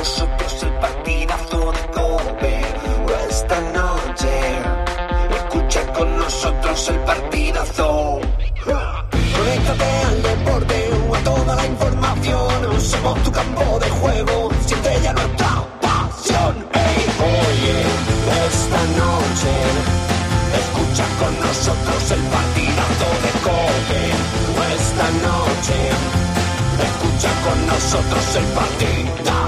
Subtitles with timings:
[0.00, 2.54] nosotros el partidazo de Cope.
[3.28, 4.32] Esta noche,
[5.38, 8.20] escucha con nosotros el partidazo.
[9.36, 10.76] Conéctate al deporte
[11.06, 12.80] o a toda la información.
[12.80, 16.54] Somos tu campo de juego, siente ya nuestra pasión.
[16.86, 17.00] Ey,
[17.44, 17.76] oye,
[18.48, 19.52] esta noche,
[20.62, 24.02] escucha con nosotros el partidazo de Cope.
[24.80, 25.78] Esta noche,
[26.88, 29.39] escucha con nosotros el partidazo.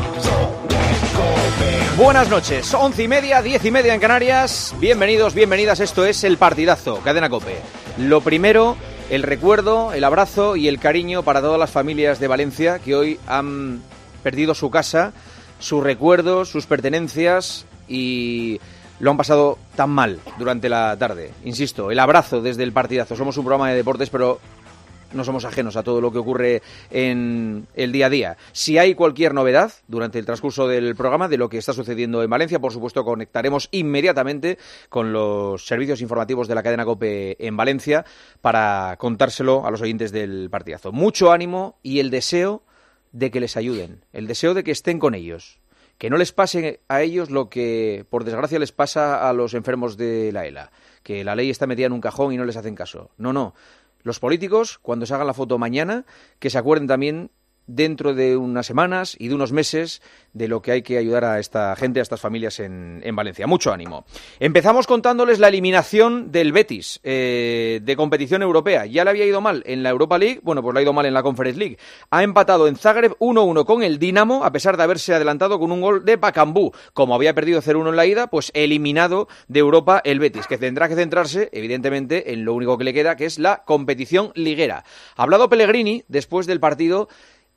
[1.97, 4.75] Buenas noches, once y media, diez y media en Canarias.
[4.81, 5.79] Bienvenidos, bienvenidas.
[5.79, 7.59] Esto es el partidazo, Cadena Cope.
[7.99, 8.79] Lo primero,
[9.11, 13.21] el recuerdo, el abrazo y el cariño para todas las familias de Valencia que hoy
[13.27, 13.83] han
[14.23, 15.13] perdido su casa,
[15.59, 18.59] sus recuerdos, sus pertenencias y
[18.99, 21.33] lo han pasado tan mal durante la tarde.
[21.45, 23.17] Insisto, el abrazo desde el partidazo.
[23.17, 24.41] Somos un programa de deportes, pero
[25.15, 28.37] no somos ajenos a todo lo que ocurre en el día a día.
[28.53, 32.31] Si hay cualquier novedad durante el transcurso del programa de lo que está sucediendo en
[32.31, 38.05] Valencia, por supuesto conectaremos inmediatamente con los servicios informativos de la cadena COPE en Valencia
[38.41, 40.93] para contárselo a los oyentes del partidazo.
[40.93, 42.63] Mucho ánimo y el deseo
[43.13, 45.61] de que les ayuden, el deseo de que estén con ellos.
[45.99, 49.97] Que no les pase a ellos lo que, por desgracia, les pasa a los enfermos
[49.97, 50.73] de la ELA.
[51.05, 53.11] Que la ley está metida en un cajón y no les hacen caso.
[53.19, 53.55] No, no.
[54.03, 56.05] Los políticos, cuando se hagan la foto mañana,
[56.39, 57.31] que se acuerden también
[57.67, 61.39] dentro de unas semanas y de unos meses de lo que hay que ayudar a
[61.39, 63.47] esta gente, a estas familias en, en Valencia.
[63.47, 64.05] Mucho ánimo.
[64.41, 68.87] Empezamos contándoles la eliminación del Betis eh, de competición europea.
[68.87, 71.07] Ya le había ido mal en la Europa League, bueno, pues le ha ido mal
[71.07, 71.79] en la Conference League.
[72.11, 75.81] Ha empatado en Zagreb 1-1 con el Dinamo, a pesar de haberse adelantado con un
[75.81, 76.73] gol de Bacambú.
[76.93, 80.89] Como había perdido 0-1 en la ida, pues eliminado de Europa el Betis, que tendrá
[80.89, 84.85] que centrarse, evidentemente, en lo único que le queda, que es la competición liguera.
[85.17, 87.09] Ha hablado Pellegrini después del partido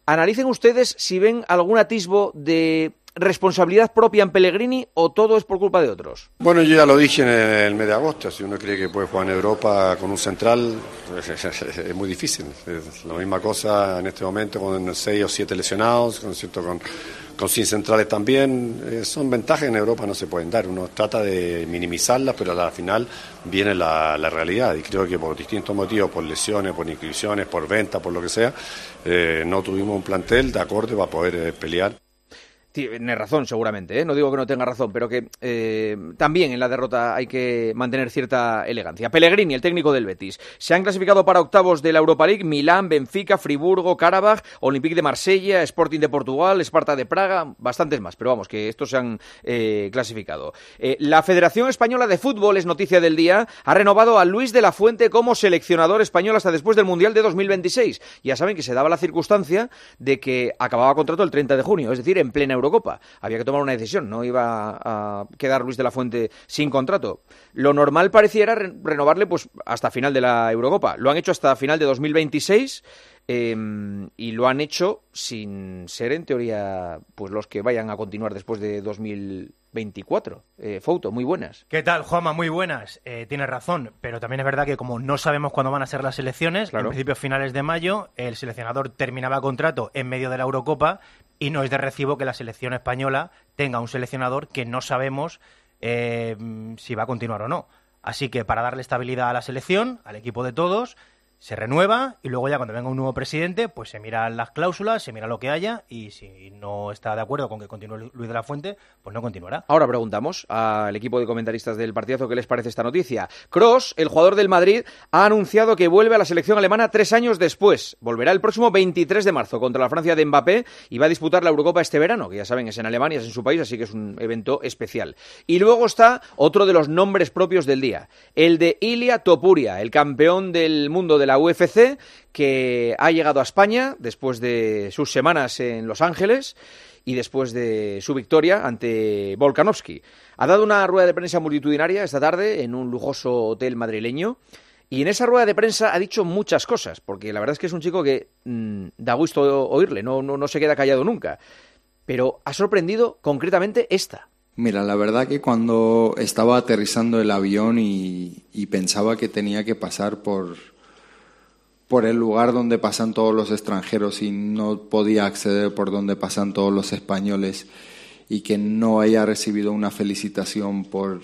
[0.06, 5.58] analicen ustedes si ven algún atisbo de responsabilidad propia en Pellegrini o todo es por
[5.58, 6.30] culpa de otros.
[6.40, 9.08] Bueno, yo ya lo dije en el mes de agosto, si uno cree que puede
[9.08, 10.76] jugar en Europa con un central,
[11.18, 12.46] es muy difícil.
[12.68, 17.50] Es la misma cosa en este momento con seis o siete lesionados, con, cierto, con,
[17.50, 18.82] sin centrales también.
[18.86, 20.68] Eh, son ventajas en Europa no se pueden dar.
[20.68, 23.08] Uno trata de minimizarlas, pero al final
[23.46, 24.76] viene la, la realidad.
[24.76, 28.30] Y creo que por distintos motivos, por lesiones, por inscripciones, por venta, por lo que
[28.30, 28.54] sea,
[29.06, 31.96] eh, no tuvimos un plantel de acorde para poder eh, pelear.
[32.76, 34.04] Tiene razón, seguramente, ¿eh?
[34.04, 37.72] no digo que no tenga razón, pero que eh, también en la derrota hay que
[37.74, 39.10] mantener cierta elegancia.
[39.10, 40.42] Pellegrini, el técnico del Betis.
[40.58, 45.02] Se han clasificado para octavos de la Europa League Milán, Benfica, Friburgo, Karabaj, Olympique de
[45.02, 49.22] Marsella, Sporting de Portugal, Esparta de Praga, bastantes más, pero vamos, que estos se han
[49.44, 50.52] eh, clasificado.
[50.78, 54.62] Eh, la Federación Española de Fútbol, es noticia del día, ha renovado a Luis de
[54.62, 58.02] la Fuente como seleccionador español hasta después del Mundial de 2026.
[58.22, 61.94] Ya saben que se daba la circunstancia de que acababa contrato el 30 de junio,
[61.94, 62.65] es decir, en plena Europa.
[62.66, 63.00] Eurocopa.
[63.22, 67.22] Había que tomar una decisión, no iba a quedar Luis de la Fuente sin contrato.
[67.54, 70.96] Lo normal pareciera re renovarle pues hasta final de la Eurocopa.
[70.98, 72.84] Lo han hecho hasta final de 2026
[73.28, 73.56] eh,
[74.18, 78.60] y lo han hecho sin ser en teoría pues los que vayan a continuar después
[78.60, 78.82] de
[79.76, 80.44] 2024.
[80.58, 81.66] Eh, Fouto, muy buenas.
[81.70, 82.34] ¿Qué tal, Juanma?
[82.34, 83.02] Muy buenas.
[83.06, 86.04] Eh, tienes razón, pero también es verdad que como no sabemos cuándo van a ser
[86.04, 86.86] las elecciones, Claro.
[86.88, 91.00] en principio finales de mayo, el seleccionador terminaba contrato en medio de la Eurocopa
[91.40, 95.40] y no es de recibo que la selección española tenga un seleccionador que no sabemos
[95.82, 96.38] eh,
[96.78, 97.68] si va a continuar o no.
[98.02, 100.96] Así que para darle estabilidad a la selección, al equipo de todos,
[101.46, 105.04] se renueva y luego ya cuando venga un nuevo presidente, pues se miran las cláusulas,
[105.04, 108.28] se mira lo que haya y si no está de acuerdo con que continúe Luis
[108.28, 109.64] de la Fuente, pues no continuará.
[109.68, 113.30] Ahora preguntamos al equipo de comentaristas del partidazo qué les parece esta noticia.
[113.52, 117.38] Cross, el jugador del Madrid, ha anunciado que vuelve a la selección alemana tres años
[117.38, 117.96] después.
[118.00, 121.44] Volverá el próximo 23 de marzo contra la Francia de Mbappé y va a disputar
[121.44, 123.78] la Eurocopa este verano, que ya saben es en Alemania, es en su país, así
[123.78, 125.16] que es un evento especial.
[125.46, 129.92] Y luego está otro de los nombres propios del día, el de Ilia Topuria, el
[129.92, 131.98] campeón del mundo de la UFC,
[132.32, 136.56] que ha llegado a España después de sus semanas en Los Ángeles
[137.04, 140.02] y después de su victoria ante Volkanovski.
[140.38, 144.38] Ha dado una rueda de prensa multitudinaria esta tarde en un lujoso hotel madrileño
[144.90, 147.68] y en esa rueda de prensa ha dicho muchas cosas, porque la verdad es que
[147.68, 151.40] es un chico que mmm, da gusto oírle, no, no, no se queda callado nunca.
[152.06, 154.30] pero ha sorprendido concretamente esta.
[154.56, 160.24] Mira, la verdad que cuando estaba aterrizando el avión y pensaba que tenía que pasar
[160.24, 160.56] por,
[161.88, 166.54] por el lugar donde pasan todos los extranjeros y no podía acceder por donde pasan
[166.54, 167.68] todos los españoles
[168.28, 171.22] y que no haya recibido una felicitación por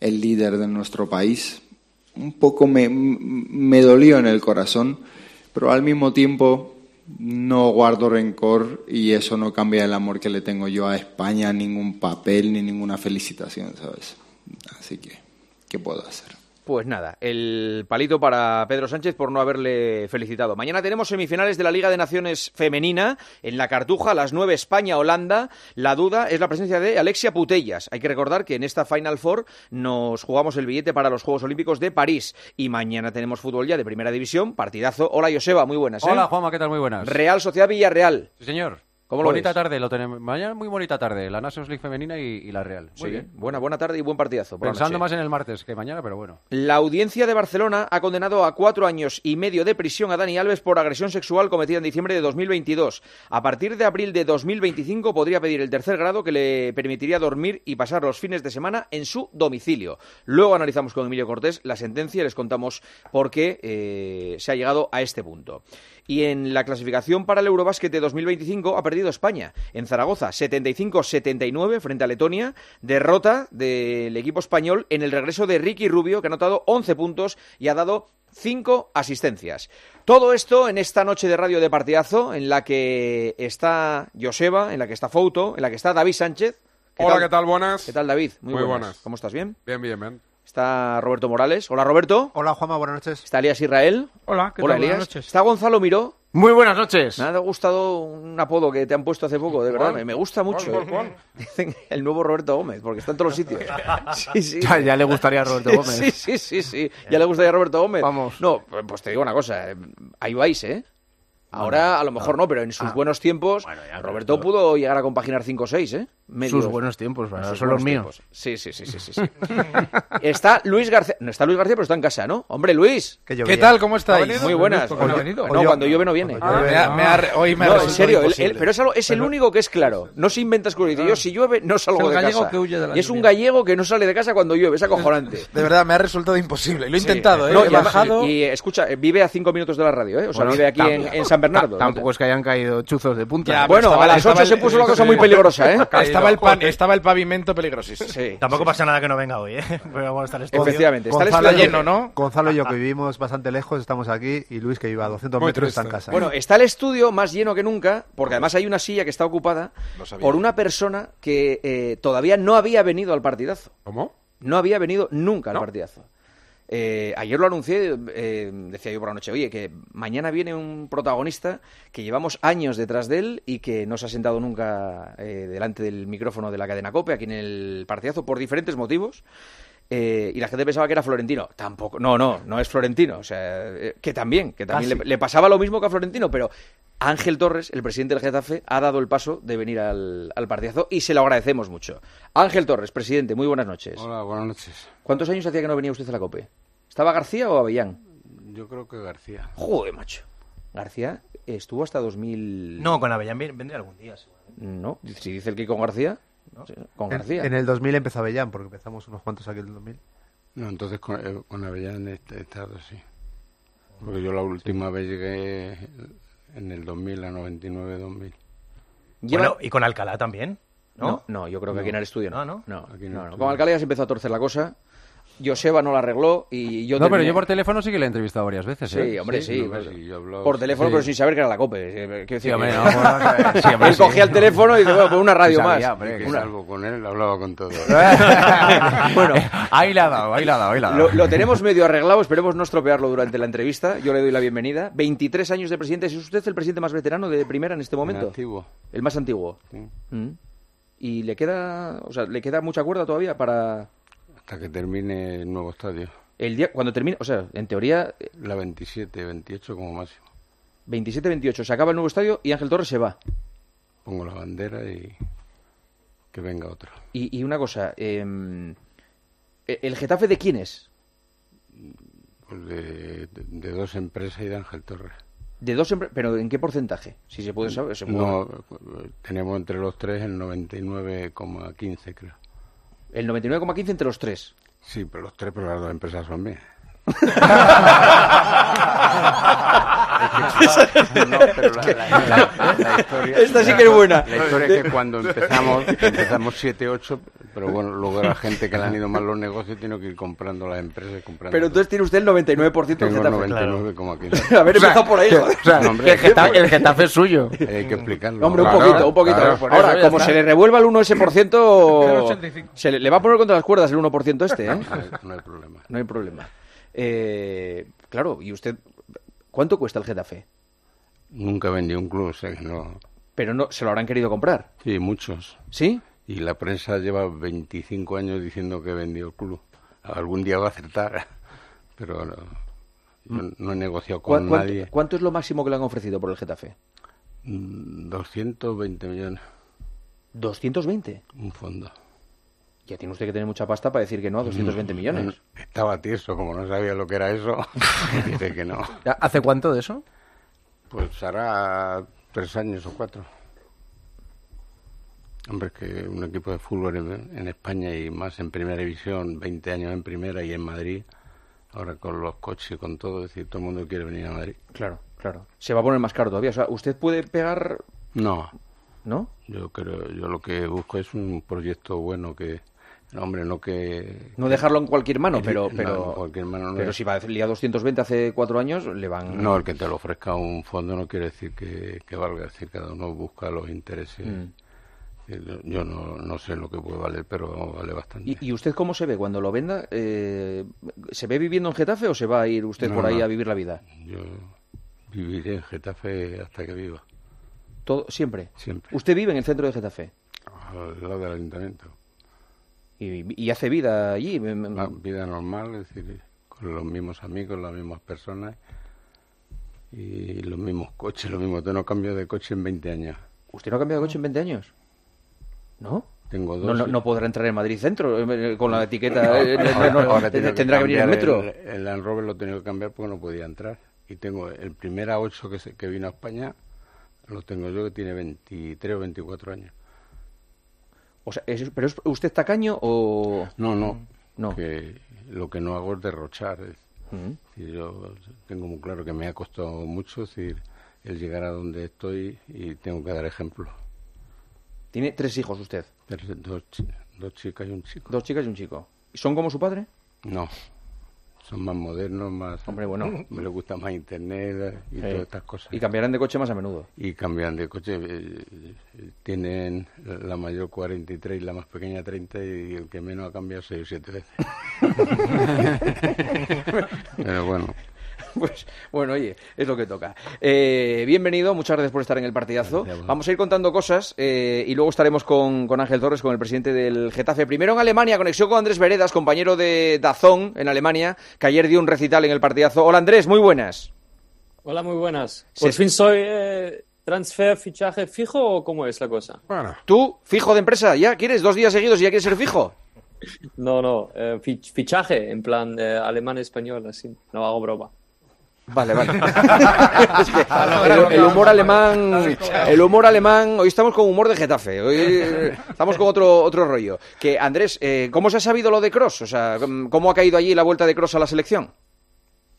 [0.00, 1.60] el líder de nuestro país,
[2.14, 4.98] un poco me, me dolió en el corazón,
[5.52, 6.74] pero al mismo tiempo
[7.18, 11.52] no guardo rencor y eso no cambia el amor que le tengo yo a España,
[11.52, 14.16] ningún papel ni ninguna felicitación, ¿sabes?
[14.78, 15.18] Así que,
[15.68, 16.37] ¿qué puedo hacer?
[16.68, 20.54] Pues nada, el palito para Pedro Sánchez por no haberle felicitado.
[20.54, 24.52] Mañana tenemos semifinales de la Liga de Naciones Femenina en la Cartuja, a las 9
[24.52, 25.48] España-Holanda.
[25.76, 27.88] La duda es la presencia de Alexia Putellas.
[27.90, 31.42] Hay que recordar que en esta Final Four nos jugamos el billete para los Juegos
[31.42, 32.36] Olímpicos de París.
[32.54, 35.08] Y mañana tenemos fútbol ya de Primera División, partidazo.
[35.10, 36.04] Hola Joseba, muy buenas.
[36.04, 36.08] ¿eh?
[36.10, 36.68] Hola Juanma, ¿qué tal?
[36.68, 37.08] Muy buenas.
[37.08, 38.28] Real Sociedad Villarreal.
[38.40, 38.87] Sí, señor.
[39.08, 39.54] ¿Cómo lo bonita ves?
[39.54, 40.20] tarde, lo tenemos.
[40.20, 42.90] Mañana muy bonita tarde, la Nations League femenina y, y la Real.
[42.90, 43.30] Muy Sí, bien.
[43.32, 44.58] buena, buena tarde y buen partidazo.
[44.58, 46.40] Pensando más en el martes que mañana, pero bueno.
[46.50, 50.36] La audiencia de Barcelona ha condenado a cuatro años y medio de prisión a Dani
[50.36, 53.02] Alves por agresión sexual cometida en diciembre de 2022.
[53.30, 57.62] A partir de abril de 2025 podría pedir el tercer grado que le permitiría dormir
[57.64, 59.98] y pasar los fines de semana en su domicilio.
[60.26, 64.54] Luego analizamos con Emilio Cortés la sentencia y les contamos por qué eh, se ha
[64.54, 65.62] llegado a este punto.
[66.08, 69.52] Y en la clasificación para el Eurobásquet de 2025 ha perdido España.
[69.74, 72.54] En Zaragoza, 75-79 frente a Letonia.
[72.80, 77.36] Derrota del equipo español en el regreso de Ricky Rubio, que ha anotado 11 puntos
[77.58, 79.68] y ha dado 5 asistencias.
[80.06, 84.78] Todo esto en esta noche de radio de partidazo, en la que está Joseba, en
[84.78, 86.58] la que está Fouto, en la que está David Sánchez.
[86.96, 87.44] Hola, ¿qué tal?
[87.44, 87.84] Buenas.
[87.84, 88.32] ¿Qué tal, David?
[88.40, 88.98] Muy buenas.
[89.00, 89.34] ¿Cómo estás?
[89.34, 89.54] ¿Bien?
[89.66, 90.27] Bien, bien, bien.
[90.48, 91.70] Está Roberto Morales.
[91.70, 92.30] Hola, Roberto.
[92.32, 93.22] Hola, Juanma, buenas noches.
[93.22, 94.08] Está Elías Israel.
[94.24, 94.82] Hola, ¿qué Hola, tal?
[94.82, 94.96] Elías.
[94.96, 95.26] Buenas noches.
[95.26, 96.14] Está Gonzalo Miró.
[96.32, 97.18] Muy buenas noches.
[97.18, 99.90] Me ha gustado un apodo que te han puesto hace poco, de verdad.
[99.90, 100.06] ¿Cuál?
[100.06, 100.70] Me gusta mucho.
[100.70, 100.86] ¿Cuál, eh.
[100.88, 101.16] cuál, cuál?
[101.34, 103.60] Dicen el nuevo Roberto Gómez, porque está en todos los sitios.
[104.14, 104.60] Sí, sí.
[104.62, 105.90] Ya, ya le gustaría a Roberto Gómez.
[105.96, 106.90] Sí, sí, sí, sí.
[107.10, 108.00] Ya le gustaría a Roberto Gómez.
[108.00, 108.40] Vamos.
[108.40, 109.70] No, pues te digo una cosa.
[109.72, 109.76] eh,
[110.18, 110.82] Ahí vais, ¿eh?
[111.50, 113.64] Ahora a lo mejor no, pero en sus buenos tiempos
[114.02, 116.06] Roberto pudo llegar a compaginar 5 o 6, ¿eh?
[116.28, 116.62] Medios.
[116.62, 118.16] Sus buenos tiempos, bueno, Sus son los míos.
[118.16, 118.22] tiempos.
[118.30, 119.22] Sí, sí, sí, sí, sí, sí.
[120.20, 121.16] está Luis García.
[121.20, 122.44] No está Luis García, pero está en casa, ¿no?
[122.48, 123.20] Hombre, Luis.
[123.24, 123.78] ¿Qué tal?
[123.78, 124.42] ¿Cómo estáis?
[124.42, 124.88] Muy buenas.
[124.88, 125.48] ¿Por qué no ha No, venido?
[125.48, 126.34] no, cuando llueve no viene.
[126.34, 128.50] Me ha- me ha- hoy me ha No, en serio, él- imposible.
[128.52, 130.10] él- pero es, algo- es el único que es claro.
[130.16, 130.68] No se inventa.
[130.68, 132.50] Dice, Yo si llueve no salgo Es el de gallego casa.
[132.50, 134.76] que huye de la y es un gallego que no sale de casa cuando llueve,
[134.76, 135.38] es acojonante.
[135.52, 136.90] De verdad, me ha resultado imposible.
[136.90, 137.66] Lo he intentado, ¿eh?
[137.66, 138.26] He bajado.
[138.26, 140.28] Y, escucha, vive a cinco minutos de la radio, ¿eh?
[140.28, 141.76] O sea, vive aquí en, en San Bernardo.
[141.78, 143.52] ta- Tampoco es que hayan caído chuzos de punta.
[143.52, 145.78] Ya, Bueno, Estaba- a las estaba 8 se el- puso la cosa muy peligrosa, ¿eh?
[146.02, 148.08] Estaba el, pan- estaba el pavimento peligrosísimo.
[148.10, 148.36] Sí.
[148.40, 149.62] Tampoco pasa nada que no venga hoy, ¿eh?
[149.92, 150.62] Pero vamos a estar en estudio.
[150.64, 151.08] Efectivamente.
[151.10, 152.12] Está el Gonzalo estudio- lleno, ¿no?
[152.14, 155.40] Gonzalo y yo que vivimos bastante lejos estamos aquí y Luis que vive a 200
[155.40, 155.96] Muy metros está en triste.
[155.96, 156.12] casa.
[156.12, 159.24] Bueno, está el estudio más lleno que nunca, porque además hay una silla que está
[159.24, 159.72] ocupada
[160.20, 163.70] por una persona que eh, todavía no había venido al partidazo.
[163.84, 164.14] ¿Cómo?
[164.40, 165.60] No había venido nunca al No.
[165.60, 166.04] partidazo.
[166.68, 170.88] Eh, ayer lo anuncié, eh, decía yo por la noche, oye, que mañana viene un
[170.90, 171.62] protagonista
[171.92, 175.82] que llevamos años detrás de él y que no se ha sentado nunca eh, delante
[175.82, 179.24] del micrófono de la cadena COPE aquí en el partidazo por diferentes motivos.
[179.90, 181.48] Eh, y la gente pensaba que era Florentino.
[181.56, 183.18] Tampoco, no, no, no es Florentino.
[183.18, 184.98] O sea, eh, que también, que también Casi.
[185.02, 186.50] le, le pasaba lo mismo que a Florentino, pero
[187.00, 190.88] Ángel Torres, el presidente del Getafe, ha dado el paso de venir al, al partidazo
[190.90, 192.02] y se lo agradecemos mucho.
[192.34, 193.98] Ángel Torres, presidente, muy buenas noches.
[193.98, 194.88] Hola, buenas noches.
[195.02, 196.48] ¿Cuántos años hacía que no venía usted a la COPE?
[196.88, 197.98] ¿Estaba García o Avellán?
[198.52, 199.48] Yo creo que García.
[199.54, 200.22] Joder, macho.
[200.74, 202.82] García estuvo hasta 2000...
[202.82, 204.16] No, con Avellán ven- vendré algún día.
[204.16, 204.66] seguramente.
[204.66, 206.18] No, si dice el que con García,
[206.66, 207.44] sí, con En, García.
[207.44, 209.98] en el 2000 empezó Avellán, porque empezamos unos cuantos aquí en el 2000.
[210.56, 213.00] No, entonces con, eh, con Avellán he, he estado, sí.
[214.04, 215.78] Porque yo la última vez llegué
[216.54, 218.32] en el 2000, a 99-2000.
[219.22, 220.58] Lleva- Bueno, y con Alcalá también,
[220.96, 221.06] ¿no?
[221.06, 222.44] No, no, yo creo que aquí en el estudio no.
[222.44, 222.86] No, no.
[222.88, 223.38] No, en no, no.
[223.38, 224.76] Con Alcalá ya se empezó a torcer la cosa.
[225.44, 228.08] Joseba no la arregló y yo No, pero yo por teléfono sí que le he
[228.08, 228.90] entrevistado varias veces.
[228.90, 229.20] Sí, ¿eh?
[229.20, 229.62] hombre, sí.
[229.62, 230.10] no, sí,
[230.44, 230.92] por teléfono, sí.
[230.92, 231.78] pero sin saber que era la COPE.
[232.04, 234.02] eh, Quiero decir Sí, hombre, que- no, sí, hombre, Él sí.
[234.02, 235.84] cogía el teléfono y dice, bueno, pues una radio más.
[235.84, 237.70] hombre, Que Una- salvo con él, hablaba con todo.
[239.14, 239.34] bueno,
[239.70, 241.08] Ahí la ha dado, ahí la ha dado, ahí la ha dado.
[241.08, 243.98] Lo, lo tenemos medio arreglado, esperemos no estropearlo durante la entrevista.
[243.98, 244.90] Yo le doy la bienvenida.
[244.94, 246.06] 23 años de presidente.
[246.06, 248.28] ¿Es usted el presidente más veterano de primera en este momento?
[248.28, 248.66] Antiguo.
[248.92, 249.58] El más antiguo.
[249.70, 249.78] sí.
[250.10, 250.28] Mm.
[251.00, 253.86] ¿Y le queda, o sea, le queda mucha cuerda todavía para
[254.48, 256.08] Hasta que termine el nuevo estadio.
[256.38, 260.24] el día cuando termine, o sea, en teoría eh, La 27, 28 como máximo.
[260.88, 263.18] 27-28 se acaba el nuevo estadio y Ángel Torres se va.
[264.04, 265.14] Pongo la bandera y
[266.32, 266.90] que venga otro.
[267.12, 268.70] Y, y una cosa, em,
[269.66, 270.88] ¿e- ¿el Getafe de quién es?
[272.48, 275.12] Pues de, de- de dos empresas y de Ángel Torres.
[275.60, 277.16] De dos empre- ¿Pero en qué porcentaje?
[277.26, 277.94] Si se puede saber.
[277.94, 278.48] se puede- No,
[279.20, 282.32] teníamos entre los tres el 99,15 creo.
[283.12, 284.54] El 99,15 entre los tres.
[284.80, 286.60] Sí, pero los tres, pero las dos empresas son mías.
[291.28, 294.24] No, pero la, la- la- la historia, Esta sí que es buena.
[294.28, 297.20] La historia es que cuando empezamos, empezamos 7, 8,
[297.58, 300.16] pero bueno, luego la gente que le han ido mal los negocios tiene que ir
[300.16, 301.52] comprando las empresas, comprando.
[301.52, 303.36] Pero entonces tiene usted el 99% del Tengo Getafe.
[303.96, 304.56] 99,15.
[304.58, 305.56] Haber empezado por ahí, joder.
[305.60, 307.48] O sea, No, hombre, el, Getafe, el Getafe es suyo.
[307.60, 308.46] Hay que explicarlo.
[308.46, 309.36] Hombre, un Claro, poquito, un poquito.
[309.36, 310.26] claro, Ahora, como está.
[310.26, 312.68] se le revuelva el 1 ese por ciento, 0,85.
[312.74, 314.74] se le, le va a poner contra las cuerdas el 1% este, ¿eh?
[314.76, 315.80] No hay, no hay problema.
[315.88, 316.48] No hay problema.
[316.94, 318.76] Eh, claro, y usted,
[319.50, 320.46] ¿cuánto cuesta el Getafe?
[321.30, 322.98] Nunca vendí un club, o sea que no.
[323.34, 325.58] Pero no, se lo habrán querido comprar, Sí, muchos.
[325.70, 326.00] ¿sí?
[326.28, 329.60] Y la prensa lleva 25 años diciendo que he vendido el club.
[330.02, 331.26] Algún día va a acertar,
[331.96, 332.36] pero no,
[333.24, 334.86] yo no he negociado ¿Cuá- con cuánto, nadie.
[334.90, 336.76] cuánto es lo máximo que le han ofrecido por el Getafe?
[337.44, 339.40] Mm, 220 millones,
[340.34, 341.22] 220.
[341.34, 341.90] un fondo.
[342.86, 345.26] Ya tiene usted que tener mucha pasta para decir que no a 220 millones.
[345.26, 347.56] Mm, Estaba tieso, como no sabía lo que era eso,
[348.26, 348.78] dice que no.
[349.20, 350.02] ¿Hace cuánto de eso?
[350.90, 353.24] Pues hará tres años o cuatro.
[355.48, 359.38] Hombre, es que un equipo de fútbol en, en España y más en primera división,
[359.38, 361.02] 20 años en primera y en Madrid,
[361.72, 364.32] ahora con los coches y con todo, es decir, todo el mundo quiere venir a
[364.32, 364.56] Madrid.
[364.72, 365.46] Claro, claro.
[365.58, 366.50] Se va a poner más caro todavía.
[366.50, 367.78] O sea, usted puede pegar,
[368.14, 368.50] No,
[369.04, 369.30] ¿no?
[369.46, 372.60] yo creo, yo lo que busco es un proyecto bueno que,
[373.16, 374.32] hombre, no que...
[374.36, 376.96] No dejarlo en cualquier mano, el- pero, no, pero, en cualquier mano no pero es.
[376.96, 379.42] si valía 220 hace cuatro años, le van...
[379.42, 382.52] No, el que te lo ofrezca un fondo no quiere decir que, que valga, es
[382.52, 384.26] decir, cada uno busca los intereses.
[384.26, 384.52] Mm.
[385.64, 388.30] Yo no, no sé lo que puede valer, pero vale bastante.
[388.30, 389.86] ¿Y, y usted cómo se ve cuando lo venda?
[389.90, 390.64] Eh,
[391.10, 393.24] ¿Se ve viviendo en Getafe o se va a ir usted No, por ahí no.
[393.24, 393.82] a vivir la vida?
[394.06, 394.20] Yo
[395.12, 397.02] viviré en Getafe hasta que viva,
[397.84, 398.48] Todo, siempre.
[398.56, 400.12] siempre, Usted vive en el centro de Getafe
[400.72, 401.86] al lado del ayuntamiento.
[402.98, 404.40] y, y hace vida allí.
[404.40, 408.56] Me- Una vida normal, es decir, con los mismos amigos, las mismas personas
[409.92, 411.60] y los mismos coches, lo mismo.
[411.62, 413.16] Yo no cambio de coche en 20 años.
[413.52, 414.72] ¿Usted no ha cambiado de coche en 20 años?
[415.80, 416.04] ¿No?
[416.30, 416.76] Tengo dos.
[416.78, 419.42] No, no, podrá entrar en Madrid Centro eh, con la etiqueta.
[419.42, 421.42] eh, Ahora- ahora tendrá que venir en cambiar metro.
[421.42, 423.78] El, el Land Rover lo he tenido que cambiar porque no podía entrar.
[424.08, 426.54] Y tengo el primer A8 que, se- que vino a España,
[427.28, 429.72] lo tengo yo que tiene 23 o 24 años.
[431.24, 433.48] O sea, es- ¿Pero es usted tacaño o...?
[433.56, 433.98] No, no.
[434.36, 434.54] No.
[434.54, 434.96] Que
[435.30, 436.60] lo que no hago es derrochar.
[436.60, 436.76] Es
[437.10, 437.32] Mm.
[437.56, 438.14] decir, yo
[438.46, 440.56] tengo muy claro que me ha costado mucho es decir,
[441.04, 443.70] el llegar a donde estoy y tengo que dar ejemplo.
[444.98, 445.84] Tiene tres hijos usted.
[446.08, 446.64] Dos,
[447.20, 448.10] dos chicas y un chico.
[448.10, 448.88] Dos chicas y un chico.
[449.12, 449.86] ¿Y son como su padre?
[450.24, 450.48] No.
[451.44, 452.66] Son más modernos, más...
[452.66, 453.24] Hombre, bueno.
[453.30, 455.72] Me les gusta más internet y todas estas cosas.
[455.72, 456.88] Y cambiarán de coche más a menudo.
[456.96, 457.96] y cambian de coche.
[457.96, 458.74] eh,
[459.22, 463.62] tienen la mayor 43 y la más pequeña 30 y el que menos ha cambiado
[463.62, 464.34] 6 o 7 veces.
[467.16, 467.72] Pero bueno,
[468.38, 470.14] Pues bueno, oye, es lo que toca.
[470.40, 472.78] Eh, bienvenido, muchas gracias por estar en el partidazo.
[472.78, 473.06] Gracias, bueno.
[473.08, 476.38] Vamos a ir contando cosas eh, y luego estaremos con, con Ángel Torres, con el
[476.38, 477.46] presidente del Getafe.
[477.46, 481.80] Primero en Alemania, conexión con Andrés Veredas, compañero de Dazón en Alemania, que ayer dio
[481.80, 482.84] un recital en el partidazo.
[482.84, 483.92] Hola Andrés, muy buenas.
[484.64, 485.46] Hola, muy buenas.
[485.58, 489.40] ¿Por fin soy eh, transfer, fichaje fijo o cómo es la cosa?
[489.86, 492.74] ¿Tú, fijo de empresa, ya quieres dos días seguidos y ya quieres ser fijo?
[493.56, 497.08] No, no, eh, fich- fichaje en plan eh, alemán-español, así.
[497.32, 497.90] No hago broma.
[498.68, 499.12] Vale, vale.
[500.20, 500.46] Es que
[500.92, 505.22] el, el humor alemán, el humor alemán, hoy estamos con humor de Getafe, hoy
[505.68, 506.98] estamos con otro otro rollo.
[507.18, 509.22] Que Andrés, eh, ¿cómo se ha sabido lo de Cross?
[509.22, 509.58] O sea,
[509.90, 511.70] ¿cómo ha caído allí la vuelta de Cross a la selección?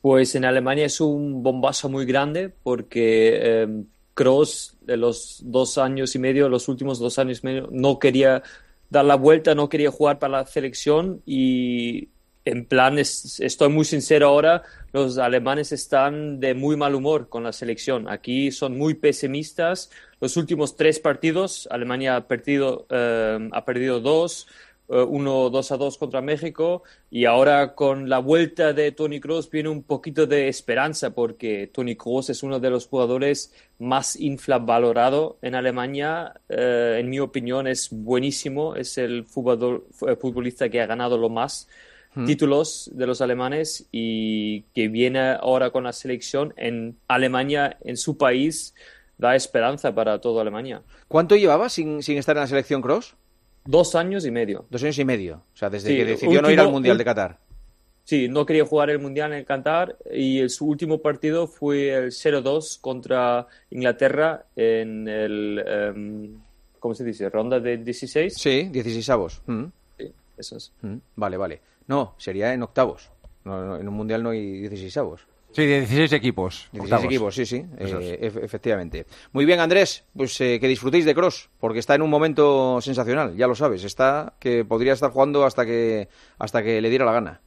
[0.01, 6.15] Pues en Alemania es un bombazo muy grande porque eh, Kroos de los dos años
[6.15, 8.41] y medio, los últimos dos años y medio, no quería
[8.89, 12.09] dar la vuelta, no quería jugar para la selección y
[12.45, 17.43] en plan, es- estoy muy sincero ahora, los alemanes están de muy mal humor con
[17.43, 18.09] la selección.
[18.09, 19.91] Aquí son muy pesimistas.
[20.19, 24.47] Los últimos tres partidos, Alemania ha perdido, eh, ha perdido dos,
[24.91, 26.81] eh, uno 2 a 2 contra México
[27.11, 31.95] y ahora con la vuelta de Tony Kroos viene un poquito de esperanza porque Tony
[31.95, 36.33] Kroos es uno de los jugadores más infravalorado en Alemania.
[36.49, 41.29] Eh, en mi opinión es buenísimo, es el futbolor- eh, futbolista que ha ganado lo
[41.29, 41.67] más
[42.25, 48.17] Títulos de los alemanes y que viene ahora con la selección en Alemania, en su
[48.17, 48.73] país,
[49.17, 50.81] da esperanza para toda Alemania.
[51.07, 53.15] ¿Cuánto llevaba sin, sin estar en la selección Cross?
[53.65, 54.65] Dos años y medio.
[54.69, 55.43] Dos años y medio.
[55.53, 57.37] O sea, desde Sí, que decidió no ir al Mundial de Qatar.
[58.05, 62.11] Sí, no quería jugar el Mundial en Qatar y el- su último partido fue el
[62.11, 66.39] 0-2 contra Inglaterra en el, em,
[66.79, 67.29] ¿cómo se dice?
[67.29, 68.33] ¿Ronda de 16?
[68.35, 69.41] Sí, 16 avos.
[69.45, 69.65] Mm.
[69.99, 70.71] Sí, eso es.
[70.81, 71.61] Mm, Vale, vale.
[71.89, 73.09] No, sería en octavos.
[73.43, 75.27] No, no, en un mundial no hay 16 avos.
[75.51, 76.69] Sí, 16 equipos.
[76.71, 77.05] 16 octavos.
[77.05, 79.05] equipos, sí, sí, eh, ef- efectivamente.
[79.33, 83.35] Muy bien, Andrés, pues eh, que disfrutéis de Cross, porque está en un momento sensacional,
[83.35, 87.13] ya lo sabes, está que podría estar jugando hasta que hasta que le diera la
[87.13, 87.41] gana.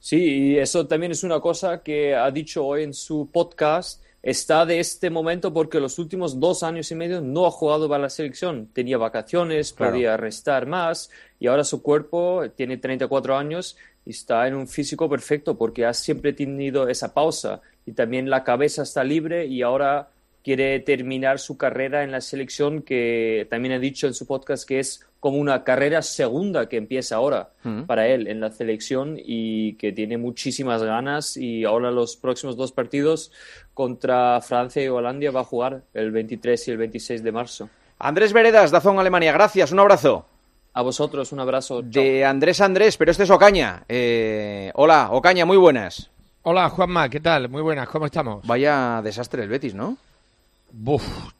[0.00, 0.18] Sí,
[0.54, 4.02] y eso también es una cosa que ha dicho hoy en su podcast.
[4.26, 8.02] Está de este momento porque los últimos dos años y medio no ha jugado para
[8.02, 8.66] la selección.
[8.72, 9.92] Tenía vacaciones, Claro.
[9.92, 15.08] podía restar más y ahora su cuerpo tiene 34 años y está en un físico
[15.08, 20.08] perfecto porque ha siempre tenido esa pausa y también la cabeza está libre y ahora
[20.42, 24.80] quiere terminar su carrera en la selección que también ha dicho en su podcast que
[24.80, 27.82] es como una carrera segunda que empieza ahora Mm.
[27.82, 32.70] para él en la selección y que tiene muchísimas ganas y ahora los próximos dos
[32.70, 33.32] partidos
[33.74, 37.68] contra Francia y Holanda va a jugar el 23 y el 26 de marzo.
[37.98, 40.26] Andrés Veredas, Dazón Alemania, gracias, un abrazo.
[40.74, 41.80] A vosotros un abrazo.
[41.82, 41.90] chao.
[41.90, 43.82] De Andrés Andrés, pero este es Ocaña.
[43.88, 46.08] Eh, hola, Ocaña, muy buenas.
[46.42, 47.48] Hola Juanma, ¿qué tal?
[47.48, 48.46] Muy buenas, ¿cómo estamos?
[48.46, 49.96] Vaya desastre el Betis, ¿no?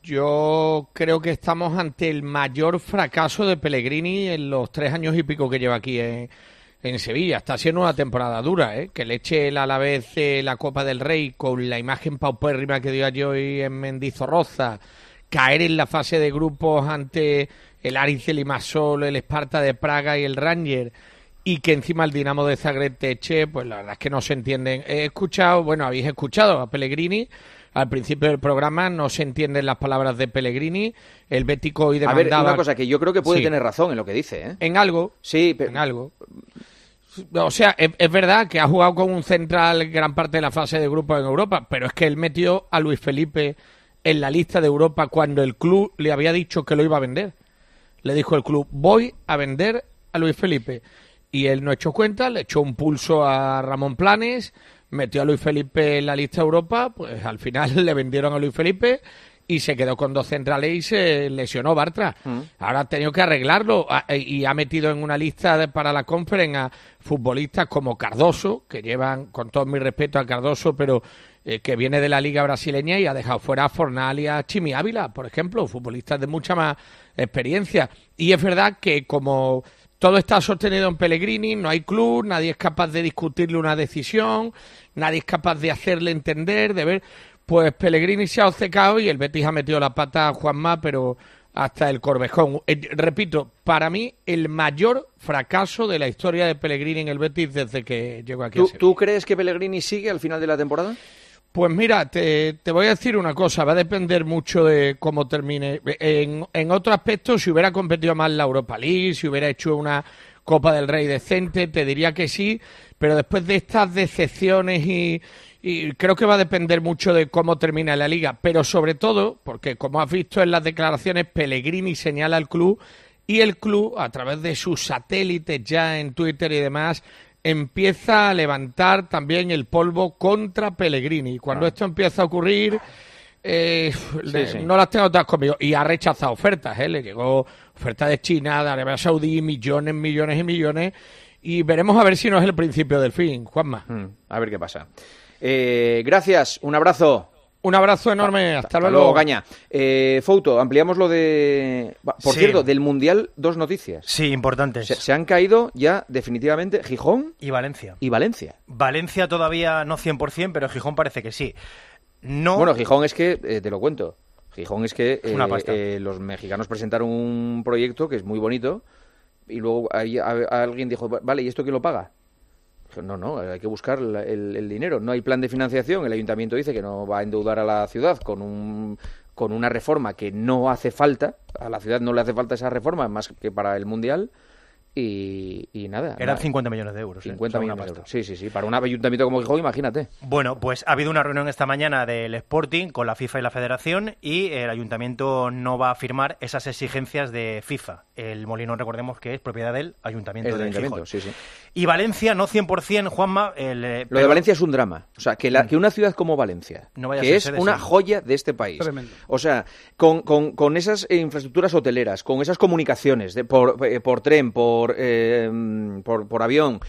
[0.03, 5.23] Yo creo que estamos ante el mayor fracaso de Pellegrini en los tres años y
[5.25, 6.31] pico que lleva aquí en,
[6.83, 7.37] en Sevilla.
[7.37, 8.91] Está siendo una temporada dura, ¿eh?
[8.95, 12.91] Que le eche el Alavés eh, la Copa del Rey con la imagen paupérrima que
[12.91, 14.81] dio ayer hoy en Mendizorroza,
[15.29, 17.51] caer en la fase de grupos ante
[17.83, 20.93] el Aris de Limassol, el Esparta de Praga y el Ranger
[21.45, 24.21] y que encima el Dinamo de Zagreb te eche, pues la verdad es que no
[24.21, 24.83] se entienden.
[24.87, 27.29] He escuchado, bueno, habéis escuchado a Pellegrini
[27.77, 30.95] al principio del programa, no se entienden las palabras de Pellegrini,
[31.29, 32.49] el Bético hoy A ver, demandaba...
[32.51, 33.45] una cosa que yo creo que puede Sí.
[33.45, 34.57] tener razón en lo que dice, ¿eh?
[34.61, 35.13] En algo.
[35.21, 35.71] Sí, pero...
[35.71, 36.13] En algo.
[37.35, 40.51] O sea, es, es verdad que ha jugado con un central gran parte de la
[40.51, 43.57] fase de grupos en Europa, pero es que él metió a Luis Felipe
[44.05, 47.01] en la lista de Europa cuando el club le había dicho que lo iba a
[47.01, 47.35] vender.
[48.03, 50.83] Le dijo el club, voy a vender a Luis Felipe.
[51.33, 54.55] Y él no echó cuenta, le echó un pulso a Ramón Planes,
[54.91, 58.55] metió a Luis Felipe en la lista Europa, pues al final le vendieron a Luis
[58.55, 59.01] Felipe
[59.49, 62.17] y se quedó con dos centrales y se lesionó Bartra.
[62.59, 66.03] Ahora ha tenido que arreglarlo a- y ha metido en una lista de- para la
[66.03, 71.01] conferencia a futbolistas como Cardoso, que llevan, con todo mi respeto a Cardoso, pero
[71.45, 74.43] eh, que viene de la liga brasileña y ha dejado fuera a Fornal y a
[74.45, 76.77] Chimi Ávila, por ejemplo, futbolistas de mucha más
[77.17, 77.89] experiencia.
[78.17, 79.63] Y es verdad que como
[79.99, 84.53] todo está sostenido en Pellegrini, no hay club, nadie es capaz de discutirle una decisión,
[84.95, 87.03] nadie es capaz de hacerle entender, de ver,
[87.47, 91.17] pues Pellegrini se ha obcecado y el Betis ha metido la pata a Juanma, pero
[91.55, 92.61] hasta el Corvejón.
[92.67, 97.55] Eh, repito, para mí el mayor fracaso de la historia de Pellegrini en el Betis
[97.55, 100.95] desde que llegó aquí ¿Tú, tú crees que Pellegrini sigue al final de la temporada?
[101.57, 105.81] Pues mira, te, voy a decir una cosa, va a depender mucho de cómo termine.
[105.87, 110.05] En, en otro aspecto, si hubiera competido más la Europa League, si hubiera hecho una
[110.45, 112.61] Copa del Rey decente, te diría que sí,
[112.99, 115.23] pero después de estas decepciones y,
[115.63, 119.41] y creo que va a depender mucho de cómo termina la liga, pero sobre todo,
[119.43, 122.79] porque como has visto en las declaraciones, Pellegrini señala al club
[123.27, 127.03] y el club, a través de sus satélites ya en Twitter y demás,
[127.51, 131.35] empieza a levantar también el polvo contra Pellegrini.
[131.35, 132.79] Y Cuando esto empieza a ocurrir,
[133.43, 134.59] eh, le- sí.
[134.63, 135.57] no las tengo todas conmigo.
[135.61, 136.89] Y ha rechazado ofertas, ¿eh?
[136.89, 140.93] Le llegó oferta de China, de Arabia Saudí, millones, millones y millones.
[141.43, 143.85] Y veremos a ver si no es el principio del fin, Juanma.
[143.87, 144.89] Mm, a ver qué pasa.
[145.41, 147.31] Eh, gracias, un abrazo.
[147.67, 148.97] Un abrazo enorme, hasta, Hasta luego.
[148.97, 149.45] luego, Caña.
[149.71, 151.97] Eh, Fouto, ampliamos lo de...
[152.05, 152.39] Por Sí.
[152.39, 154.05] cierto, del Mundial, dos noticias.
[154.07, 154.87] Sí, importantes.
[154.87, 157.97] Se, se han caído ya definitivamente Gijón Y Valencia.
[157.99, 158.55] y Valencia.
[158.69, 161.55] Valencia todavía no 100%, pero Gijón parece que sí.
[162.23, 162.57] No.
[162.57, 164.17] Bueno, Gijón es que, eh, te lo cuento,
[164.55, 165.73] Gijón es que una eh, pasta.
[165.75, 168.83] eh, los mexicanos presentaron un proyecto que es muy bonito
[169.49, 172.13] y luego ahí a- a- alguien dijo, vale, ¿y esto quién lo paga?
[173.03, 175.01] No, no, hay que buscar el, el dinero.
[175.01, 176.05] No hay plan de financiación.
[176.07, 178.99] El ayuntamiento dice que no va a endeudar a la ciudad con un
[179.37, 181.37] con una reforma que no hace falta.
[181.61, 184.31] A la ciudad no le hace falta esa reforma más que para el mundial.
[184.95, 186.15] Y, y nada.
[186.15, 186.39] Eran nada.
[186.39, 187.27] 50 millones de euros.
[187.27, 187.29] ¿eh?
[187.29, 188.11] 50 O sea, una millones de euros.
[188.11, 188.49] Sí, sí, sí.
[188.49, 190.09] Para un ayuntamiento como Gijón, imagínate.
[190.23, 193.51] Bueno, pues ha habido una reunión esta mañana del Sporting con la FIFA y la
[193.51, 198.06] Federación y el ayuntamiento no va a firmar esas exigencias de FIFA.
[198.17, 201.07] El Molino, recordemos que es propiedad del ayuntamiento El de ayuntamiento, Gijón.
[201.07, 201.31] sí, sí.
[201.75, 203.53] Y Valencia, no 100%, Juanma.
[203.57, 205.07] el, eh, Lo de Valencia es un drama.
[205.17, 207.83] O sea, que, la- que una ciudad como Valencia, No que es una sí.
[207.85, 209.11] joya de este país, Tremendo.
[209.29, 209.67] o sea,
[209.99, 214.51] con, con- con esas eh, infraestructuras hoteleras, con esas comunicaciones de, por, eh, por tren,
[214.53, 215.51] por, eh,
[216.03, 216.81] por, por avión,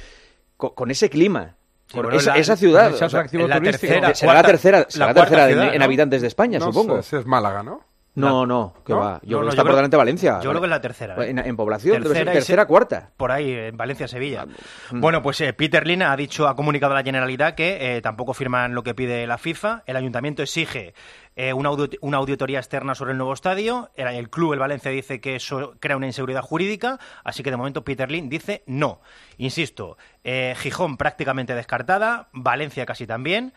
[0.55, 1.55] co- con, ese clima,
[1.93, 2.93] bueno, esa, la- esa ciudad.
[2.93, 5.53] o sea, la tercera, La será la cuarta- tercera, la será la cuarta tercera en,
[5.57, 5.85] ciudad, en ¿no?
[5.85, 7.01] habitantes de España, No supongo.
[7.03, 7.81] si es Málaga, ¿no?
[8.19, 8.99] No, no, que ¿No?
[8.99, 9.19] va.
[9.23, 10.39] Yo No, creo no, que está por delante de Valencia.
[10.41, 11.15] Yo creo que es la tercera.
[11.23, 11.29] ¿eh?
[11.29, 13.09] En, en población, debe ser Tercera y tercera, se- cuarta.
[13.15, 14.45] Por ahí, en Valencia-Sevilla.
[14.91, 14.99] Mm.
[15.01, 18.33] Bueno, pues eh, Peter Lin ha dicho, ha comunicado a la Generalidad que eh, tampoco
[18.33, 19.83] firman lo que pide la FIFA.
[19.85, 20.93] El ayuntamiento exige
[21.35, 23.91] eh, una, audit- una auditoría externa sobre el nuevo estadio.
[23.95, 26.99] El, el club, el Valencia, dice que eso crea una inseguridad jurídica.
[27.23, 28.99] Así que de momento Peter Lin dice no.
[29.37, 29.97] Insisto,
[30.55, 33.53] Gijón prácticamente descartada, Valencia casi también.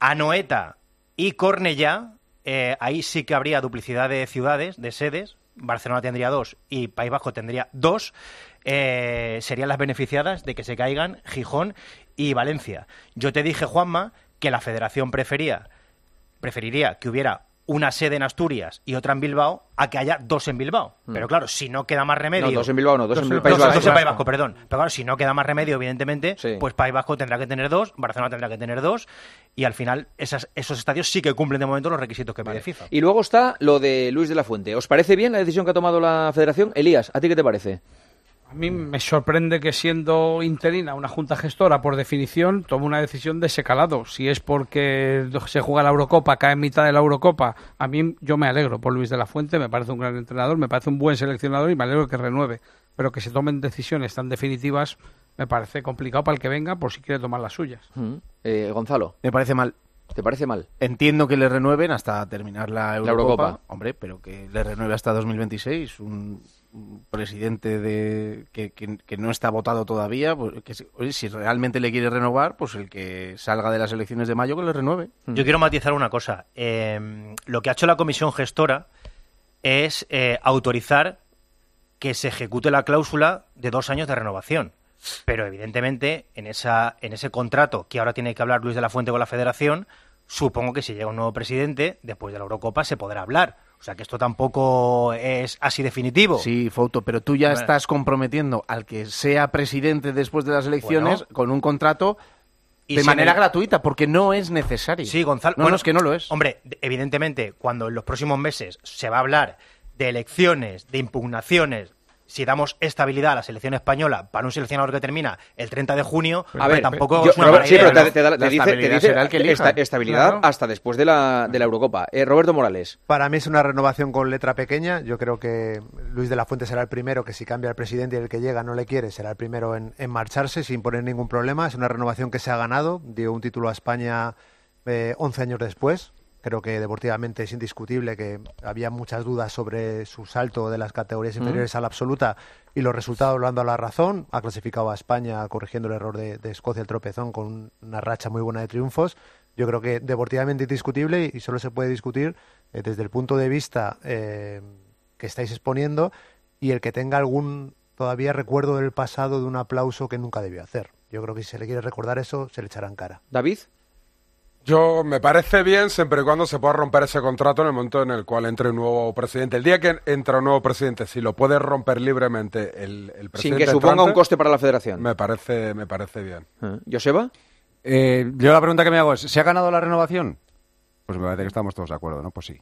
[0.00, 0.76] Anoeta
[1.16, 2.12] y Cornellá,
[2.44, 5.36] eh, ahí sí que habría duplicidad de ciudades, de sedes.
[5.54, 8.14] Barcelona tendría dos y País Vasco tendría dos.
[8.64, 11.74] Eh, serían las beneficiadas de que se caigan Gijón
[12.16, 12.86] y Valencia.
[13.14, 15.68] Yo te dije, Juanma, que la federación prefería,
[16.40, 20.48] preferiría que hubiera una sede en Asturias y otra en Bilbao a que haya dos
[20.48, 20.96] en Bilbao.
[21.06, 21.12] Mm.
[21.12, 22.46] Pero claro, si no queda más remedio...
[22.46, 23.74] No, dos en Bilbao no, dos en País Vasco.
[23.74, 24.54] dos en País Vasco, perdón.
[24.54, 26.56] Pero claro, si no queda más remedio, evidentemente, Sí.
[26.58, 29.06] pues País Vasco tendrá que tener dos, Barcelona tendrá que tener dos,
[29.54, 32.60] y al final esas, esos estadios sí que cumplen de momento los requisitos que pide
[32.60, 32.86] FIFA.
[32.90, 34.74] Y luego está lo de Luis de la Fuente.
[34.74, 36.72] ¿Os parece bien la decisión que ha tomado la federación?
[36.74, 37.82] Elías, ¿a ti qué te parece?
[38.52, 43.40] A mí me sorprende que siendo interina una junta gestora, por definición, tome una decisión
[43.40, 44.04] de ese calado.
[44.04, 48.14] Si es porque se juega la Eurocopa, cae en mitad de la Eurocopa, a mí
[48.20, 50.90] yo me alegro por Luis de la Fuente, me parece un gran entrenador, me parece
[50.90, 52.60] un buen seleccionador y me alegro que renueve.
[52.94, 54.98] Pero que se tomen decisiones tan definitivas
[55.36, 57.88] me parece complicado para el que venga por si quiere tomar las suyas.
[57.94, 58.14] Mm.
[58.44, 59.16] Eh, Gonzalo.
[59.22, 59.74] Me parece mal.
[60.14, 60.68] ¿Te parece mal?
[60.78, 63.60] Entiendo que le renueven hasta terminar la Eurocopa, Eurocopa.
[63.68, 66.00] hombre, pero que le renueve hasta 2026.
[66.00, 66.42] Un,
[66.74, 71.28] un presidente de que, que- que no está votado todavía, pues, que si, oye, si
[71.28, 74.72] realmente le quiere renovar, pues el que salga de las elecciones de mayo que le
[74.74, 75.08] renueve.
[75.28, 76.44] Yo quiero matizar una cosa.
[76.54, 78.88] Eh, lo que ha hecho la comisión gestora
[79.62, 81.20] es eh, autorizar
[81.98, 84.72] que se ejecute la cláusula de dos años de renovación.
[85.24, 88.88] Pero evidentemente, en, esa, en ese contrato que ahora tiene que hablar Luis de la
[88.90, 89.86] Fuente con la federación,
[90.26, 93.56] supongo que si llega un nuevo presidente, después de la Eurocopa se podrá hablar.
[93.80, 96.38] O sea que esto tampoco es así definitivo.
[96.38, 97.60] Sí, Fouto, pero tú ya Bueno.
[97.60, 101.34] estás comprometiendo al que sea presidente después de las elecciones Bueno.
[101.34, 102.16] con un contrato
[102.86, 105.04] Y de manera el- gratuita, porque no es necesario.
[105.06, 105.56] Sí, Gonzalo.
[105.58, 106.30] No, no, es que no lo es.
[106.30, 109.58] Hombre, de- evidentemente, cuando en los próximos meses se va a hablar
[109.98, 111.92] de elecciones, de impugnaciones,
[112.32, 116.02] si damos estabilidad a la selección española para un seleccionador que termina el 30 de
[116.02, 118.46] junio, A ver, tampoco yo- es una Robert, sí, pero te, da- te dice, te
[118.56, 119.52] estabilidad dice será el que elija.
[119.68, 120.40] esta- estabilidad Claro.
[120.42, 122.06] hasta después de la, de la Eurocopa.
[122.10, 122.98] Eh, Roberto Morales.
[123.06, 125.00] Para mí es una renovación con letra pequeña.
[125.00, 128.16] Yo creo que Luis de la Fuente será el primero que si cambia el presidente
[128.16, 131.04] y el que llega no le quiere, será el primero en, en marcharse sin poner
[131.04, 131.66] ningún problema.
[131.66, 133.02] Es una renovación que se ha ganado.
[133.04, 134.34] Dio un título a España
[134.86, 136.12] eh, 11 años después.
[136.42, 141.36] Creo que deportivamente es indiscutible que había muchas dudas sobre su salto de las categorías
[141.36, 141.42] Mm.
[141.42, 142.36] inferiores a la absoluta
[142.74, 144.26] y los resultados lo han dado la razón.
[144.32, 148.28] Ha clasificado a España corrigiendo el error de, de Escocia, el tropezón, con una racha
[148.28, 149.16] muy buena de triunfos.
[149.56, 152.34] Yo creo que deportivamente indiscutible y solo se puede discutir
[152.72, 154.60] eh, desde el punto de vista eh,
[155.18, 156.10] que estáis exponiendo
[156.58, 160.62] y el que tenga algún todavía recuerdo del pasado de un aplauso que nunca debió
[160.62, 160.90] hacer.
[161.10, 163.20] Yo creo que si se le quiere recordar eso, se le echará en cara.
[163.30, 163.58] David.
[164.64, 168.02] Yo me parece bien siempre y cuando se pueda romper ese contrato en el momento
[168.02, 169.56] en el cual entre un nuevo presidente.
[169.56, 173.40] El día que entra un nuevo presidente, si lo puede romper libremente el, el presidente
[173.40, 175.02] Sin que suponga entrante, un coste para la federación.
[175.02, 176.46] Me parece, me parece bien.
[176.62, 177.30] Eh, ¿Joseba?
[177.82, 180.38] Eh, yo la pregunta que me hago es, ¿se ha ganado la renovación?
[181.06, 182.30] Pues me parece que estamos todos de acuerdo, ¿no?
[182.30, 182.60] Pues sí.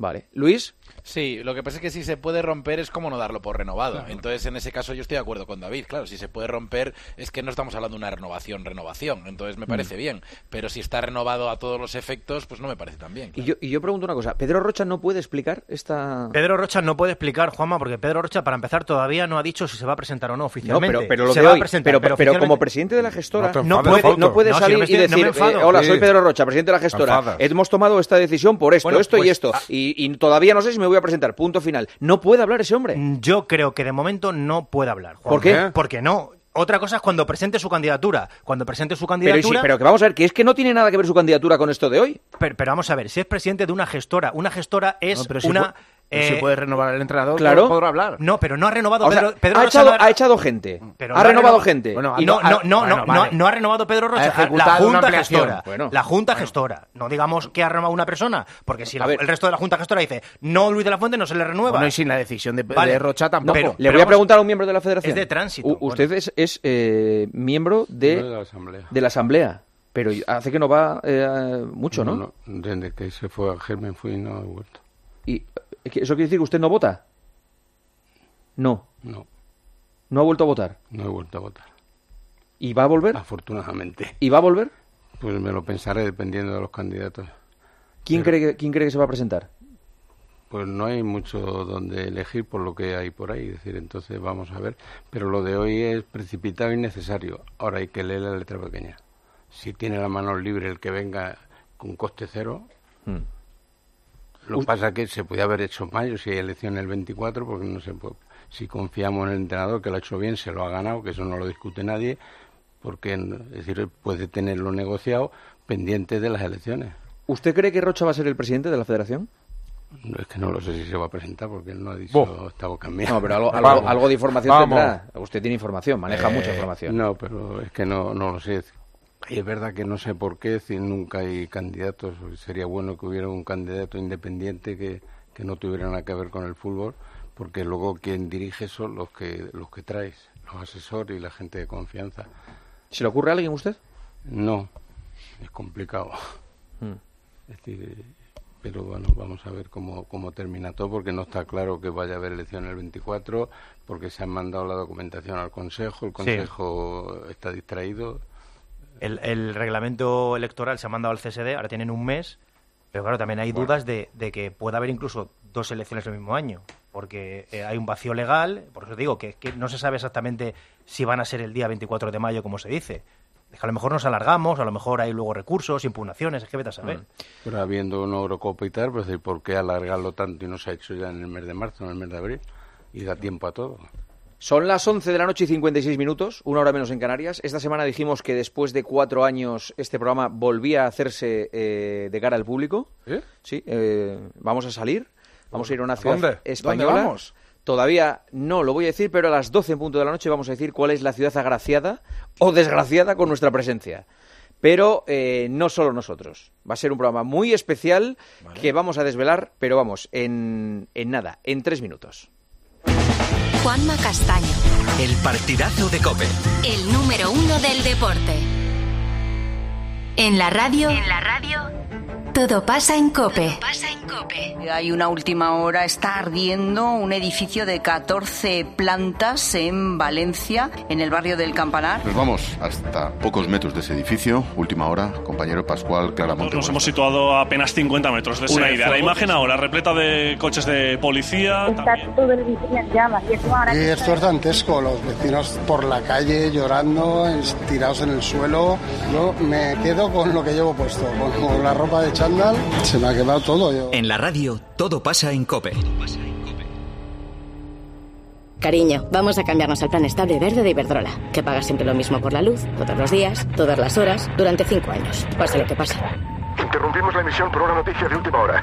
[0.00, 0.28] Vale.
[0.32, 0.74] ¿Luis?
[1.02, 3.58] Sí, lo que pasa es que si se puede romper es como no darlo por
[3.58, 4.02] renovado.
[4.08, 5.84] Entonces, en ese caso yo estoy de acuerdo con David.
[5.86, 9.24] Claro, si se puede romper es que no estamos hablando de una renovación, renovación.
[9.26, 10.22] Entonces me parece bien.
[10.48, 13.32] Pero si está renovado a todos los efectos, pues no me parece tan bien.
[13.34, 14.34] Y yo, y yo pregunto una cosa.
[14.38, 16.30] ¿Pedro Rocha no puede explicar esta...?
[16.32, 19.68] Pedro Rocha no puede explicar, Juanma, porque Pedro Rocha, para empezar, todavía no ha dicho
[19.68, 20.96] si se va a presentar o no No, oficialmente.
[20.96, 23.52] pero, pero lo se va hoy, a presentar, pero, pero, como presidente de la gestora
[23.54, 25.62] No no, puede, no puede No, si salir no me y estoy- no decir, eh,
[25.62, 25.88] hola, Sí.
[25.88, 27.18] soy Pedro Rocha, presidente de la gestora.
[27.18, 27.36] enfadas.
[27.38, 29.52] Hemos tomado esta decisión por esto, Bueno, esto y pues, esto.
[29.54, 29.60] ah.
[29.68, 31.34] Y, y todavía no sé si me voy a presentar.
[31.34, 31.88] Punto final.
[32.00, 32.96] No puede hablar ese hombre.
[32.96, 35.16] Mm, Yo creo que de momento no puede hablar.
[35.16, 35.30] Juanma.
[35.30, 35.70] ¿Por qué?
[35.72, 36.30] Porque no.
[36.52, 38.28] Otra cosa es cuando presente su candidatura.
[38.42, 39.60] Cuando presente su Pero, candidatura.
[39.60, 41.14] sí, pero que vamos a ver, que es que no tiene nada que ver su
[41.14, 42.20] candidatura con esto de hoy.
[42.40, 45.24] Pero, pero vamos a ver, si es presidente de una gestora, una gestora es No,
[45.26, 45.74] pero si una.
[46.10, 47.68] Pero si eh, puede renovar el entrenador, claro.
[47.68, 48.16] podrá hablar.
[48.18, 50.38] No, pero no ha renovado O sea, Pedro, Pedro ha, Rocha echado, no ha echado
[50.38, 50.82] gente.
[50.96, 51.94] pero ha no renovado renova- gente.
[51.94, 53.30] Bueno, Y no, ha- no, no, bueno, no, vale.
[53.32, 55.10] no, no ha renovado Pedro Rocha, Ha la Junta.
[55.12, 55.62] Gestora.
[55.64, 55.88] Bueno.
[55.92, 56.88] la Junta Gestora.
[56.94, 59.78] No digamos que ha renovado una persona, porque si la- el resto de la Junta
[59.78, 61.70] Gestora dice no, Luis de la Fuente no se le renueva.
[61.70, 62.92] Bueno, y sin la decisión de, Vale.
[62.92, 63.52] de Rocha No, tampoco.
[63.54, 65.10] pero- le voy a preguntar a un miembro de la federación.
[65.10, 66.18] es de tránsito, U- usted bueno.
[66.18, 68.86] es, es, eh, miembro de, No de la Asamblea.
[68.90, 69.62] de la Asamblea.
[69.92, 72.14] Pero hace que no va eh, mucho, ¿no?
[72.16, 74.80] No, Desde que se fue a Germen fui y no he vuelto.
[75.26, 75.44] Y eh,
[75.84, 77.06] ¿Eso quiere decir que usted no vota?
[78.56, 78.86] No.
[79.02, 79.26] No,
[80.10, 80.78] No ha vuelto a votar.
[80.90, 81.66] no he vuelto a votar.
[82.58, 83.16] ¿Y va a volver?
[83.16, 84.16] Afortunadamente.
[84.20, 84.70] ¿Y va a volver?
[85.20, 87.26] Pues me lo pensaré dependiendo de los candidatos.
[88.04, 89.50] ¿Quién, cree que, ¿Quién cree que se va a presentar?
[90.50, 94.20] Pues no hay mucho donde elegir por lo que hay por ahí, es decir, entonces
[94.20, 94.76] vamos a ver.
[95.08, 97.44] Pero lo de hoy es precipitado y necesario.
[97.56, 98.96] Ahora hay que leer la letra pequeña.
[99.48, 101.38] Si tiene la mano libre el que venga
[101.76, 102.64] con coste cero,
[103.06, 103.20] Hmm.
[104.48, 106.86] Lo que pasa es que se puede haber hecho en mayo si hay elección el
[106.86, 108.14] 24, porque no se puede.
[108.48, 111.10] Si confiamos en el entrenador que lo ha hecho bien, se lo ha ganado, que
[111.10, 112.18] eso no lo discute nadie,
[112.82, 115.30] porque es decir, puede tenerlo negociado
[115.66, 116.92] pendiente de las elecciones.
[117.26, 119.28] ¿Usted cree que Rocha va a ser el presidente de la federación?
[120.04, 121.96] No, es que no lo sé si se va a presentar porque él no ha
[121.96, 123.16] dicho estaba cambiando.
[123.16, 125.04] No, pero algo, algo, algo de información tendrá.
[125.14, 126.96] Usted tiene información, maneja Eh, mucha información.
[126.96, 128.62] No, pero es que no, no lo sé.
[129.28, 132.16] Y es verdad que no sé por qué, si nunca hay candidatos.
[132.40, 135.02] Sería bueno que hubiera un candidato independiente que,
[135.34, 136.94] que no tuviera nada que ver con el fútbol,
[137.34, 141.58] porque luego quien dirige son los que, los que traes, los asesores y la gente
[141.58, 142.26] de confianza.
[142.90, 143.76] ¿Se le ocurre a alguien usted?
[144.24, 144.68] No,
[145.42, 146.10] es complicado.
[146.80, 146.94] Hmm.
[147.48, 148.04] Es decir,
[148.62, 152.14] pero bueno, vamos a ver cómo, cómo termina todo, porque no está claro que vaya
[152.14, 153.48] a haber elección el 24,
[153.86, 158.20] porque se han mandado la documentación al Consejo, el Consejo está distraído.
[159.00, 162.38] El, el reglamento electoral se ha mandado al CSD, ahora tienen un mes,
[162.92, 166.34] pero claro, también hay dudas de, de que pueda haber incluso dos elecciones el mismo
[166.34, 169.96] año, porque eh, hay un vacío legal, por eso digo que, que no se sabe
[169.96, 173.02] exactamente si van a ser el día 24 de mayo, como se dice.
[173.52, 176.48] Es que a lo mejor nos alargamos, a lo mejor hay luego recursos, impugnaciones, es
[176.48, 177.00] que vete a saber.
[177.42, 180.72] Pero habiendo una Eurocopa y tal, pues ¿por qué alargarlo tanto y no se ha
[180.74, 182.40] hecho ya en el mes de marzo, en el mes de abril?
[182.92, 183.78] Y da tiempo a todo.
[184.42, 187.40] Son las 11 de la noche y 56 minutos, una hora menos en Canarias.
[187.44, 192.20] Esta semana dijimos que después de cuatro años este programa volvía a hacerse eh, de
[192.22, 192.88] cara al público.
[193.04, 193.20] ¿Eh?
[193.42, 195.08] Sí, eh, vamos a salir,
[195.50, 196.38] vamos a ir a una ciudad ¿Dónde?
[196.44, 196.86] española.
[196.86, 197.34] ¿Dónde vamos?
[197.64, 200.30] Todavía no lo voy a decir, pero a las 12 en punto de la noche
[200.30, 202.02] vamos a decir cuál es la ciudad agraciada
[202.38, 204.06] o desgraciada con nuestra presencia.
[204.62, 206.50] Pero eh, no solo nosotros.
[206.68, 208.16] Va a ser un programa muy especial
[208.58, 212.30] que vamos a desvelar, pero vamos, en, en nada, en tres minutos.
[213.62, 214.46] Juanma Castaño,
[214.98, 216.26] El partidazo de Cope.
[216.64, 218.38] el número uno del deporte.
[220.16, 220.88] En la radio.
[220.90, 221.70] En la radio.
[222.34, 223.58] Todo pasa en Cope.
[224.70, 231.10] Hay una última hora, está ardiendo un edificio de 14 plantas en Valencia, en el
[231.10, 232.04] barrio del Campanar.
[232.04, 234.44] Nos vamos hasta pocos metros de ese edificio.
[234.56, 236.56] Última hora, compañero Pascual Claramonte.
[236.56, 238.90] Nos hemos situado a apenas 50 metros de esa Una idea.
[238.90, 241.66] La imagen ahora repleta de coches de policía.
[241.68, 243.24] Está todo el edificio en llamas.
[243.28, 247.26] Y esto ahora Y esto es dantesco, los vecinos por la calle llorando,
[247.68, 248.78] tirados en el suelo.
[249.12, 252.56] Yo me quedo con lo que llevo puesto, con, con la ropa de chándal.
[252.82, 253.72] Se me ha quemado todo.
[253.72, 253.88] Yo.
[253.92, 255.72] En la radio, todo pasa en Cope.
[258.60, 262.20] Cariño, vamos a cambiarnos al plan estable verde de Iberdrola, que paga siempre lo mismo
[262.20, 265.74] por la luz, todos los días, todas las horas, durante cinco años, pase lo que
[265.74, 265.98] pase.
[266.62, 268.62] Interrumpimos la emisión por una noticia de última hora.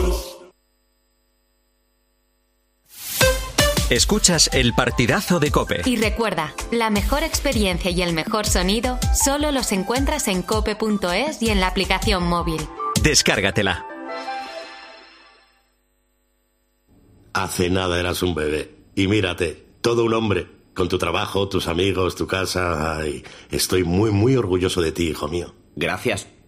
[3.91, 5.81] Escuchas el partidazo de Cope.
[5.83, 11.49] Y recuerda, la mejor experiencia y el mejor sonido solo los encuentras en cope.es y
[11.49, 12.61] en la aplicación móvil.
[13.03, 13.85] Descárgatela.
[17.33, 18.73] Hace nada eras un bebé.
[18.95, 20.47] Y mírate, todo un hombre.
[20.73, 22.95] Con tu trabajo, tus amigos, tu casa.
[22.95, 25.53] Ay, estoy muy, muy orgulloso de ti, hijo mío.
[25.75, 26.29] Gracias.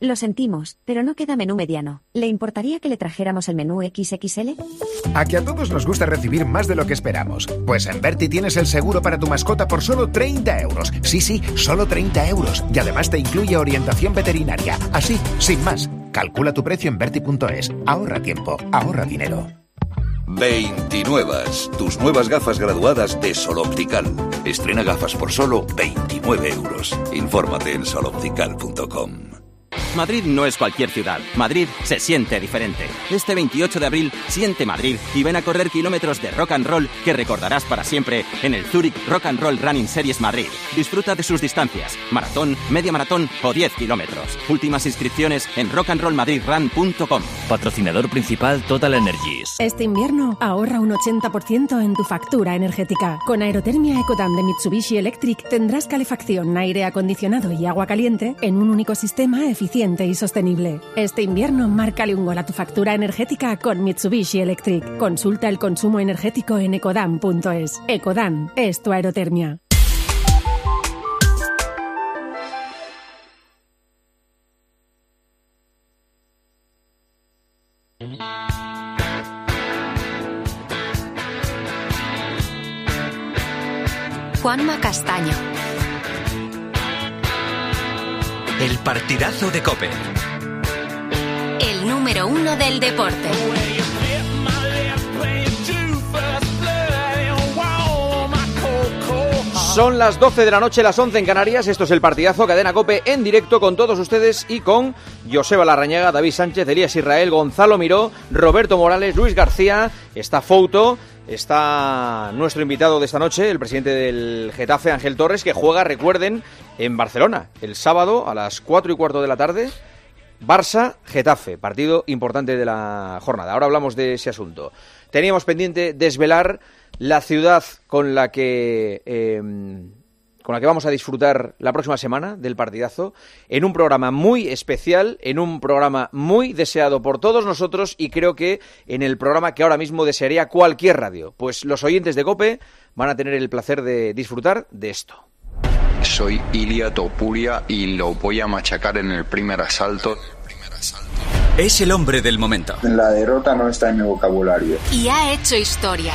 [0.00, 2.02] Lo sentimos, pero no queda menú mediano.
[2.12, 4.50] ¿Le importaría que le trajéramos el menú XXL?
[5.12, 7.48] A que a todos nos gusta recibir más de lo que esperamos.
[7.66, 10.92] Pues en Berti tienes el seguro para tu mascota por solo 30 euros.
[11.02, 12.64] Sí, sí, solo 30 euros.
[12.72, 14.78] Y además te incluye orientación veterinaria.
[14.92, 15.90] Así, sin más.
[16.12, 17.72] Calcula tu precio en Berti.es.
[17.84, 19.48] Ahorra tiempo, ahorra dinero.
[20.28, 21.34] 29.
[21.76, 24.14] Tus nuevas gafas graduadas de Sol Optical.
[24.44, 26.96] Estrena gafas por solo 29 euros.
[27.12, 29.47] Infórmate en soloptical.com.
[29.96, 31.20] Madrid no es cualquier ciudad.
[31.36, 32.86] Madrid se siente diferente.
[33.10, 36.88] Este 28 de abril, siente Madrid y ven a correr kilómetros de rock and roll
[37.04, 40.46] que recordarás para siempre en el Zurich Rock and Roll Running Series Madrid.
[40.74, 44.38] Disfruta de sus distancias, maratón, media maratón o 10 kilómetros.
[44.48, 47.22] Últimas inscripciones en rockandrollmadridrun.com.
[47.48, 49.56] Patrocinador principal Total Energies.
[49.58, 53.18] Este invierno ahorra un 80% en tu factura energética.
[53.26, 58.70] Con Aerotermia Ecodam de Mitsubishi Electric tendrás calefacción, aire acondicionado y agua caliente en un
[58.70, 60.80] único sistema eficiente y sostenible.
[60.96, 64.96] Este invierno márcale un gol a tu factura energética con Mitsubishi Electric.
[64.98, 67.82] Consulta el consumo energético en ecodam.es.
[67.88, 69.58] Ecodam es tu aerotermia.
[84.42, 85.47] Juanma Castaño.
[88.60, 89.88] El partidazo de Cope.
[91.60, 93.30] El número uno del deporte.
[99.74, 101.68] Son las 12 de la noche, las 11 en Canarias.
[101.68, 104.96] Esto es el partidazo Cadena Cope en directo con todos ustedes y con
[105.30, 112.32] Joseba Larrañaga, David Sánchez, Elías Israel, Gonzalo Miró, Roberto Morales, Luis García, está Fouto, está
[112.34, 116.42] nuestro invitado de esta noche, el presidente del Getafe, Ángel Torres, que juega, recuerden,
[116.78, 119.70] en Barcelona el sábado a las 4 y cuarto de la tarde.
[120.40, 123.52] Barça-Getafe, partido importante de la jornada.
[123.52, 124.72] Ahora hablamos de ese asunto.
[125.10, 126.60] Teníamos pendiente desvelar
[126.98, 129.42] la ciudad con la que eh,
[130.48, 133.12] con la que vamos a disfrutar la próxima semana del partidazo
[133.50, 138.34] en un programa muy especial, en un programa muy deseado por todos nosotros y creo
[138.34, 142.60] que en el programa que ahora mismo desearía cualquier radio, pues los oyentes de Cope
[142.94, 145.22] van a tener el placer de disfrutar de esto.
[146.00, 150.16] Soy Ilia Topuria y lo voy a machacar en el primer asalto.
[151.58, 152.74] Es el hombre del momento.
[152.84, 154.78] La derrota no está en mi vocabulario.
[154.90, 156.14] Y ha hecho historia.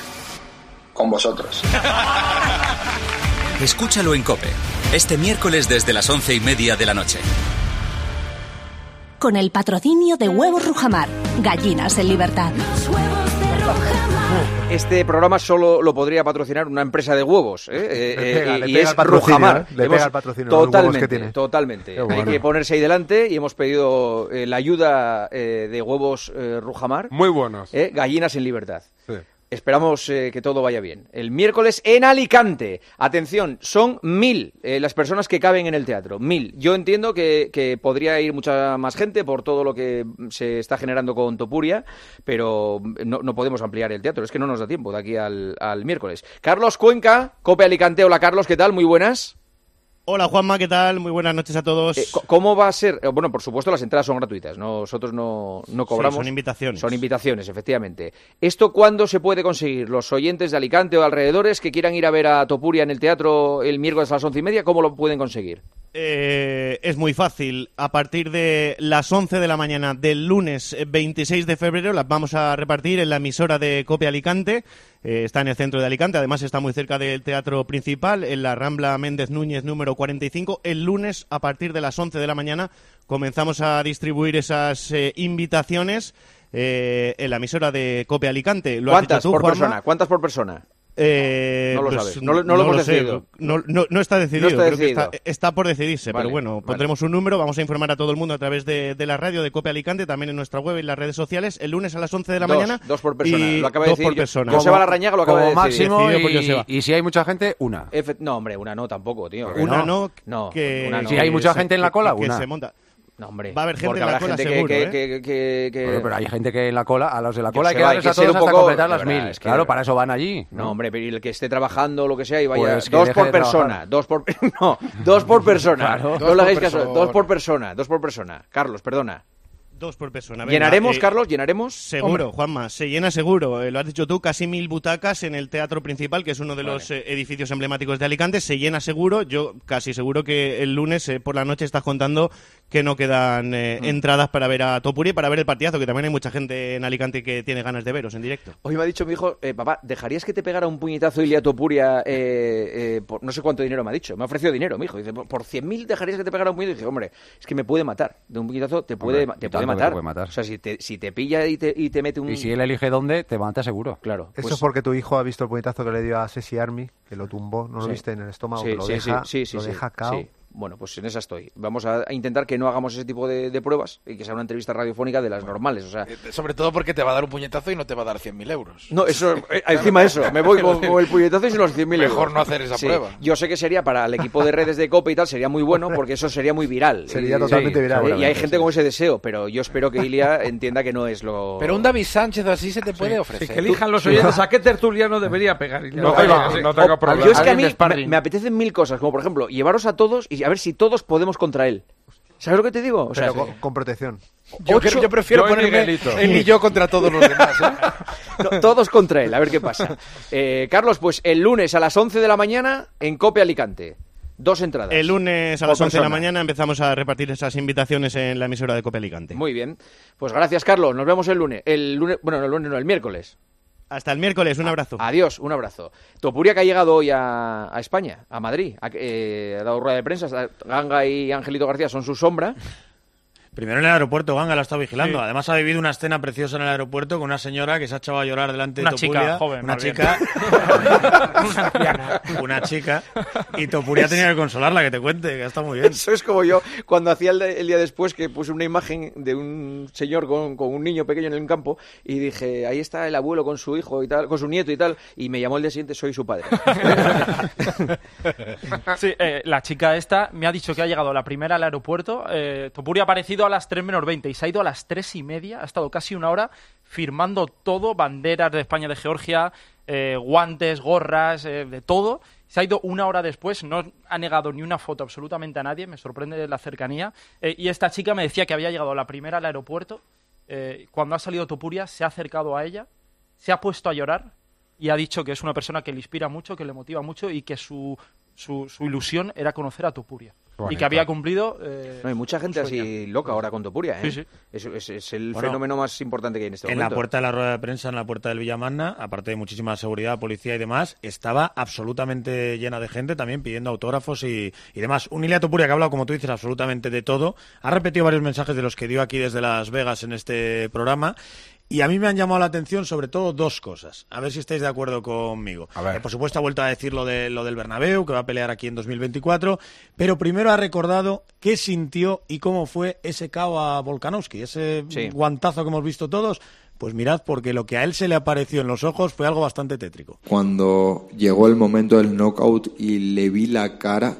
[1.01, 1.63] Con vosotros.
[3.59, 4.49] Escúchalo en Cope,
[4.93, 7.17] este miércoles desde las once y media de la noche.
[9.17, 11.09] Con el patrocinio de Huevos Rujamar,
[11.41, 12.51] gallinas en libertad.
[14.69, 17.71] Este programa solo lo podría patrocinar una empresa de huevos, ¿eh?
[17.91, 19.65] Eh, Le pega, eh, le y pega es Rujamar.
[19.75, 21.31] Le Hemos- pega al patrocinio, los huevos totalmente, que tiene.
[21.31, 21.93] totalmente.
[21.95, 22.31] Qué Hay bueno.
[22.31, 27.07] que ponerse ahí delante y hemos pedido eh, la ayuda eh, de huevos eh, Rujamar.
[27.09, 27.73] Muy buenos.
[27.73, 28.83] Eh, gallinas en libertad.
[29.07, 29.13] Sí.
[29.51, 31.09] Esperamos eh, que todo vaya bien.
[31.11, 32.79] El miércoles en Alicante.
[32.97, 36.19] Atención, son mil eh, las personas que caben en el teatro.
[36.19, 36.53] Mil.
[36.57, 40.77] Yo entiendo que, que podría ir mucha más gente por todo lo que se está
[40.77, 41.83] generando con Topuria,
[42.23, 44.23] pero no, no podemos ampliar el teatro.
[44.23, 46.23] Es que no nos da tiempo de aquí al, al miércoles.
[46.39, 48.05] Carlos Cuenca, Cope Alicante.
[48.05, 48.71] Hola Carlos, ¿qué tal?
[48.71, 49.40] Muy buenas.
[50.03, 50.99] Hola Juanma, ¿qué tal?
[50.99, 51.95] Muy buenas noches a todos.
[51.97, 52.99] Eh, ¿Cómo va a ser?
[53.03, 54.57] Eh, Bueno, por supuesto, las entradas son gratuitas.
[54.57, 56.15] Nosotros no, no cobramos.
[56.15, 56.81] son invitaciones.
[56.81, 58.11] Son invitaciones, efectivamente.
[58.41, 59.89] ¿Esto cuándo se puede conseguir?
[59.89, 62.99] Los oyentes de Alicante o alrededores que quieran ir a ver a Topuria en el
[62.99, 65.61] teatro el miércoles a las once y media, ¿cómo lo pueden conseguir?
[65.93, 67.69] Eh, es muy fácil.
[67.77, 72.07] A partir de las 11 de la mañana del lunes eh, 26 de febrero las
[72.07, 74.63] vamos a repartir en la emisora de Copia Alicante.
[75.03, 78.43] Eh, está en el centro de Alicante, además está muy cerca del teatro principal, en
[78.43, 80.61] la Rambla Méndez Núñez número 45.
[80.63, 82.69] El lunes, a partir de las 11 de la mañana,
[83.07, 86.13] comenzamos a distribuir esas eh, invitaciones
[86.53, 88.79] eh, en la emisora de Copia Alicante.
[88.79, 89.59] ¿Lo has ¿Cuántas dicho tú, por Juanma?
[89.59, 89.81] persona?
[89.81, 90.65] ¿Cuántas por persona?
[90.97, 92.91] Eh, No lo pues, sabes, no lo- no lo hemos sé.
[92.91, 93.25] decidido.
[93.39, 96.31] No, no- no está decidido, No está creo que está, está por decidirse, Vale, pero
[96.31, 96.65] bueno, vale.
[96.67, 99.15] pondremos un número, vamos a informar a todo el mundo a través de, de la
[99.17, 101.95] radio de Copia Alicante, también en nuestra web y en las redes sociales, el lunes
[101.95, 102.81] a las 11 de la Dos, mañana.
[102.87, 104.51] dos por persona, y lo acaba de dos decir por persona.
[104.51, 105.55] Joseba Larrañaga lo acaba de decir.
[105.55, 106.31] máximo, por
[106.67, 107.85] y, si hay mucha gente, una.
[108.19, 109.49] No, hombre, una no tampoco, tío.
[109.55, 111.09] Una no, No, que, una no.
[111.09, 112.37] Si hay mucha que gente en la que- cola, que una.
[112.37, 112.73] se monta.
[113.21, 113.53] No, hombre.
[113.53, 114.89] Va a haber gente en la cola seguro, que, ¿eh?
[114.89, 117.69] que- que- que- pero hay gente que en la cola, a los de la cola
[117.69, 119.29] hay que darles que a todos un hasta poco- completar las verdad, mil.
[119.29, 120.47] es que- claro, para eso van allí.
[120.49, 122.63] No, hombre, pero el que esté trabajando o lo que sea y vaya.
[122.63, 123.85] Pues dos por persona.
[123.85, 124.23] Dos por,
[124.59, 125.85] no, dos por persona.
[125.85, 126.17] Claro.
[126.17, 126.77] no Dos le por hagáis caso.
[126.79, 126.99] persona.
[126.99, 127.75] Dos por persona.
[127.75, 128.45] Dos por persona.
[128.49, 129.23] Carlos, perdona.
[129.73, 130.45] Dos por persona.
[130.45, 131.27] venga, ¿Llenaremos, eh, Carlos?
[131.27, 131.73] ¿Llenaremos?
[131.73, 132.35] Seguro, Hombre.
[132.35, 133.63] Juanma, se llena seguro.
[133.63, 136.55] Eh, lo has dicho tú, casi mil butacas en el teatro principal, que es uno
[136.55, 138.41] de los eh, edificios emblemáticos de Alicante.
[138.41, 139.23] Se llena seguro.
[139.23, 142.29] Yo casi seguro que el lunes eh, por la noche estás contando
[142.71, 143.85] que no quedan eh, Mm.
[143.85, 146.75] entradas para ver a Topuri y para ver el partidazo, que también hay mucha gente
[146.75, 148.53] en Alicante que tiene ganas de veros en directo.
[148.63, 151.41] Hoy me ha dicho mi hijo, eh, papá, ¿dejarías que te pegara un puñetazo Ilia
[151.41, 151.99] Topuria?
[152.05, 154.15] Eh, eh, por no sé cuánto dinero me ha dicho.
[154.15, 154.97] Me ha ofrecido dinero, mi hijo.
[154.97, 156.71] Dice, por por 100.000 dejarías que te pegara un puñetazo.
[156.71, 158.15] Y dije, hombre, es que me puede matar.
[158.29, 159.91] De un puñetazo te puede, Hombre, te puede matar.
[159.91, 160.29] puede matar.
[160.29, 162.29] O sea, si te, si te pilla y te, y te mete un...
[162.29, 163.99] Y si él elige dónde, te mata seguro.
[164.01, 164.29] Claro.
[164.33, 166.57] Eso pues- es porque tu hijo ha visto el puñetazo que le dio a Sesi
[166.57, 167.91] Army, que lo tumbó, ¿no lo Sí.
[167.91, 168.63] viste en el estómago?
[168.63, 169.93] Sí, que lo sí, deja, sí, sí, sí, lo sí, deja sí.
[169.97, 170.23] cao.
[170.53, 171.51] Bueno, pues en esa estoy.
[171.55, 174.41] Vamos a, intentar que no hagamos ese tipo de, de pruebas y que sea una
[174.41, 175.85] entrevista radiofónica de las normales.
[175.85, 178.01] O sea, Sobre todo porque te va a dar un puñetazo y no te va
[178.01, 178.87] a dar 100.000 euros.
[178.91, 181.75] no, eso, eh, encima de eso, me voy con, con el puñetazo y sin los
[181.75, 182.09] 100.000 euros.
[182.09, 182.85] Mejor no hacer esa Sí.
[182.87, 183.09] prueba.
[183.21, 185.63] Yo sé que sería para el equipo de redes de COPE y tal, sería muy
[185.63, 187.07] bueno porque eso sería muy viral.
[187.07, 188.19] Sería Y- totalmente sí, viral.
[188.19, 191.23] Y hay gente con ese deseo, pero yo espero que Ilia entienda que no es
[191.23, 191.57] lo...
[191.59, 193.47] Pero un David Sánchez así se te puede ofrecer.
[193.47, 195.83] que elijan los oyentes a qué tertuliano debería pegar.
[195.93, 196.51] No tengo-
[196.87, 197.25] no problema.
[197.25, 199.95] Yo es que a mí me, me apetecen mil cosas, como por ejemplo, llevaros a
[199.95, 201.83] todos y a ver si todos podemos contra él.
[202.37, 203.05] ¿Sabes lo que te digo?
[203.05, 204.19] O sea, Pero con, con protección.
[204.61, 207.55] Yo, Ocho- creo- yo prefiero Yo y ponerme él y yo contra todos los demás.
[207.61, 208.43] ¿eh?
[208.43, 209.95] to- todos contra él, a ver qué pasa.
[210.31, 213.95] Eh, Carlos, pues el lunes a las 11 de la mañana en Cope Alicante.
[214.37, 214.91] Dos entradas.
[214.91, 218.45] El lunes a las 11 de la mañana empezamos a repartir esas invitaciones en la
[218.45, 219.35] emisora de Cope Alicante.
[219.35, 219.77] Muy bien.
[220.17, 220.95] Pues gracias, Carlos.
[220.95, 221.61] Nos vemos el lunes.
[221.63, 223.37] El lunes, bueno, no, el lunes no, el miércoles.
[223.91, 224.95] Hasta el miércoles, un abrazo.
[225.01, 225.91] Adiós, un abrazo.
[226.21, 228.77] Topuria que ha llegado hoy a, a España, a Madrid.
[228.79, 230.49] Ha, eh, ha dado rueda de prensa.
[230.63, 232.55] Ganga y Angelito García son su sombra.
[233.53, 235.17] Primero en el aeropuerto, Ganga la está vigilando.
[235.17, 235.23] Sí.
[235.25, 237.97] Además ha vivido una escena preciosa en el aeropuerto con una señora que se ha
[237.97, 239.37] echado a llorar delante Una de chica, Topuria.
[239.37, 240.17] joven, una chica.
[242.41, 243.03] una chica.
[243.57, 245.91] Y Topuria tenía que consolarla, que te cuente, que está muy bien.
[245.91, 249.11] Eso es como yo cuando hacía el, de- el día después que puse una imagen
[249.17, 253.05] de un señor con, con un niño pequeño en un campo y dije, ahí está
[253.05, 255.57] el abuelo con su hijo y tal, con su nieto y tal, y me llamó
[255.57, 256.45] el día siguiente, soy su padre.
[258.95, 262.23] Sí, eh, la chica esta me ha dicho que ha llegado la primera al aeropuerto.
[262.29, 264.87] Eh, Topuri ha aparecido a las 3 menos 20 y se ha ido a las
[264.87, 265.61] 3 y media.
[265.61, 266.51] Ha estado casi una hora
[266.83, 269.51] firmando todo: banderas de España, de Georgia,
[269.87, 272.21] eh, guantes, gorras, eh, de todo.
[272.47, 275.87] Se ha ido una hora después, no ha negado ni una foto absolutamente a nadie.
[275.87, 277.13] Me sorprende la cercanía.
[277.41, 280.01] Eh, y esta chica me decía que había llegado la primera al aeropuerto.
[280.91, 282.85] Cuando ha salido Topuria, se ha acercado a ella,
[283.37, 284.33] se ha puesto a llorar
[284.77, 287.29] y ha dicho que es una persona que le inspira mucho, que le motiva mucho
[287.29, 287.97] y que su,
[288.35, 290.33] su, su ilusión era conocer a Topuria.
[290.69, 291.57] Y que había cumplido.
[291.61, 292.83] eh, No, hay mucha gente sueño.
[292.83, 294.11] así loca ahora con Topuria, ¿eh?
[294.11, 294.25] Sí, sí.
[294.51, 296.95] Es, es- es el Bueno, fenómeno más importante que hay en este En la momento.
[296.95, 300.19] puerta de la rueda de prensa, en la puerta del Villamagna, aparte de muchísima seguridad,
[300.19, 305.07] policía y demás, estaba absolutamente llena de gente también pidiendo autógrafos y, y demás.
[305.11, 307.35] Un Ilia Topuria que ha hablado, como tú dices, absolutamente de todo.
[307.61, 311.15] Ha repetido varios mensajes de los que dio aquí desde Las Vegas en este programa.
[311.71, 314.05] Y a mí me han llamado la atención sobre todo dos cosas.
[314.09, 315.69] A ver si estáis de acuerdo conmigo.
[315.95, 318.25] Eh, por supuesto ha vuelto a decir lo, de, lo del Bernabéu, que va a
[318.25, 319.57] pelear aquí en 2024.
[319.95, 325.63] Pero primero ha recordado qué sintió y cómo fue ese cao a Volkanovski, ese guantazo
[325.63, 326.41] que hemos visto todos.
[326.77, 329.39] Pues mirad, porque lo que a él se le apareció en los ojos fue algo
[329.39, 330.19] bastante tétrico.
[330.27, 334.17] Cuando llegó el momento del knockout y le vi la cara,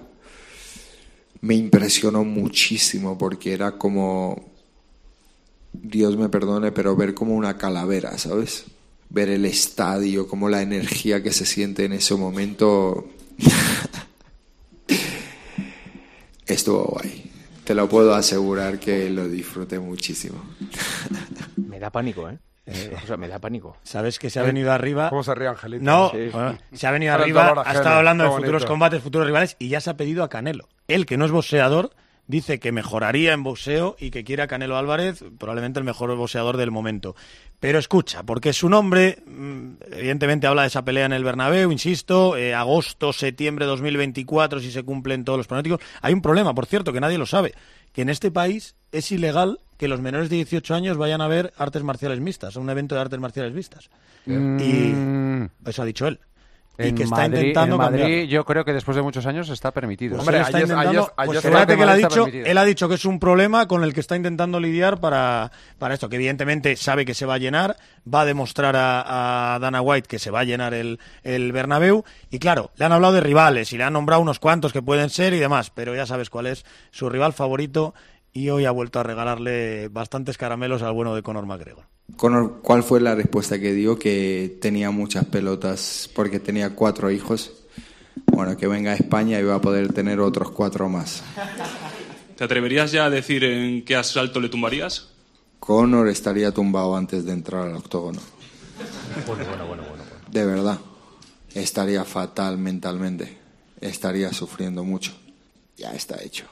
[1.41, 4.50] me impresionó muchísimo porque era como,
[5.73, 8.65] Dios me perdone, pero ver como una calavera, ¿sabes?
[9.09, 13.07] Ver el estadio, como la energía que se siente en ese momento.
[16.45, 17.31] Estuvo guay.
[17.63, 20.43] Te lo puedo asegurar que lo disfruté muchísimo.
[21.55, 22.37] Me da pánico, ¿eh?
[23.03, 23.75] O sea, me da pánico.
[23.83, 25.09] ¿Sabes que se ha venido arriba?
[25.09, 25.83] ¿Cómo se ríe Angelito?
[25.83, 26.29] No, Sí.
[26.31, 29.81] bueno, se ha venido arriba, ha estado hablando de futuros combates, futuros rivales y ya
[29.81, 30.69] se ha pedido a Canelo.
[30.87, 31.89] Él, que no es boxeador,
[32.31, 36.57] dice que mejoraría en boxeo y que quiere a Canelo Álvarez, probablemente el mejor boxeador
[36.57, 37.15] del momento.
[37.59, 42.35] Pero escucha, porque su nombre, mm, evidentemente habla de esa pelea en el Bernabéu, insisto,
[42.35, 45.79] eh, agosto, septiembre 2024, si se cumplen todos los pronósticos.
[46.01, 47.53] Hay un problema, por cierto, que nadie lo sabe,
[47.93, 51.53] que en este país es ilegal que los menores de 18 años vayan a ver
[51.57, 53.89] artes marciales mixtas, a un evento de artes marciales mixtas.
[54.25, 54.59] Mm.
[54.59, 56.19] Y eso ha dicho él.
[56.77, 58.27] Y En que está Madrid, intentando en Madrid, cambiar.
[58.27, 60.15] yo creo que después de muchos años está permitido.
[60.17, 62.95] Pues él está intentando- pues creo fíjate que él ha, dicho, él ha dicho que
[62.95, 67.05] es un problema con el que está intentando lidiar para, para esto, que evidentemente sabe
[67.05, 67.75] que se va a llenar,
[68.11, 72.03] va a demostrar a, a Dana White que se va a llenar el, el Bernabéu,
[72.29, 75.09] y claro, le han hablado de rivales y le han nombrado unos cuantos que pueden
[75.09, 77.93] ser y demás, pero ya sabes cuál es su rival favorito,
[78.33, 81.83] y hoy ha vuelto a regalarle bastantes caramelos al bueno de Conor McGregor.
[82.15, 83.97] Conor, ¿cuál fue la respuesta que dio?
[83.97, 87.51] Que tenía muchas pelotas porque tenía cuatro hijos.
[88.25, 91.23] Bueno, que venga a España y va a poder tener otros cuatro más.
[92.37, 95.09] ¿Te atreverías ya a decir en qué asalto le tumbarías?
[95.59, 98.19] Conor estaría tumbado antes de entrar al octógono.
[99.27, 100.03] Bueno, bueno, bueno, bueno.
[100.31, 100.79] De verdad.
[101.53, 103.37] Estaría fatal mentalmente.
[103.81, 105.11] Estaría sufriendo mucho.
[105.75, 106.45] Ya está hecho.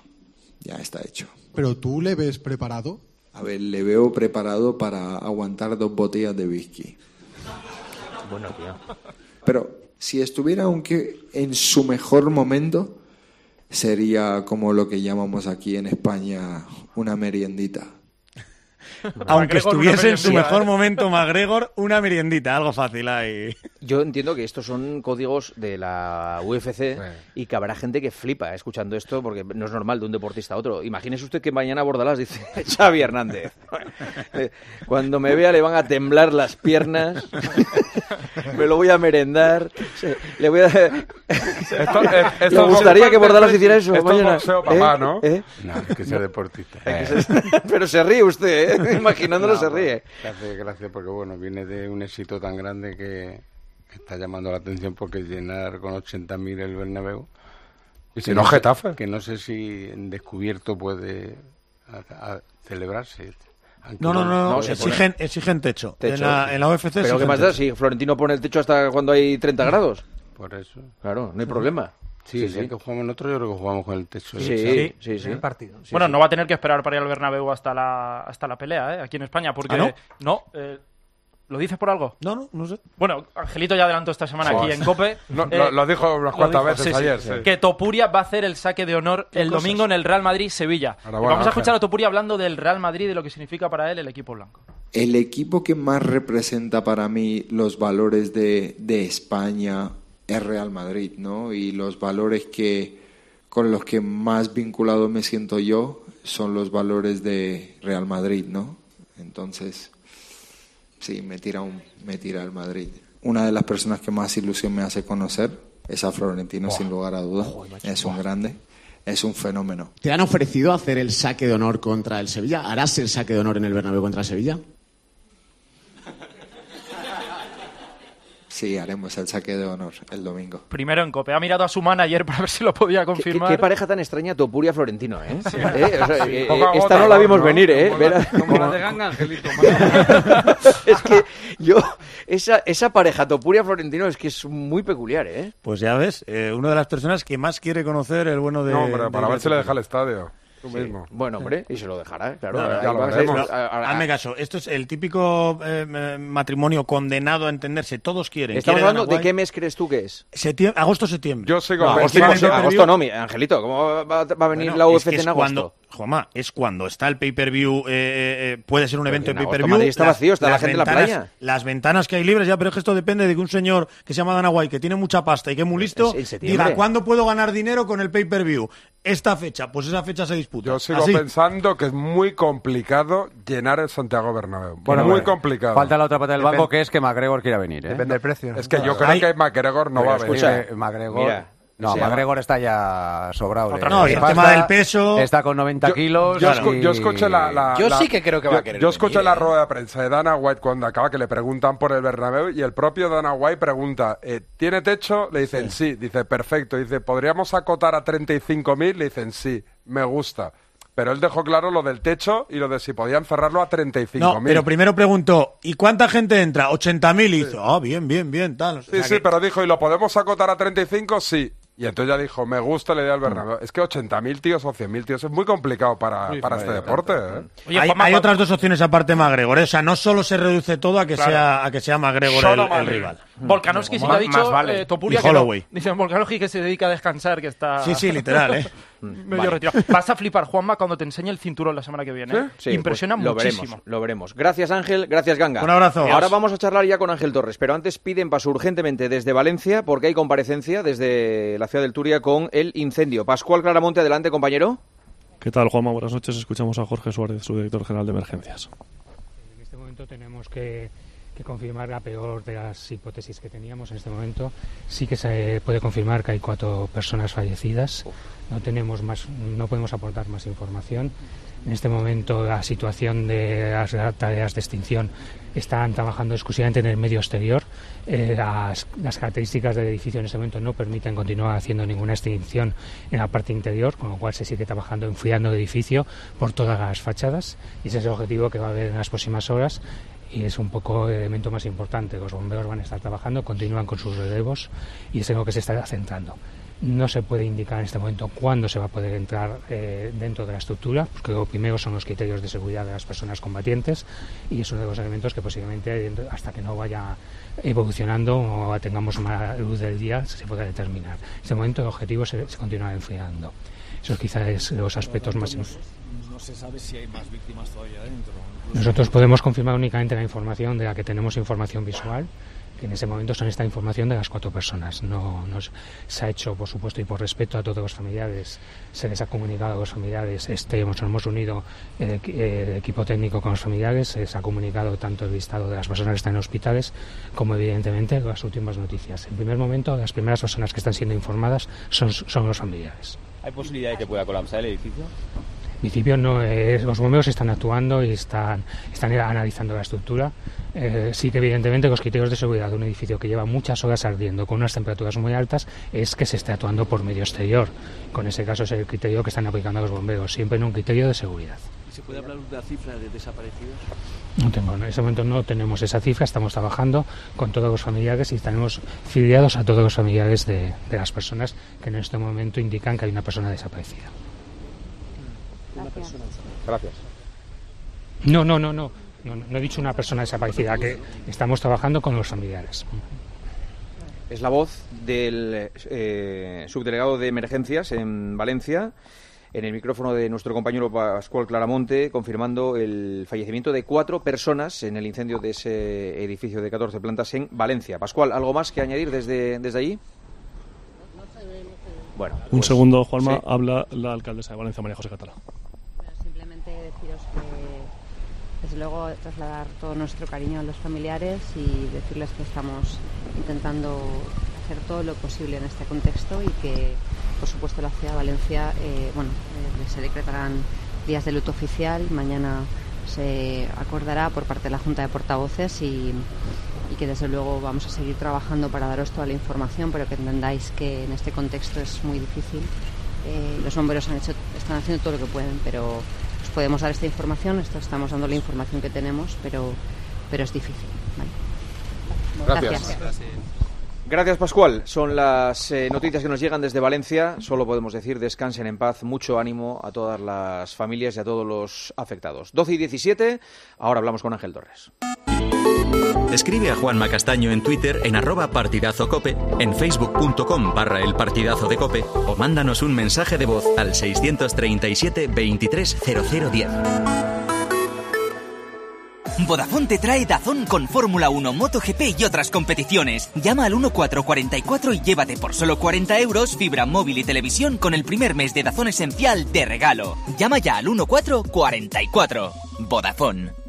[0.59, 1.27] Ya está hecho.
[1.55, 2.99] ¿Pero tú le ves preparado?
[3.33, 6.97] A ver, le veo preparado para aguantar dos botellas de whisky.
[8.29, 8.75] Bueno, tío.
[9.45, 12.97] Pero si estuviera aunque en su mejor momento,
[13.69, 16.65] sería como lo que llamamos aquí en España
[16.95, 17.87] una meriendita.
[19.27, 20.65] Aunque estuviese en su mejor ¿eh?
[20.65, 23.55] momento McGregor, una meriendita, algo fácil ahí.
[23.81, 26.97] Yo entiendo que estos son códigos de la UFC
[27.35, 30.53] y que habrá gente que flipa escuchando esto porque no es normal de un deportista
[30.53, 30.83] a otro.
[30.83, 32.39] Imagínese usted que mañana Bordalás dice
[32.77, 33.51] Xavi Hernández.
[34.33, 34.51] Eh,
[34.85, 37.25] Cuando me vea le van a temblar las piernas,
[38.57, 39.69] me lo voy a merendar,
[40.39, 40.65] le voy a...
[40.67, 40.83] Esto-
[42.03, 44.33] eh, esto ¿Le es gustaría boxeo, que Bordalás hiciera eso esto es mañana?
[44.33, 44.99] boxeo, papá, ¿Eh?
[44.99, 45.19] ¿no?
[45.23, 45.43] ¿Eh?
[45.63, 46.79] No, hay que ser deportista.
[47.67, 48.78] Pero se ríe usted, ¿eh?
[48.97, 50.03] Imaginándolo No, se pues, ríe.
[50.29, 53.41] hace gracia porque, bueno, viene de un éxito tan grande que
[53.93, 57.27] está llamando la atención porque llenar con 80.000 el Bernabéu.
[58.15, 58.95] Y si que no, Getafe.
[58.95, 61.35] Que no sé si en descubierto puede
[61.91, 63.33] a- a- celebrarse.
[63.99, 65.95] No, no, no, exigen, exigen techo.
[65.97, 66.15] Techo.
[66.15, 68.91] En, la, en la UFC Pero ¿qué más da si Florentino pone el techo hasta
[68.91, 70.03] cuando hay 30 grados?
[70.35, 70.81] Por eso.
[71.01, 71.93] Claro, no hay problema.
[72.31, 74.39] Sí, el día que jugamos nosotros, yo creo que jugamos con el techo.
[74.39, 74.95] Sí, ¿eh?
[74.99, 75.29] sí, sí.
[75.91, 78.57] bueno, no va a tener que esperar para ir al Bernabéu hasta la, hasta la
[78.57, 79.01] pelea, ¿eh?
[79.01, 79.75] Aquí en España, porque...
[79.75, 79.93] ¿Ah, no?
[80.19, 80.77] no, eh,
[81.47, 82.15] ¿Lo dices por algo?
[82.21, 82.79] No, no, no sé.
[82.95, 84.71] Bueno, Angelito ya adelantó esta semana Joder.
[84.71, 85.17] aquí en COPE.
[85.29, 86.95] No, lo- lo dijo unas cuantas veces sí, sí.
[86.95, 87.31] ayer, sí.
[87.43, 89.63] Que Topuria va a hacer el saque de honor el cosas?
[89.63, 90.97] domingo en el Real Madrid-Sevilla.
[91.11, 93.91] Vamos a escuchar a Topuria hablando del Real Madrid y de lo que significa para
[93.91, 94.61] él el equipo blanco.
[94.93, 99.89] El equipo que más representa para mí los valores de, de España
[100.35, 101.53] es Real Madrid, ¿no?
[101.53, 102.99] Y los valores que
[103.49, 108.77] con los que más vinculado me siento yo son los valores de Real Madrid, ¿no?
[109.17, 109.91] Entonces,
[110.99, 112.89] sí, me tira, un, me tira el Madrid.
[113.23, 115.51] Una de las personas que más ilusión me hace conocer
[115.87, 117.47] es a Florentino, sin lugar a dudas.
[117.83, 118.55] Es un grande,
[119.05, 119.91] es un fenómeno.
[119.99, 122.69] ¿Te han ofrecido hacer el saque de honor contra el Sevilla?
[122.69, 124.59] ¿Harás el saque de honor en el Bernabéu contra el Sevilla?
[128.59, 130.61] Sí, haremos el saque de honor el domingo.
[130.67, 131.31] Primero en COPE.
[131.33, 133.47] Ha mirado a su manager para ver si lo podía ¿Qué, confirmar.
[133.49, 135.39] qué pareja tan extraña Topuria Florentino, ¿eh?
[135.75, 135.97] ¿Eh?
[136.01, 136.35] O sea, Sí.
[136.35, 137.21] eh, esta no la ¿no?
[137.21, 137.87] vimos venir, ¿eh?
[137.89, 139.49] Como la- como la de Ganga, Angelito.
[140.85, 141.23] es que
[141.57, 141.77] yo,
[142.27, 145.53] esa, esa pareja Topuria Florentino es que es muy peculiar, ¿eh?
[145.61, 148.73] Pues ya ves, eh, una de las personas que más quiere conocer el bueno de.
[148.73, 150.31] No, hombre, para ver si le deja el estadio.
[150.61, 150.77] Tú Sí.
[150.77, 151.05] mismo.
[151.09, 152.61] Bueno, hombre, y se lo dejará, claro.
[152.61, 153.49] No, ya lo veremos.
[153.49, 157.99] Hazme caso, esto es el típico eh, eh, matrimonio condenado a entenderse.
[157.99, 158.57] Todos quieren.
[158.57, 160.25] Estamos hablando de qué mes crees tú que es.
[160.31, 161.47] Septiembre- agosto-septiembre.
[161.47, 163.61] Yo sigo No, agosto, agosto- agosto no, mi Angelito.
[163.61, 165.39] ¿Cómo va, va a venir Bueno, la es UFC que es en agosto?
[165.39, 169.31] cuando, Juanma, es cuando está el pay-per-view, eh, eh, eh, puede ser un Pero evento
[169.31, 169.77] en de agosto pay-per-view.
[169.77, 171.31] Madrid está vacío, está la gente en la playa.
[171.39, 173.87] Las ventanas que hay libres, ya, pero es que esto depende de que un señor
[174.05, 176.15] que se llama Dana White, que tiene mucha pasta y que es muy listo, Es
[176.15, 176.63] en septiembre.
[176.65, 178.69] diga, ¿cuándo puedo ganar dinero con el pay-per-view?
[179.03, 180.67] Esta fecha, pues esa fecha se disputa.
[180.67, 181.13] Yo sigo Así.
[181.13, 184.75] pensando que es muy complicado llenar el Santiago Bernabéu.
[184.81, 185.25] Bueno, muy bueno.
[185.25, 185.73] complicado.
[185.73, 187.85] Falta la otra pata del Depende- banco que es que McGregor quiera venir.
[187.85, 187.89] ¿eh?
[187.89, 188.55] Depende del precio.
[188.57, 190.35] Es que yo creo que McGregor no Pero va a venir.
[190.35, 191.19] escucha, eh, McGregor.
[191.21, 191.47] Mira,
[191.79, 193.73] no, llama- McGregor está ya sobrado.
[193.73, 196.39] Otra no, y el tema del peso- Está con 90 Yo- kilos.
[196.39, 199.23] Yo, y- escu- yo escuché la, la- la- la- yo- Yo escuché escuché ¿eh?
[199.23, 202.49] la rueda de prensa de Dana White cuando acaba que le preguntan por el Bernabéu
[202.49, 205.29] y el propio Dana White pregunta, eh, ¿tiene techo?
[205.31, 205.95] Le dicen sí.
[205.95, 206.77] Dice, perfecto.
[206.77, 208.95] Dice, ¿podríamos acotar a 35.000?
[208.97, 210.51] Le dicen sí, me gusta.
[210.95, 214.19] Pero él dejó claro lo del techo y lo de si podían cerrarlo a 35.000.
[214.19, 216.69] No, pero primero preguntó, ¿y cuánta gente entra?
[216.71, 218.79] 80.000 y hizo, ah, bien, bien, bien, tal.
[218.79, 221.21] O Sí, sí, que- pero dijo, ¿y lo podemos acotar a 35?
[221.21, 221.53] Sí.
[221.79, 223.57] Y entonces ya dijo, me gusta la idea del Bernabéu.
[223.61, 227.13] Es que 80.000 tíos o 100.000 tíos es muy complicado para, para este deporte.
[227.13, 227.79] ¿eh?
[227.79, 229.63] hay, hay otras dos opciones aparte de McGregor, ¿eh?
[229.63, 231.31] o sea, no solo se reduce todo a que Claro.
[231.31, 233.17] sea a que sea McGregor el, el rival.
[233.41, 234.81] Volkanovski sí que ha dicho más vale.
[234.81, 235.39] eh, Topuria Y que no.
[235.39, 235.65] Holloway.
[235.71, 237.79] Dice Volkanovski que se dedica a descansar, que está...
[237.79, 238.65] Sí, sí, literal, ¿eh?
[239.01, 239.49] medio Vale.
[239.49, 239.79] retirado.
[239.87, 242.37] Vas a flipar, Juanma, cuando te enseñe el cinturón la semana que viene.
[242.37, 242.49] ¿eh?
[242.57, 243.61] Sí, Impresiona pues lo muchísimo.
[243.63, 244.33] veremos, lo veremos.
[244.35, 245.63] Gracias Ángel, gracias Ganga.
[245.63, 246.07] Un abrazo.
[246.11, 249.83] Ahora vamos a charlar ya con Ángel Torres, pero antes piden paso urgentemente desde Valencia
[249.83, 253.25] porque hay comparecencia desde la ciudad del Turia con el incendio.
[253.25, 254.79] Pascual Claramonte, adelante compañero.
[255.39, 255.91] ¿Qué tal, Juanma?
[255.93, 256.35] Buenas noches.
[256.35, 258.69] Escuchamos a Jorge Suárez, su director general de emergencias.
[259.55, 260.89] En este momento tenemos que,
[261.39, 264.51] que confirmar la peor de las hipótesis que teníamos en este momento.
[264.89, 268.03] Sí que se puede confirmar que hay cuatro personas fallecidas.
[268.51, 271.13] No tenemos más, no podemos aportar más información.
[271.65, 275.09] En este momento la situación de las tareas de extinción
[275.55, 277.63] están trabajando exclusivamente en el medio exterior.
[278.05, 282.73] eh, las, las, características del edificio en este momento no permiten continuar haciendo ninguna extinción
[283.11, 286.05] en la parte interior, con lo cual se sigue trabajando enfriando el edificio
[286.37, 289.09] por todas las fachadas y ese es el objetivo que va a haber en las
[289.09, 289.81] próximas horas
[290.31, 292.17] y es un poco el elemento más importante.
[292.17, 294.69] Los bomberos van a estar trabajando, continúan con sus relevos
[295.11, 296.35] y es en lo que se está centrando.
[296.81, 300.45] No se puede indicar en este momento cuándo se va a poder entrar eh, dentro
[300.45, 304.05] de la estructura, porque lo primero son los criterios de seguridad de las personas combatientes
[304.49, 307.17] y es uno de los elementos que posiblemente hasta que no vaya
[307.63, 311.17] evolucionando o tengamos más luz del día se pueda determinar.
[311.17, 313.51] En este momento el objetivo se, se continúa enfriando.
[314.01, 315.63] Eso quizás es los aspectos más no
[316.49, 318.33] se sabe si hay más víctimas todavía dentro.
[318.73, 322.25] Nosotros podemos confirmar únicamente la información de la que tenemos información visual,
[322.79, 325.03] que en ese momento son esta información de las cuatro personas.
[325.03, 325.45] No,
[326.07, 328.59] se ha hecho, por supuesto, y por respeto a todos los familiares,
[328.91, 331.63] se les ha comunicado a los familiares, este, nos hemos unido
[331.99, 332.19] el,
[332.77, 336.13] equipo técnico con los familiares, se les ha comunicado tanto el listado de las personas
[336.13, 336.93] que están en hospitales
[337.35, 339.27] como, evidentemente, las últimas noticias.
[339.27, 343.19] En primer momento, las primeras personas que están siendo informadas son, son los familiares.
[343.43, 345.05] ¿Hay posibilidad de que pueda colapsar el edificio?
[345.79, 350.31] Principio no es, los bomberos están actuando y están, están analizando la estructura.
[350.73, 354.05] Eh, sí que evidentemente los criterios de seguridad de un edificio que lleva muchas horas
[354.05, 357.69] ardiendo con unas temperaturas muy altas es que se esté actuando por medio exterior.
[358.11, 361.07] Con ese caso es el criterio que están aplicando los bomberos, siempre en un criterio
[361.07, 361.57] de seguridad.
[361.91, 363.75] ¿Se puede hablar de la cifra de desaparecidos?
[364.37, 367.05] No tengo, en ese momento no tenemos esa cifra, estamos trabajando
[367.35, 371.89] con todos los familiares y estamos filiados a todos los familiares de las personas que
[371.89, 374.09] en este momento indican que hay una persona desaparecida.
[376.65, 376.93] Gracias.
[378.25, 378.91] No, no, no, no,
[379.23, 379.57] no.
[379.57, 382.85] he dicho una persona desaparecida, que estamos trabajando con los familiares.
[384.29, 388.91] Es la voz del eh, subdelegado de emergencias en Valencia,
[389.53, 394.97] en el micrófono de nuestro compañero Pascual Claramonte, confirmando el fallecimiento de cuatro personas en
[394.97, 397.97] el incendio de ese edificio de 14 plantas en Valencia.
[397.97, 399.99] Pascual, ¿algo más que añadir desde, desde allí?
[402.17, 405.33] Bueno, un pues, segundo, Juanma, habla la alcaldesa de Valencia, María José Catala
[407.33, 412.97] que, desde luego, trasladar todo nuestro cariño a los familiares y decirles que estamos
[413.37, 414.01] intentando
[414.65, 416.93] hacer todo lo posible en este contexto y que,
[417.39, 420.63] por supuesto, la ciudad de Valencia, eh, bueno, eh, se decretarán
[421.07, 422.05] días de luto oficial.
[422.11, 422.61] Mañana
[423.07, 426.13] se acordará por parte de la Junta de Portavoces y,
[426.97, 430.71] que desde luego vamos a seguir trabajando para daros toda la información, pero que entendáis
[430.75, 432.59] que en este contexto es muy difícil.
[433.25, 436.01] Eh, los bomberos han hecho, están haciendo todo lo que pueden, pero
[436.49, 439.73] podemos dar esta información, esto estamos dando la información que tenemos, pero,
[440.29, 440.85] pero es difícil.
[442.45, 442.97] Gracias.
[444.09, 444.37] Gracias.
[444.37, 444.81] Pascual.
[444.85, 447.35] Son las eh, noticias que nos llegan desde Valencia.
[447.39, 449.03] Solo podemos decir descansen en paz.
[449.03, 452.51] Mucho ánimo a todas las familias y a todos los afectados.
[452.53, 453.39] 12 y 17.
[453.77, 454.91] Ahora hablamos con Ángel Torres.
[456.31, 461.77] Escribe a Juanma Castaño en Twitter en arroba partidazocope, en facebook.com barra el partidazo de
[461.77, 466.67] cope o mándanos un mensaje de voz al 637 230010.
[469.47, 473.29] Vodafone te trae Dazón con Fórmula 1, MotoGP y otras competiciones.
[473.35, 478.03] Llama al 1444 y llévate por solo 40 euros fibra móvil y televisión con el
[478.03, 480.17] primer mes de Dazón esencial de regalo.
[480.37, 482.51] Llama ya al 1444.
[482.79, 483.68] Vodafone.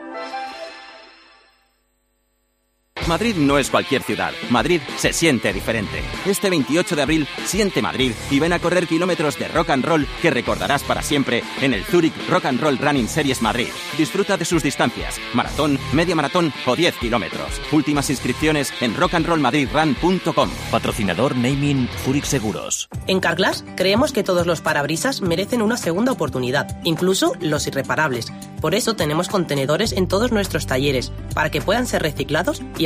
[3.07, 4.31] Madrid no es cualquier ciudad.
[4.49, 6.01] Madrid se siente diferente.
[6.25, 10.07] Este 28 de abril, siente Madrid y ven a correr kilómetros de rock and roll
[10.21, 13.69] que recordarás para siempre en el Zurich Rock and Roll Running Series Madrid.
[13.97, 17.61] Disfruta de sus distancias, maratón, media maratón o 10 kilómetros.
[17.71, 20.49] Últimas inscripciones en rockandrollmadridrun.com.
[20.71, 22.89] Patrocinador Naming Zurich Seguros.
[23.07, 28.31] En Carglass creemos que todos los parabrisas merecen una segunda oportunidad, incluso los irreparables.
[28.61, 32.85] Por eso tenemos contenedores en todos nuestros talleres, para que puedan ser reciclados y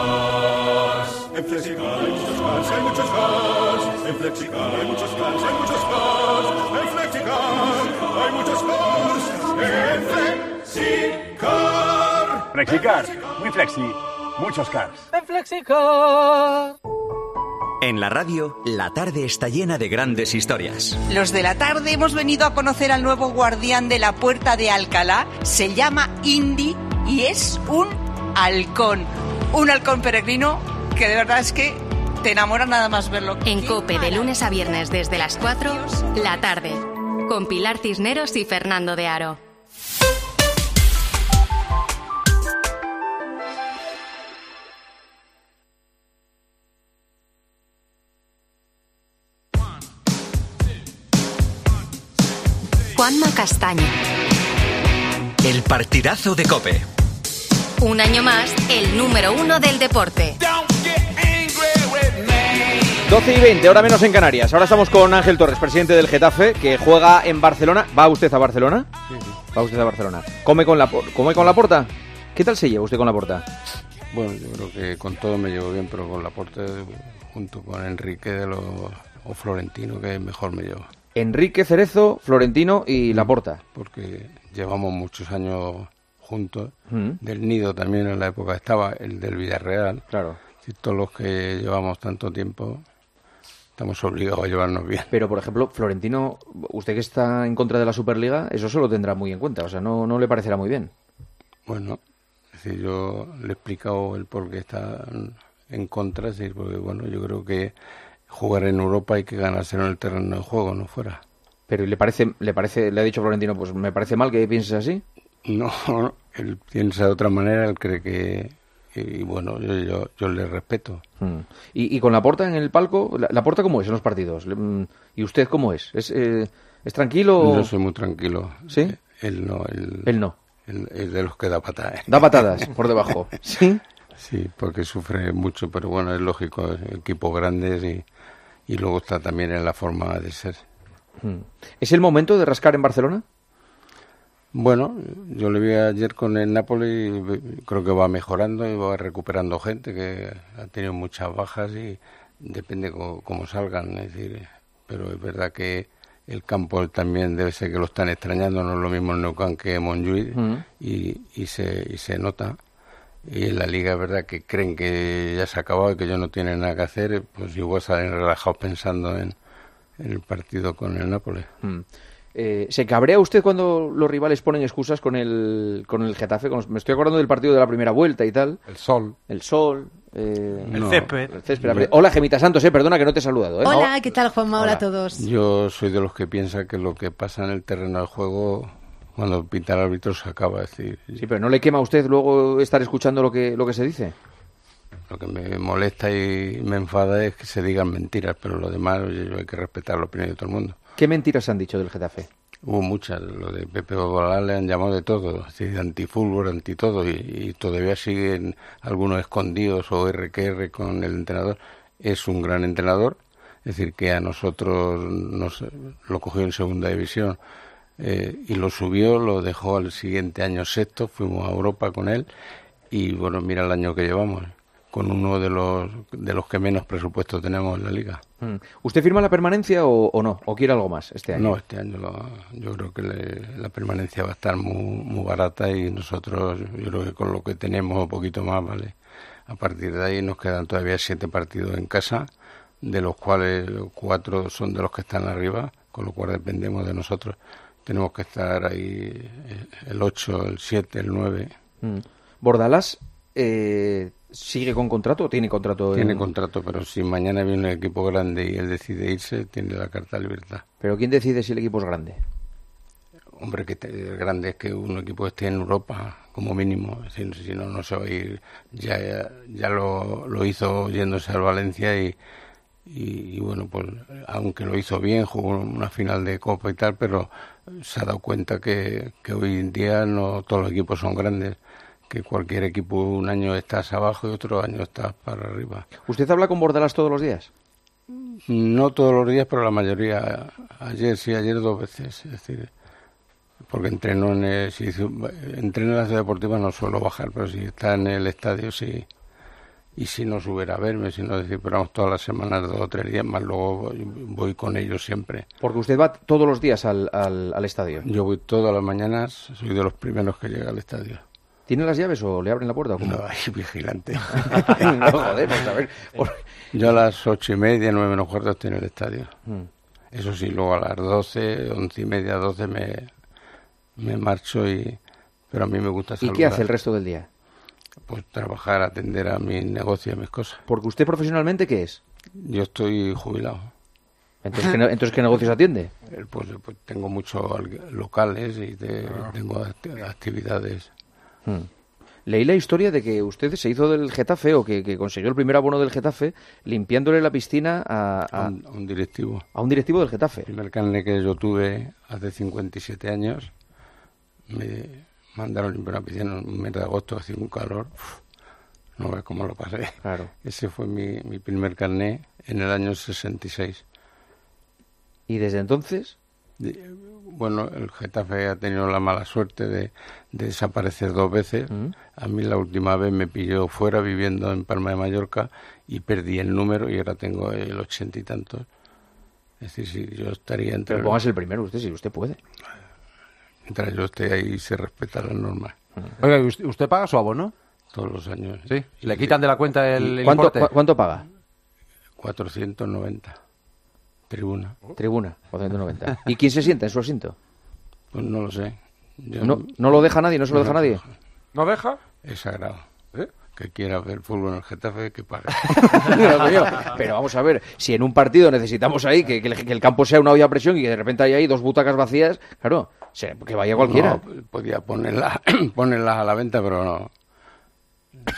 [1.41, 3.83] En Flexicar hay muchos cars, hay muchos cars.
[4.05, 6.47] En Flexicar hay muchos cars, hay muchos cars.
[6.81, 7.41] En Flexicar
[8.21, 9.23] hay muchos cars.
[9.63, 10.03] En
[10.67, 12.51] Flexicar.
[12.53, 13.05] Flexicar,
[13.39, 13.91] muy flexi,
[14.37, 15.09] muchos cars.
[15.13, 16.75] En Flexicar.
[17.81, 20.95] En la radio, la tarde está llena de grandes historias.
[21.09, 24.69] Los de la tarde hemos venido a conocer al nuevo guardián de la puerta de
[24.69, 25.25] Alcalá.
[25.41, 26.75] Se llama Indy
[27.07, 27.87] y es un
[28.35, 29.07] halcón.
[29.53, 30.59] Un halcón peregrino
[31.01, 31.73] que de verdad es que
[32.21, 33.35] te enamora nada más verlo.
[33.45, 35.87] En Cope, de lunes a viernes desde las 4,
[36.17, 36.71] la tarde.
[37.27, 39.39] Con Pilar Cisneros y Fernando de Aro.
[52.95, 53.81] Juanma Castaño.
[55.43, 56.90] El partidazo de Cope.
[57.81, 60.35] Un año más, el número uno del deporte.
[63.09, 64.53] 12 y 20, ahora menos en Canarias.
[64.53, 67.85] Ahora estamos con Ángel Torres, presidente del Getafe, que juega en Barcelona.
[67.97, 68.85] ¿Va usted a Barcelona?
[69.09, 69.31] Sí, sí.
[69.57, 70.21] Va usted a Barcelona.
[70.43, 71.85] ¿Come con la, por- come con la porta?
[72.33, 73.43] ¿Qué tal se lleva usted con la porta?
[74.13, 76.65] Bueno, yo creo que con todo me llevo bien, pero con Laporte,
[77.33, 78.59] junto con Enrique de los,
[79.25, 80.85] o Florentino, que mejor me llevo.
[81.15, 83.59] Enrique Cerezo, Florentino y Laporta.
[83.73, 85.87] Porque llevamos muchos años
[86.31, 86.71] juntos.
[86.89, 87.11] Mm.
[87.19, 90.01] Del Nido también en la época estaba, el del Villarreal.
[90.03, 90.37] Claro.
[90.65, 92.79] Y todos los que llevamos tanto tiempo
[93.71, 95.03] estamos obligados a llevarnos bien.
[95.11, 98.87] Pero, por ejemplo, Florentino, usted que está en contra de la Superliga, eso se lo
[98.87, 99.63] tendrá muy en cuenta.
[99.65, 100.89] O sea, no, no le parecerá muy bien.
[101.65, 101.99] Bueno,
[102.53, 105.05] es decir, yo le he explicado el por qué está
[105.69, 107.73] en contra, es decir, porque bueno, yo creo que
[108.27, 111.21] jugar en Europa hay que ganárselo en el terreno de juego, no fuera.
[111.67, 114.47] Pero ¿y le parece, le parece, le ha dicho Florentino, pues me parece mal que
[114.47, 115.01] pienses así.
[115.43, 118.51] No, no, él piensa de otra manera, él cree que...
[118.93, 121.01] Y bueno, yo, yo, yo le respeto.
[121.21, 121.39] Mm.
[121.73, 124.01] ¿Y, y con la porta en el palco, la, la porta cómo es en los
[124.01, 124.45] partidos?
[124.45, 124.83] Mm,
[125.15, 125.91] ¿Y usted cómo es?
[125.93, 126.49] ¿Es, eh,
[126.83, 127.55] ¿es tranquilo?
[127.55, 128.51] Yo soy muy tranquilo.
[128.67, 128.93] ¿Sí?
[129.21, 129.63] Él no.
[129.67, 130.35] Él, Él no.
[130.67, 132.01] él es de los que da patadas.
[132.05, 133.29] Da patadas por debajo.
[133.41, 133.79] ¿Sí?
[134.17, 138.03] Sí, porque sufre mucho, pero bueno, es lógico, equipos grandes y,
[138.67, 140.55] y luego está también en la forma de ser.
[141.21, 141.37] Mm.
[141.79, 143.23] ¿Es el momento de rascar en Barcelona?
[144.53, 144.95] Bueno,
[145.29, 147.23] yo le vi ayer con el Napoli
[147.65, 151.97] creo que va mejorando y va recuperando gente que ha tenido muchas bajas y
[152.39, 154.45] depende cómo salgan, es decir,
[154.87, 155.87] pero es verdad que
[156.27, 159.33] el campo también debe ser que lo están extrañando, no es lo mismo el Nou
[159.35, 160.55] Camp que Montjuic Mm.
[160.81, 162.57] y, y, se, y se nota.
[163.29, 166.07] Y en la liga es verdad que creen que ya se ha acabado y que
[166.07, 169.33] ya no tienen nada que hacer, pues igual salen relajados pensando en,
[169.99, 171.45] en el partido con el Nápoles.
[171.61, 171.79] Mm.
[172.33, 176.47] Eh, ¿Se cabrea usted cuando los rivales ponen excusas con el, con el Getafe?
[176.49, 178.59] Con los- me estoy acordando del partido de la primera vuelta y tal.
[178.67, 179.15] El sol.
[179.27, 179.89] El sol.
[180.13, 181.29] eh, El césped.
[181.33, 181.87] el césped.
[181.91, 183.61] Hola, Gemita Santos, eh, perdona que no te he saludado.
[183.61, 183.65] ¿eh?
[183.65, 184.61] Hola, ¿qué tal Juanma?
[184.61, 185.19] Hola a todos.
[185.19, 188.69] Yo soy de los que piensa que lo que pasa en el terreno del juego,
[189.15, 190.63] cuando pinta el árbitro, se acaba.
[190.63, 193.65] Es decir, Sí, pero ¿no le quema a usted luego estar escuchando lo que, lo
[193.65, 194.13] que se dice?
[195.09, 199.01] lo que me molesta y me enfada es que se digan mentiras, pero lo demás,
[199.09, 200.75] yo hay que respetar la opinión de todo el mundo.
[200.95, 202.27] ¿Qué mentiras han dicho del Getafe?
[202.63, 205.45] Hubo muchas, lo de Pepe Odolar le han llamado de todo,
[205.79, 211.57] antifútbol, anti todo, y, y todavía siguen algunos escondidos o RQR con el entrenador.
[211.99, 213.17] Es un gran entrenador,
[213.63, 215.63] es decir, que a nosotros nos,
[216.07, 217.37] lo cogió en segunda división
[217.99, 222.25] eh, y lo subió, lo dejó al siguiente año sexto, fuimos a Europa con él.
[222.89, 224.43] Y bueno, mira el año que llevamos,
[224.91, 228.21] con uno de los, de los que menos presupuesto tenemos en la liga.
[228.41, 228.55] Mm.
[228.83, 230.39] ¿Usted firma la permanencia o, o no?
[230.45, 231.49] ¿O quiere algo más este año?
[231.51, 235.23] No, este año lo- yo creo que le- la permanencia va a estar muy, muy
[235.23, 238.95] barata y nosotros, yo creo que con lo que tenemos un poquito más, ¿vale?
[239.47, 242.25] A partir de ahí nos quedan todavía siete partidos en casa,
[242.81, 246.93] de los cuales cuatro son de los que están arriba, con lo cual dependemos de
[246.93, 247.35] nosotros.
[247.83, 251.49] Tenemos que estar ahí eh, el 8, el 7, el 9.
[251.81, 251.97] Mm.
[252.39, 252.97] ¿Bordalás
[253.35, 255.93] eh, sigue con contrato o tiene contrato?
[255.93, 259.75] Tiene en- contrato, pero si mañana viene un equipo grande y él decide irse, tiene
[259.75, 260.61] la carta de libertad.
[260.79, 262.15] ¿Pero quién decide si el equipo es grande?
[263.41, 267.01] Hombre, que te- grande es que un equipo esté en Europa, como mínimo.
[267.09, 268.41] Si, si no, no se va a ir.
[268.71, 268.97] Ya,
[269.49, 272.15] ya lo, lo hizo yéndose al Valencia y,
[272.85, 273.87] y, y bueno, pues
[274.27, 277.29] aunque lo hizo bien, jugó una final de Copa y tal, pero
[277.83, 281.57] se ha dado cuenta que, que hoy en día no todos los equipos son grandes,
[282.11, 285.87] que cualquier equipo un año estás abajo y otro año estás para arriba.
[286.07, 287.51] ¿Usted habla con Bordalas todos los días?
[288.47, 290.47] No todos los días, pero la mayoría.
[290.79, 292.25] Ayer sí, ayer dos veces.
[292.25, 292.69] Es decir,
[293.69, 294.85] porque entreno en, el, si
[295.55, 299.05] entreno en la ciudad deportiva no suelo bajar, pero si está en el estadio sí.
[299.95, 302.79] Y si no subiera a verme, si no decir, pero vamos todas las semanas, dos
[302.79, 305.47] o tres días más, luego voy, voy con ellos siempre.
[305.61, 308.01] Porque usted va todos los días al, al- al estadio.
[308.05, 311.19] Yo voy todas las mañanas, soy de los primeros que llega al estadio.
[311.71, 312.95] ¿Tiene las llaves o le abren la puerta?
[312.95, 313.15] o cómo?
[313.15, 314.11] No, hay vigilante.
[314.81, 315.89] no, joder, pues a ver.
[316.17, 316.29] por-
[316.73, 319.25] Yo a las ocho y media, nueve menos cuarto estoy en el estadio.
[319.45, 319.61] Mm.
[320.11, 323.07] Eso sí, luego a las doce, once y media, doce me,
[323.95, 324.99] me marcho y...
[325.49, 326.35] Pero a mí me gusta ¿Y saludar.
[326.35, 327.29] qué hace el resto del día?
[328.05, 330.59] Pues trabajar, atender a mi negocio y a mis cosas.
[330.65, 332.03] Porque usted profesionalmente, ¿qué es?
[332.33, 333.61] Yo estoy jubilado.
[334.43, 335.89] Entonces, ¿qué, ne- entonces, ¿qué negocios atiende?
[336.11, 340.91] Eh, Pues, pues tengo muchos al- locales y te- tengo act- actividades.
[341.45, 341.57] Mm.
[342.25, 345.35] Leí la historia de que usted se hizo del Getafe o que, que consiguió el
[345.35, 346.35] primer abono del Getafe
[346.65, 349.43] limpiándole la piscina a, a- A un, a un directivo.
[349.53, 350.41] a un directivo del Getafe.
[350.41, 353.51] El primer carnet que yo tuve hace 57 años,
[354.49, 357.87] me mandaron limpiar una piscina en un mes de agosto, hacía un calor.
[357.93, 358.19] uf,
[358.99, 359.89] no ves cómo lo pasé.
[360.03, 360.29] Claro.
[360.43, 363.83] Ese fue mi, mi primer carnet en el año 66.
[365.27, 366.17] Y desde entonces,
[367.33, 369.91] Bueno, el Getafe ha tenido la mala suerte de,
[370.31, 371.69] de desaparecer dos veces.
[372.15, 375.49] A mí la última vez me pilló fuera viviendo en Palma de Mallorca
[375.87, 378.61] y perdí el número y ahora tengo el ochenta y tantos.
[379.59, 380.95] Es decir, si yo estaría entre...
[380.95, 382.35] pero póngase el primero usted, si usted puede.
[383.63, 385.73] Mientras yo esté ahí se respeta las normas.
[386.21, 387.53] Oiga, ¿y usted, usted paga su abono?
[387.93, 388.59] Todos los años.
[388.67, 388.83] Sí.
[389.01, 390.59] ¿Le quitan de la cuenta el, el ¿Cuánto, importe?
[390.59, 391.25] cu- ¿Cuánto paga?
[392.17, 393.35] 490.
[394.31, 394.75] Tribuna.
[394.95, 396.19] Tribuna, 490.
[396.25, 397.35] ¿Y quién se sienta en su asiento?
[398.11, 398.73] Pues no lo sé.
[399.17, 400.99] Yo No, no lo deja nadie, no se lo deja nadie.
[401.53, 401.97] ¿No deja?
[402.23, 402.77] Es sagrado.
[403.53, 405.43] Que quiera ver fútbol en el Getafe, que pague.
[406.97, 409.81] Pero vamos a ver, si en un partido necesitamos ahí que, que el, que el
[409.81, 412.39] campo sea una olla a presión y que de repente hay ahí dos butacas vacías,
[412.61, 414.19] claro, se- que vaya cualquiera.
[414.25, 415.41] No, podía ponerla,
[415.75, 417.11] ponerlas a la venta, pero no.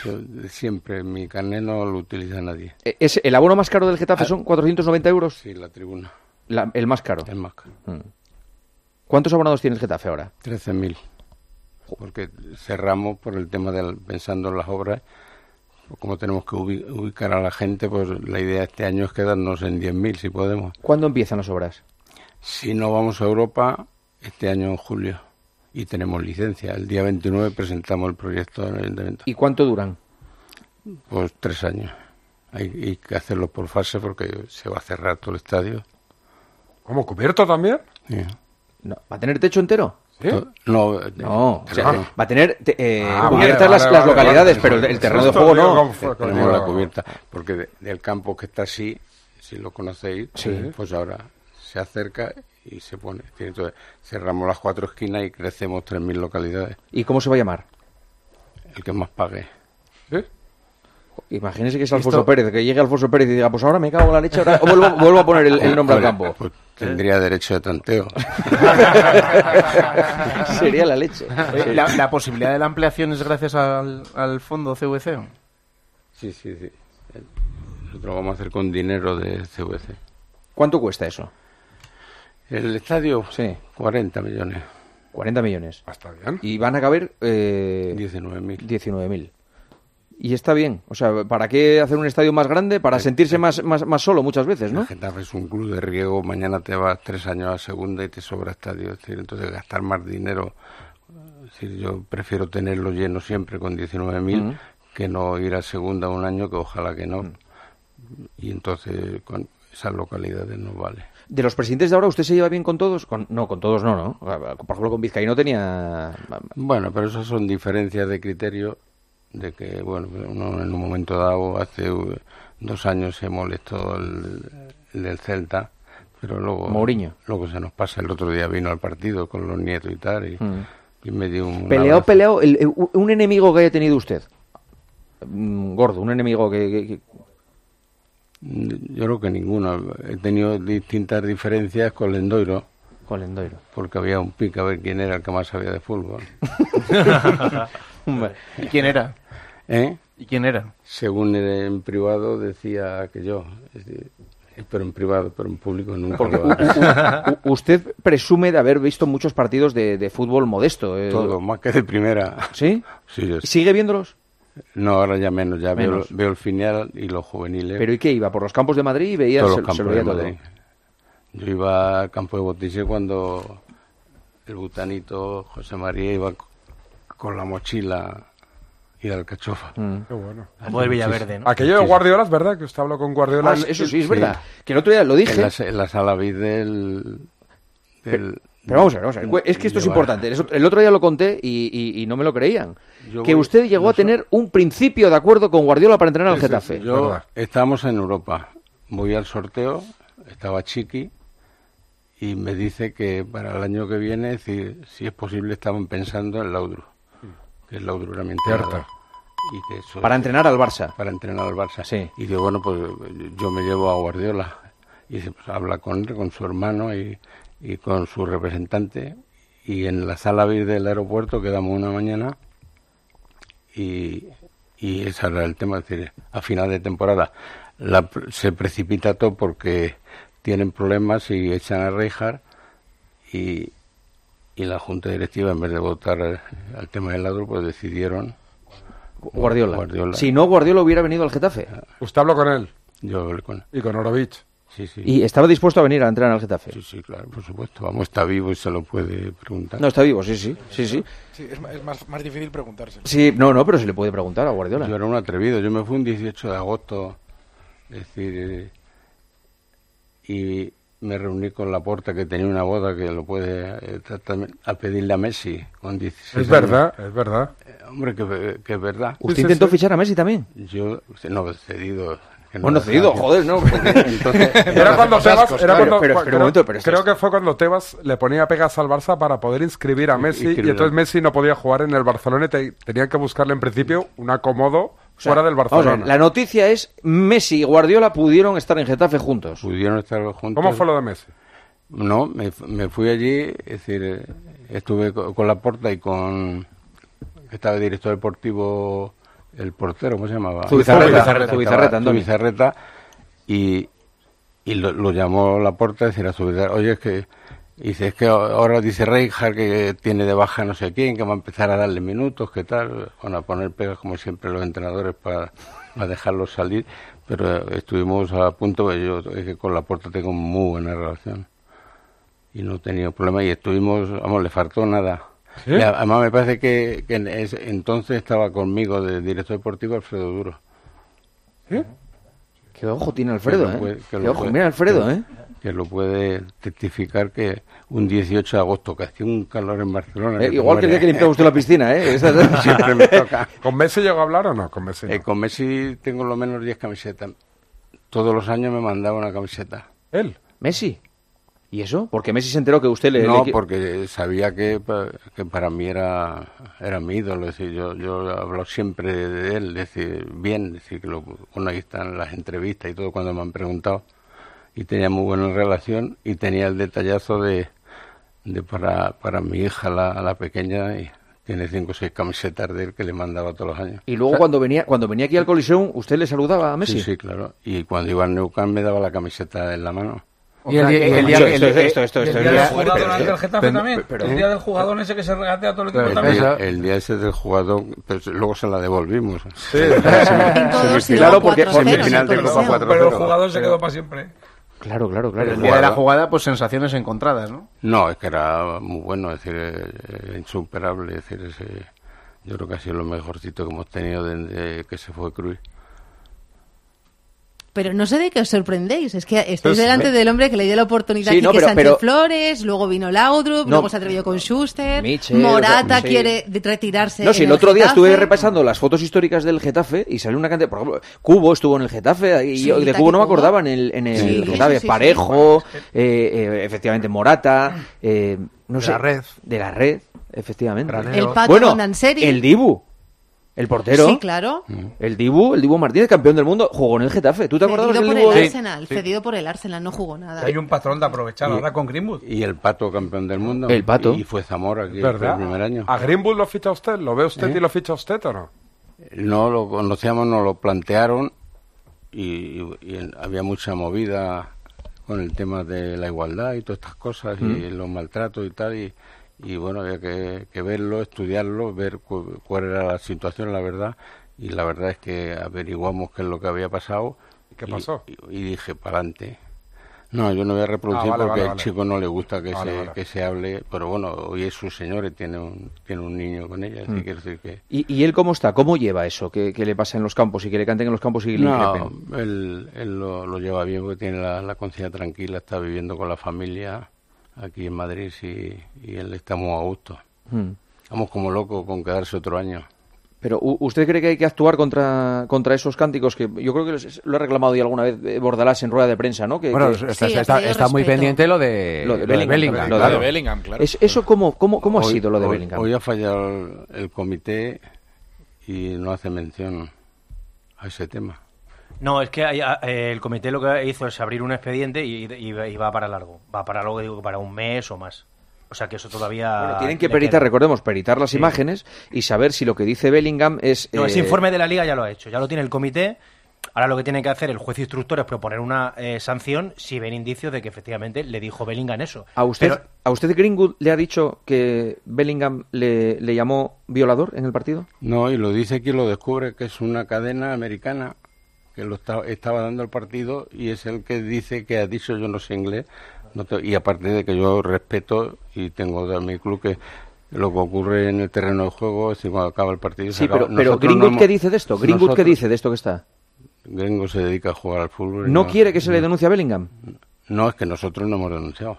[0.04, 0.20] Yo
[0.50, 2.76] siempre mi carnet no lo utiliza nadie.
[2.84, 5.36] Eh, ¿Es el abono más caro del Getafe son 490 euros?
[5.36, 6.12] Sí, la tribuna.
[6.48, 7.24] La- el más caro.
[7.28, 7.72] El más caro.
[7.86, 8.00] Mm.
[9.08, 10.32] ¿Cuántos abonados tiene el Getafe ahora?
[10.44, 10.98] 13.000.
[11.98, 15.02] Porque cerramos por el tema del pensando en las obras.
[15.88, 19.12] pues como tenemos que ubi- ubicar a la gente, pues la idea este año es
[19.14, 20.74] quedarnos en 10.000 si podemos.
[20.82, 21.84] ¿Cuándo empiezan las obras?
[22.40, 23.86] Si no vamos a Europa,
[24.22, 25.20] este año en julio.
[25.74, 26.74] Y tenemos licencia.
[26.74, 29.24] El día 29 presentamos el proyecto en el ayuntamiento.
[29.26, 29.98] ¿Y cuánto duran?
[31.10, 31.92] Pues tres años.
[32.52, 35.84] Hay, hay que hacerlo por fase porque se va a cerrar todo el estadio.
[36.84, 37.80] ¿Cómo cubierto también?
[38.08, 38.18] Sí.
[38.84, 39.98] No, ¿Va a tener techo entero?
[40.22, 42.08] To- No, No, o sea, terreno.
[42.20, 44.62] va a tener te- eh, Ah, cubiertas vale, las, vale, las localidades, vale.
[44.62, 46.16] pero el, el terreno de juego no.
[46.16, 48.98] Tenemos la cubierta, porque de- del campo que está así,
[49.40, 50.72] si lo conocéis, Sí.
[50.76, 51.18] pues ahora
[51.62, 52.34] se acerca
[52.66, 53.22] y se pone.
[53.40, 56.78] Entonces cerramos las cuatro esquinas y crecemos 3.000 localidades.
[56.92, 57.66] ¿Y cómo se va a llamar?
[58.76, 59.48] El que más pague.
[61.30, 63.92] Imagínese que es Esto- Alfonso Pérez, que llegue Alfonso Pérez y diga, pues ahora me
[63.92, 66.34] cago en la leche, ahora vuelvo, vuelvo a poner el, el nombre al campo.
[66.38, 68.08] pues tendría derecho de tanteo.
[70.60, 71.28] Sería la leche.
[71.54, 75.20] Oye, ¿La, la posibilidad de la ampliación es gracias al, al fondo CVC?
[76.14, 76.72] Sí, sí, sí.
[77.86, 79.96] Nosotros lo vamos a hacer con dinero de CVC.
[80.56, 81.32] ¿Cuánto cuesta eso?
[82.50, 83.56] El estadio, sí.
[83.76, 84.64] 40 millones.
[85.12, 85.84] 40 millones.
[85.88, 86.40] Está bien.
[86.42, 87.14] Y van a caber...
[87.22, 88.58] Eh, 19.000.
[88.60, 89.30] 19.000.
[90.20, 90.82] Y está bien.
[90.88, 92.80] O sea, ¿para qué hacer un estadio más grande?
[92.80, 94.82] Para sentirse más, más, más solo muchas veces, ¿no?
[94.82, 98.10] El Getafe es un club de riego, mañana te vas tres años a segunda y
[98.10, 98.92] te sobra estadio.
[98.94, 100.54] Es decir, entonces gastar más dinero.
[101.46, 104.58] Es decir, yo prefiero tenerlo lleno siempre con 19.000 Mm.
[104.94, 107.24] que no ir a segunda un año, que ojalá que no.
[108.38, 111.06] Y entonces con esas localidades no vale.
[111.30, 113.06] De los presidentes de ahora, ¿usted se lleva bien con todos?
[113.06, 114.18] Con- no, con todos no, ¿no?
[114.20, 116.12] Por ejemplo, con Vizcaíno tenía...
[116.56, 118.78] Bueno, pero esas son diferencias de criterio
[119.32, 121.90] de que, bueno, uno en un momento dado, hace
[122.60, 124.42] dos años se molestó el,
[124.94, 125.72] el del Celta,
[126.22, 126.68] pero luego...
[126.70, 127.14] Mourinho.
[127.28, 130.28] Luego se nos pasa, el otro día vino al partido con los nietos y tal,
[130.28, 130.66] y, Mm.
[131.06, 131.68] y me dio un...
[131.68, 132.42] Peleado, abrazo.
[132.42, 134.22] el- el- un enemigo que haya tenido usted.
[135.26, 136.70] Mm, Gordo, un enemigo que...
[136.70, 137.00] que- que-
[138.46, 139.94] Yo creo que ninguno.
[140.08, 142.66] He tenido distintas diferencias con Lendoiro.
[143.08, 143.58] Con Lendoiro.
[143.74, 146.22] Porque había un pique a ver quién era el que más sabía de fútbol.
[148.58, 149.16] ¿Y quién era?
[149.68, 149.98] ¿Eh?
[150.18, 150.74] ¿Y quién era?
[150.84, 153.46] Según en privado decía que yo.
[154.70, 157.38] Pero en privado, pero en público nunca Porque lo hago.
[157.46, 160.98] usted presume de haber visto muchos partidos de, de fútbol modesto.
[161.00, 161.10] eh.
[161.10, 162.38] Todo, más que de primera.
[162.52, 162.84] ¿Sí?
[163.08, 164.16] Sí, yo- ¿Sigue viéndolos?
[164.76, 166.16] No, ahora ya menos, ya veo, Menos.
[166.16, 167.78] veo el final y los juveniles.
[167.78, 168.32] ¿Pero y qué iba?
[168.32, 170.14] ¿Por los campos de Madrid y veía, Todos se, los se lo campos de veía
[170.14, 170.24] todo?
[170.24, 170.40] Madrid.
[171.34, 173.62] Yo iba al campo de Botise cuando
[174.46, 176.32] el butanito José María iba
[177.18, 178.28] con la mochila
[179.02, 179.74] y la alcachofa.
[179.74, 180.48] Qué bueno.
[180.64, 181.50] Como el Villaverde, ¿no?
[181.50, 183.52] Aquello de Guardiola es verdad que usted habló con Guardiola.
[183.52, 184.40] Ah, eso sí, es verdad.
[184.64, 185.34] Que el otro día lo dije.
[185.34, 187.20] En la, en la sala del...
[188.06, 189.44] del- Pero vamos a ver, vamos a ver.
[189.46, 190.28] Es que esto es importante.
[190.32, 192.76] Eso- El otro día lo conté y, y- y no me lo creían.
[193.12, 196.34] Yo que voy- usted llegó a tener un principio de acuerdo con Guardiola para entrenar
[196.34, 196.80] al sí, Getafe.
[196.80, 198.50] yo estábamos en Europa.
[198.90, 199.84] Voy al sorteo,
[200.30, 201.10] estaba Chiqui
[202.22, 206.42] y me dice que para el año que viene, si, si es posible, estaban pensando
[206.42, 206.84] en Laudru,
[207.68, 208.70] que el Laudru era mi entrenador.
[208.72, 208.88] Cierto.
[209.54, 210.96] Y que eso- Para entrenar al Barça.
[210.96, 211.84] Para entrenar al Barça.
[211.84, 212.10] Sí.
[212.18, 212.80] Y digo, bueno, pues
[213.38, 214.58] yo me llevo a Guardiola.
[215.10, 217.18] Y dice, pues habla con él, con su hermano y,
[217.64, 219.16] y con su representante.
[219.66, 222.38] Y en la sala VIP del aeropuerto quedamos una mañana
[223.76, 224.28] y,
[224.78, 227.32] y ese era el tema, es decir, a final de temporada
[227.80, 229.96] la- se precipita todo porque
[230.42, 232.42] tienen problemas y echan a Reijar
[233.32, 233.72] y,
[234.56, 236.42] y la junta directiva en vez de votar al,
[236.78, 238.36] al tema del ladro pues decidieron
[239.22, 239.78] Guardiola.
[239.78, 240.18] Guardiola.
[240.18, 241.66] Si no, Guardiola hubiera venido al Getafe.
[242.02, 242.68] ¿Usted habló con él?
[243.02, 243.64] Yo hablé con él.
[243.72, 244.44] Y con Orovich.
[244.76, 245.02] Sí, sí.
[245.06, 246.72] Y estaba dispuesto a venir a entrenar al Getafe.
[246.72, 247.84] Sí, sí, claro, por supuesto.
[247.84, 249.80] Vamos, está vivo y se lo puede preguntar.
[249.80, 250.56] No, está vivo, sí, sí.
[250.72, 251.04] Sí, sí.
[251.32, 253.00] Sí, es, más, más difícil preguntarse.
[253.04, 254.88] Sí, no, no, pero se le puede preguntar a Guardiola.
[254.88, 255.60] Yo era un atrevido.
[255.60, 257.18] Yo me fui un 18 de agosto,
[257.90, 258.72] es decir, eh,
[260.26, 264.50] y me reuní con la porta que tenía una boda que lo puede eh, tratar-
[264.64, 267.52] a pedirle a Messi con 16 Es verdad, es verdad.
[267.66, 269.18] Eh, hombre, que, que es verdad.
[269.20, 270.46] ¿Usted intentó fichar a Messi también?
[270.56, 272.18] Yo, no, cedido.
[272.62, 273.58] Bueno, cedido, joder, no.
[273.86, 277.16] Entonces, Era cuando Tebas, era cuando- pero- cua- pero un momento, pero esto creo que
[277.16, 280.92] fue cuando Tebas le ponía pegas al Barça para poder inscribir a Messi y entonces
[280.92, 284.30] Messi no podía jugar en el Barcelona y te- tenían que buscarle en principio un
[284.30, 286.06] acomodo O sea, fuera del vamos a ver, Barcelona.
[286.08, 289.62] la noticia es Messi y Guardiola pudieron estar en Getafe juntos.
[289.62, 290.64] Pudieron estar juntos.
[290.64, 291.26] ¿Cómo fue lo de Messi?
[291.90, 294.26] No, me, me fui allí, es decir, eh,
[294.70, 296.66] estuve co- con la porta y con.
[297.52, 299.14] Estaba el director deportivo,
[299.58, 300.68] el portero, ¿cómo se llamaba?
[300.68, 301.48] Zubizarreta.
[301.48, 302.02] Zubizarreta.
[302.02, 302.76] Zubizarreta,
[303.48, 303.90] y,
[304.66, 307.28] y lo, lo llamó la porta, es decir, a Zubizarreta, oye, es que.
[307.76, 311.32] Dice, es que ahora dice Reinhardt que tiene de baja no sé quién, que va
[311.32, 315.16] a empezar a darle minutos, que tal, van a poner pegas como siempre los entrenadores
[315.16, 315.52] para,
[315.96, 316.86] para dejarlos salir,
[317.28, 321.48] pero estuvimos a punto, yo es que con la puerta tengo muy buena relación
[322.54, 325.24] y no he tenido problema y estuvimos, vamos, le faltó nada.
[325.66, 325.74] ¿Sí?
[325.74, 330.60] Además me parece que, que en ese- entonces estaba conmigo de director deportivo Alfredo Duro.
[331.70, 333.80] Qué ojo tiene Alfredo, Que lo ¿eh?
[333.80, 335.24] puede- que Qué ojo, puede- mira Alfredo, que- ¿eh?
[335.62, 340.44] Que lo puede testificar que un 18 de agosto, que hacía un calor en Barcelona.
[340.44, 342.16] Eh, te igual que el día que limpiaba usted la piscina, ¿eh?
[342.16, 343.48] Esa- Siempre me toca.
[343.62, 344.70] ¿Con Messi llegó a hablar o no?
[344.70, 345.06] Con Messi.
[345.06, 345.14] no.
[345.14, 347.32] Eh, con Messi tengo lo menos 10 camisetas.
[348.10, 349.88] Todos los años me mandaba una camiseta.
[350.12, 350.36] ¿Él?
[350.60, 351.00] ¿Messi?
[351.74, 352.08] ¿Y eso?
[352.12, 353.24] Porque Messi se enteró que usted le...
[353.24, 354.80] No, le- porque sabía que,
[355.36, 356.44] que para mí era,
[356.80, 357.48] era mi ídolo.
[357.50, 361.24] Es decir, yo, yo hablo siempre de él, es decir, bien, es decir, que lo,
[361.24, 364.04] bueno, ahí están las entrevistas y todo cuando me han preguntado.
[364.76, 367.68] Y tenía muy buena relación y tenía el detallazo de,
[368.44, 371.10] de para, para mi hija, la, la pequeña, y
[371.44, 374.04] tiene cinco o seis camisetas de él que le mandaba todos los años.
[374.06, 377.00] Y luego cuando venía cuando venía aquí al Coliseum, ¿usted le saludaba a Messi?
[377.00, 377.56] Sí, sí, claro.
[377.64, 380.24] Y cuando iba al Neucamp me daba la camiseta en la mano.
[380.66, 382.70] Y el día- el día- Esto, el- esto, esto, esto, ¿Y el esto, día del
[382.70, 384.06] jugador ante el Getafe pero- también?
[384.10, 386.36] ¿El día del jugador ese que se regatea todo el equipo El también?
[386.40, 389.42] día, el día ese del jugador, pues luego se la devolvimos.
[389.56, 389.80] Sí.
[391.16, 392.80] Claro, porque 4-0 semifinal de Copa Coliseo.
[392.80, 392.88] 4-0.
[392.88, 394.30] Pero el jugador se quedó para siempre.
[394.80, 395.52] Claro, claro, claro.
[395.54, 397.70] El día de la jugada, pues sensaciones encontradas, ¿no?
[397.82, 401.66] No, es que era muy bueno, es decir, eh, insuperable, es decir, ese,
[402.44, 405.58] yo creo que ha sido lo mejorcito que hemos tenido desde que se fue Cruz.
[407.74, 409.16] Pero no sé de qué os sorprendéis.
[409.16, 411.58] Es que estáis Pues, delante del hombre que le dio la oportunidad Sí, no, que
[411.58, 413.72] pero- Sánchez pero- Flores, luego vino Laudrup, No.
[413.72, 416.08] luego se atrevió con Schuster, Michel, Morata sí.
[416.10, 417.24] quiere retirarse.
[417.26, 420.50] No, si el otro día estuve repasando las fotos históricas del Getafe y salió una
[420.50, 420.70] cantidad.
[420.70, 423.60] Por ejemplo, Cubo estuvo en el Getafe y Sí, yo de Cubo no me acordaba
[423.62, 424.76] en el, en el Sí, Getafe.
[424.76, 425.64] sí, sí, Parejo,
[425.96, 428.92] eh, eh, efectivamente Morata, eh, no De sé.
[428.92, 429.22] la Red.
[429.42, 430.00] De la red,
[430.32, 430.92] efectivamente.
[430.94, 431.28] Granero.
[431.30, 431.76] El Pato bueno,
[432.18, 432.84] el Dibu,
[433.56, 434.08] el portero.
[434.08, 434.64] Sí, claro.
[435.00, 437.48] El Dibu, el Dibu Martínez, campeón del mundo, jugó en el Getafe.
[437.48, 438.32] ¿Tú te Cedido del por Dibu?
[438.32, 440.44] el Arsenal, cedido por el Arsenal, no jugó nada.
[440.44, 442.24] Hay un patrón de aprovechar Y- ahora con Greenwood.
[442.24, 443.70] Y el Pato, campeón del mundo.
[443.70, 444.14] El Pato.
[444.16, 445.34] Y fue Zamora aquí ¿Verdad?
[445.34, 445.86] el primer año.
[445.88, 446.98] ¿A Greenwood lo ficha usted?
[446.98, 447.58] ¿Lo ve usted ¿Eh?
[447.58, 448.50] y lo ficha usted o no?
[449.16, 451.32] no lo conocíamos, nos lo plantearon
[452.12, 452.62] y,
[453.20, 454.52] había mucha movida
[455.08, 457.78] con el tema de la igualdad y todas estas cosas y Mm.
[457.78, 458.94] los maltratos y tal y,
[459.42, 463.96] y bueno, había que, que verlo, estudiarlo, ver cu- cuál era la situación, la verdad
[464.38, 467.18] y la verdad es que averiguamos qué es lo que había pasado.
[467.58, 468.04] ¿Qué y- pasó?
[468.08, 469.38] Y, y dije, para adelante.
[470.12, 471.64] No, yo no voy a reproducir Ah, vale, porque vale, al vale.
[471.64, 472.92] chico no le gusta que, Vale, se, vale.
[472.94, 476.48] que se hable, pero bueno, hoy es su señor y tiene un, tiene un niño
[476.48, 477.04] con ella, así Mm.
[477.16, 477.62] decir que...
[477.70, 478.54] ¿Y, y él cómo está?
[478.54, 479.32] ¿Cómo lleva eso?
[479.32, 481.32] ¿Que, que le pasa en los campos y que le canten en los campos y
[481.32, 485.40] que le No, él, él lo, lo lleva bien porque tiene la, la conciencia tranquila,
[485.40, 486.92] está viviendo con la familia
[487.36, 488.54] aquí en Madrid y,
[488.92, 489.98] y él está muy a gusto.
[490.32, 490.50] Mm.
[490.90, 492.64] Vamos como locos con quedarse otro año.
[493.20, 496.66] Pero ¿u- ¿usted cree que hay que actuar contra, contra esos cánticos que yo creo
[496.66, 499.40] que lo ha reclamado ya alguna vez eh, Bordalás en rueda de prensa, ¿no?
[499.40, 502.68] Que, Bueno, que- está- Sí, está- muy pendiente lo de- lo de lo de Bellingham.
[502.68, 502.94] Claro.
[502.96, 503.64] lo de Bellingham, claro.
[503.64, 505.60] Es- ¿Eso cómo, cómo, cómo ha sido lo de hoy- Bellingham?
[505.62, 507.62] Hoy ha fallado el comité
[508.46, 509.70] y no hace mención
[510.58, 511.22] a ese tema.
[511.80, 514.86] No, es que hay- a- eh, el comité lo que hizo es abrir un expediente
[514.86, 516.20] y, y- y va para largo.
[516.34, 518.06] Va para largo, digo, para un mes o más.
[518.50, 519.42] O sea que eso todavía.
[519.42, 520.26] Bueno, tienen que peritar, queda.
[520.28, 521.18] recordemos, peritar las Sí.
[521.18, 523.68] imágenes y saber si lo que dice Bellingham es...
[523.74, 525.50] No, ese eh, informe de la liga ya lo ha hecho, ya lo tiene el
[525.50, 525.98] comité.
[526.54, 529.80] Ahora lo que tiene que hacer el juez instructor es proponer una eh, sanción si
[529.80, 532.06] ven indicios de que efectivamente le dijo Bellingham eso.
[532.16, 537.14] ¿A usted, Pero- ¿A usted Greenwood le ha dicho que Bellingham le, le llamó violador
[537.16, 537.66] en el partido?
[537.82, 540.96] No, y lo dice quien lo descubre, que es una cadena americana
[541.56, 544.98] que lo está- estaba dando el partido y es el que dice que ha dicho
[544.98, 545.66] yo no sé inglés.
[546.16, 549.58] no te- y aparte de que yo respeto y tengo de mi club que
[550.12, 552.94] lo que ocurre en el terreno de juego es decir, cuando acaba el partido.
[552.94, 554.58] Sí, pero, pero no Greenwood, hemos- ¿qué dice de esto?
[554.60, 555.86] ¿Greenwood qué nosotros- dice de esto que está?
[556.46, 558.08] Gringo se dedica a jugar al fútbol.
[558.08, 559.48] y ¿No quiere que se le denuncie a Bellingham?
[560.08, 561.58] No, es que nosotros no hemos denunciado.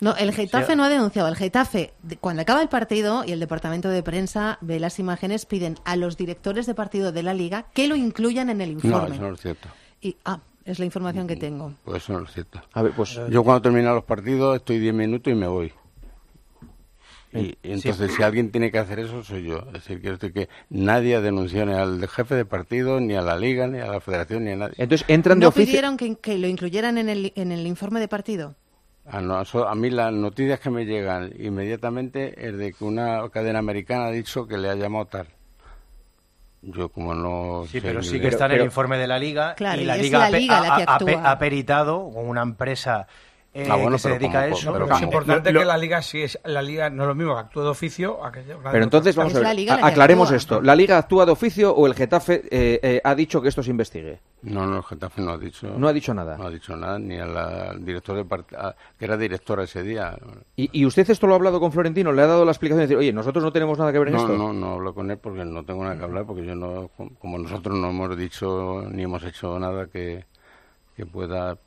[0.00, 1.28] No, el Getafe no ha denunciado.
[1.28, 5.76] El Getafe, cuando acaba el partido y el departamento de prensa ve las imágenes, piden
[5.84, 9.14] a los directores de partido de la liga que lo incluyan en el No, informe.
[9.16, 9.68] eso no es cierto.
[10.00, 11.74] Y, ah, es la información que tengo.
[11.84, 12.62] Pues eso no es cierto.
[12.72, 13.18] A ver, pues...
[13.30, 15.72] Yo cuando termino los partidos estoy 10 minutos y me voy.
[17.32, 19.58] Y, y entonces, si alguien tiene que hacer eso, soy yo.
[19.68, 23.22] Es decir, quiero decir que nadie ha denunciado ni al jefe de partido, ni a
[23.22, 24.74] la liga, ni a la federación, ni a nadie.
[24.78, 25.66] Entonces entran de ¿No oficio...
[25.66, 28.56] pidieron que, que lo incluyeran en el, en el informe de partido?
[29.06, 33.28] A, no- so- a mí las noticias que me llegan inmediatamente es de que una
[33.30, 35.26] cadena americana ha dicho que le ha llamado tal.
[36.62, 37.64] Yo como no...
[37.66, 39.54] Sí, sé pero sí que está en el informe de la liga.
[39.54, 43.06] Claro, y la y liga, la liga que ha peritado con una empresa
[43.52, 44.72] eh, Ah, bueno, que se pero dedica a eso.
[44.72, 47.02] pero Lo que es importante Lo- es que la liga sí es la liga no
[47.02, 50.30] es lo mismo que actúe de oficio a que Pero entonces, vamos a ver, aclaremos
[50.30, 50.60] esto.
[50.62, 53.70] ¿La Liga actúa de oficio o el Getafe eh, eh, ha dicho que esto se
[53.70, 54.20] investigue?
[54.42, 55.66] No, no, el Getafe no ha dicho...
[55.76, 56.36] No ha dicho nada.
[56.38, 59.64] No ha dicho nada, ni a la- al director de part- a- que era directora
[59.64, 60.16] ese día.
[60.56, 62.12] ¿Y, y usted esto lo ha hablado con Florentino?
[62.12, 64.14] ¿Le ha dado la explicación de decir, oye, nosotros no tenemos nada que ver en
[64.14, 64.36] No, esto?
[64.38, 66.88] no, no hablo con él porque no tengo nada que hablar, porque yo no,
[67.18, 70.24] como nosotros no hemos dicho ni hemos hecho nada que,
[70.96, 71.58] que pueda,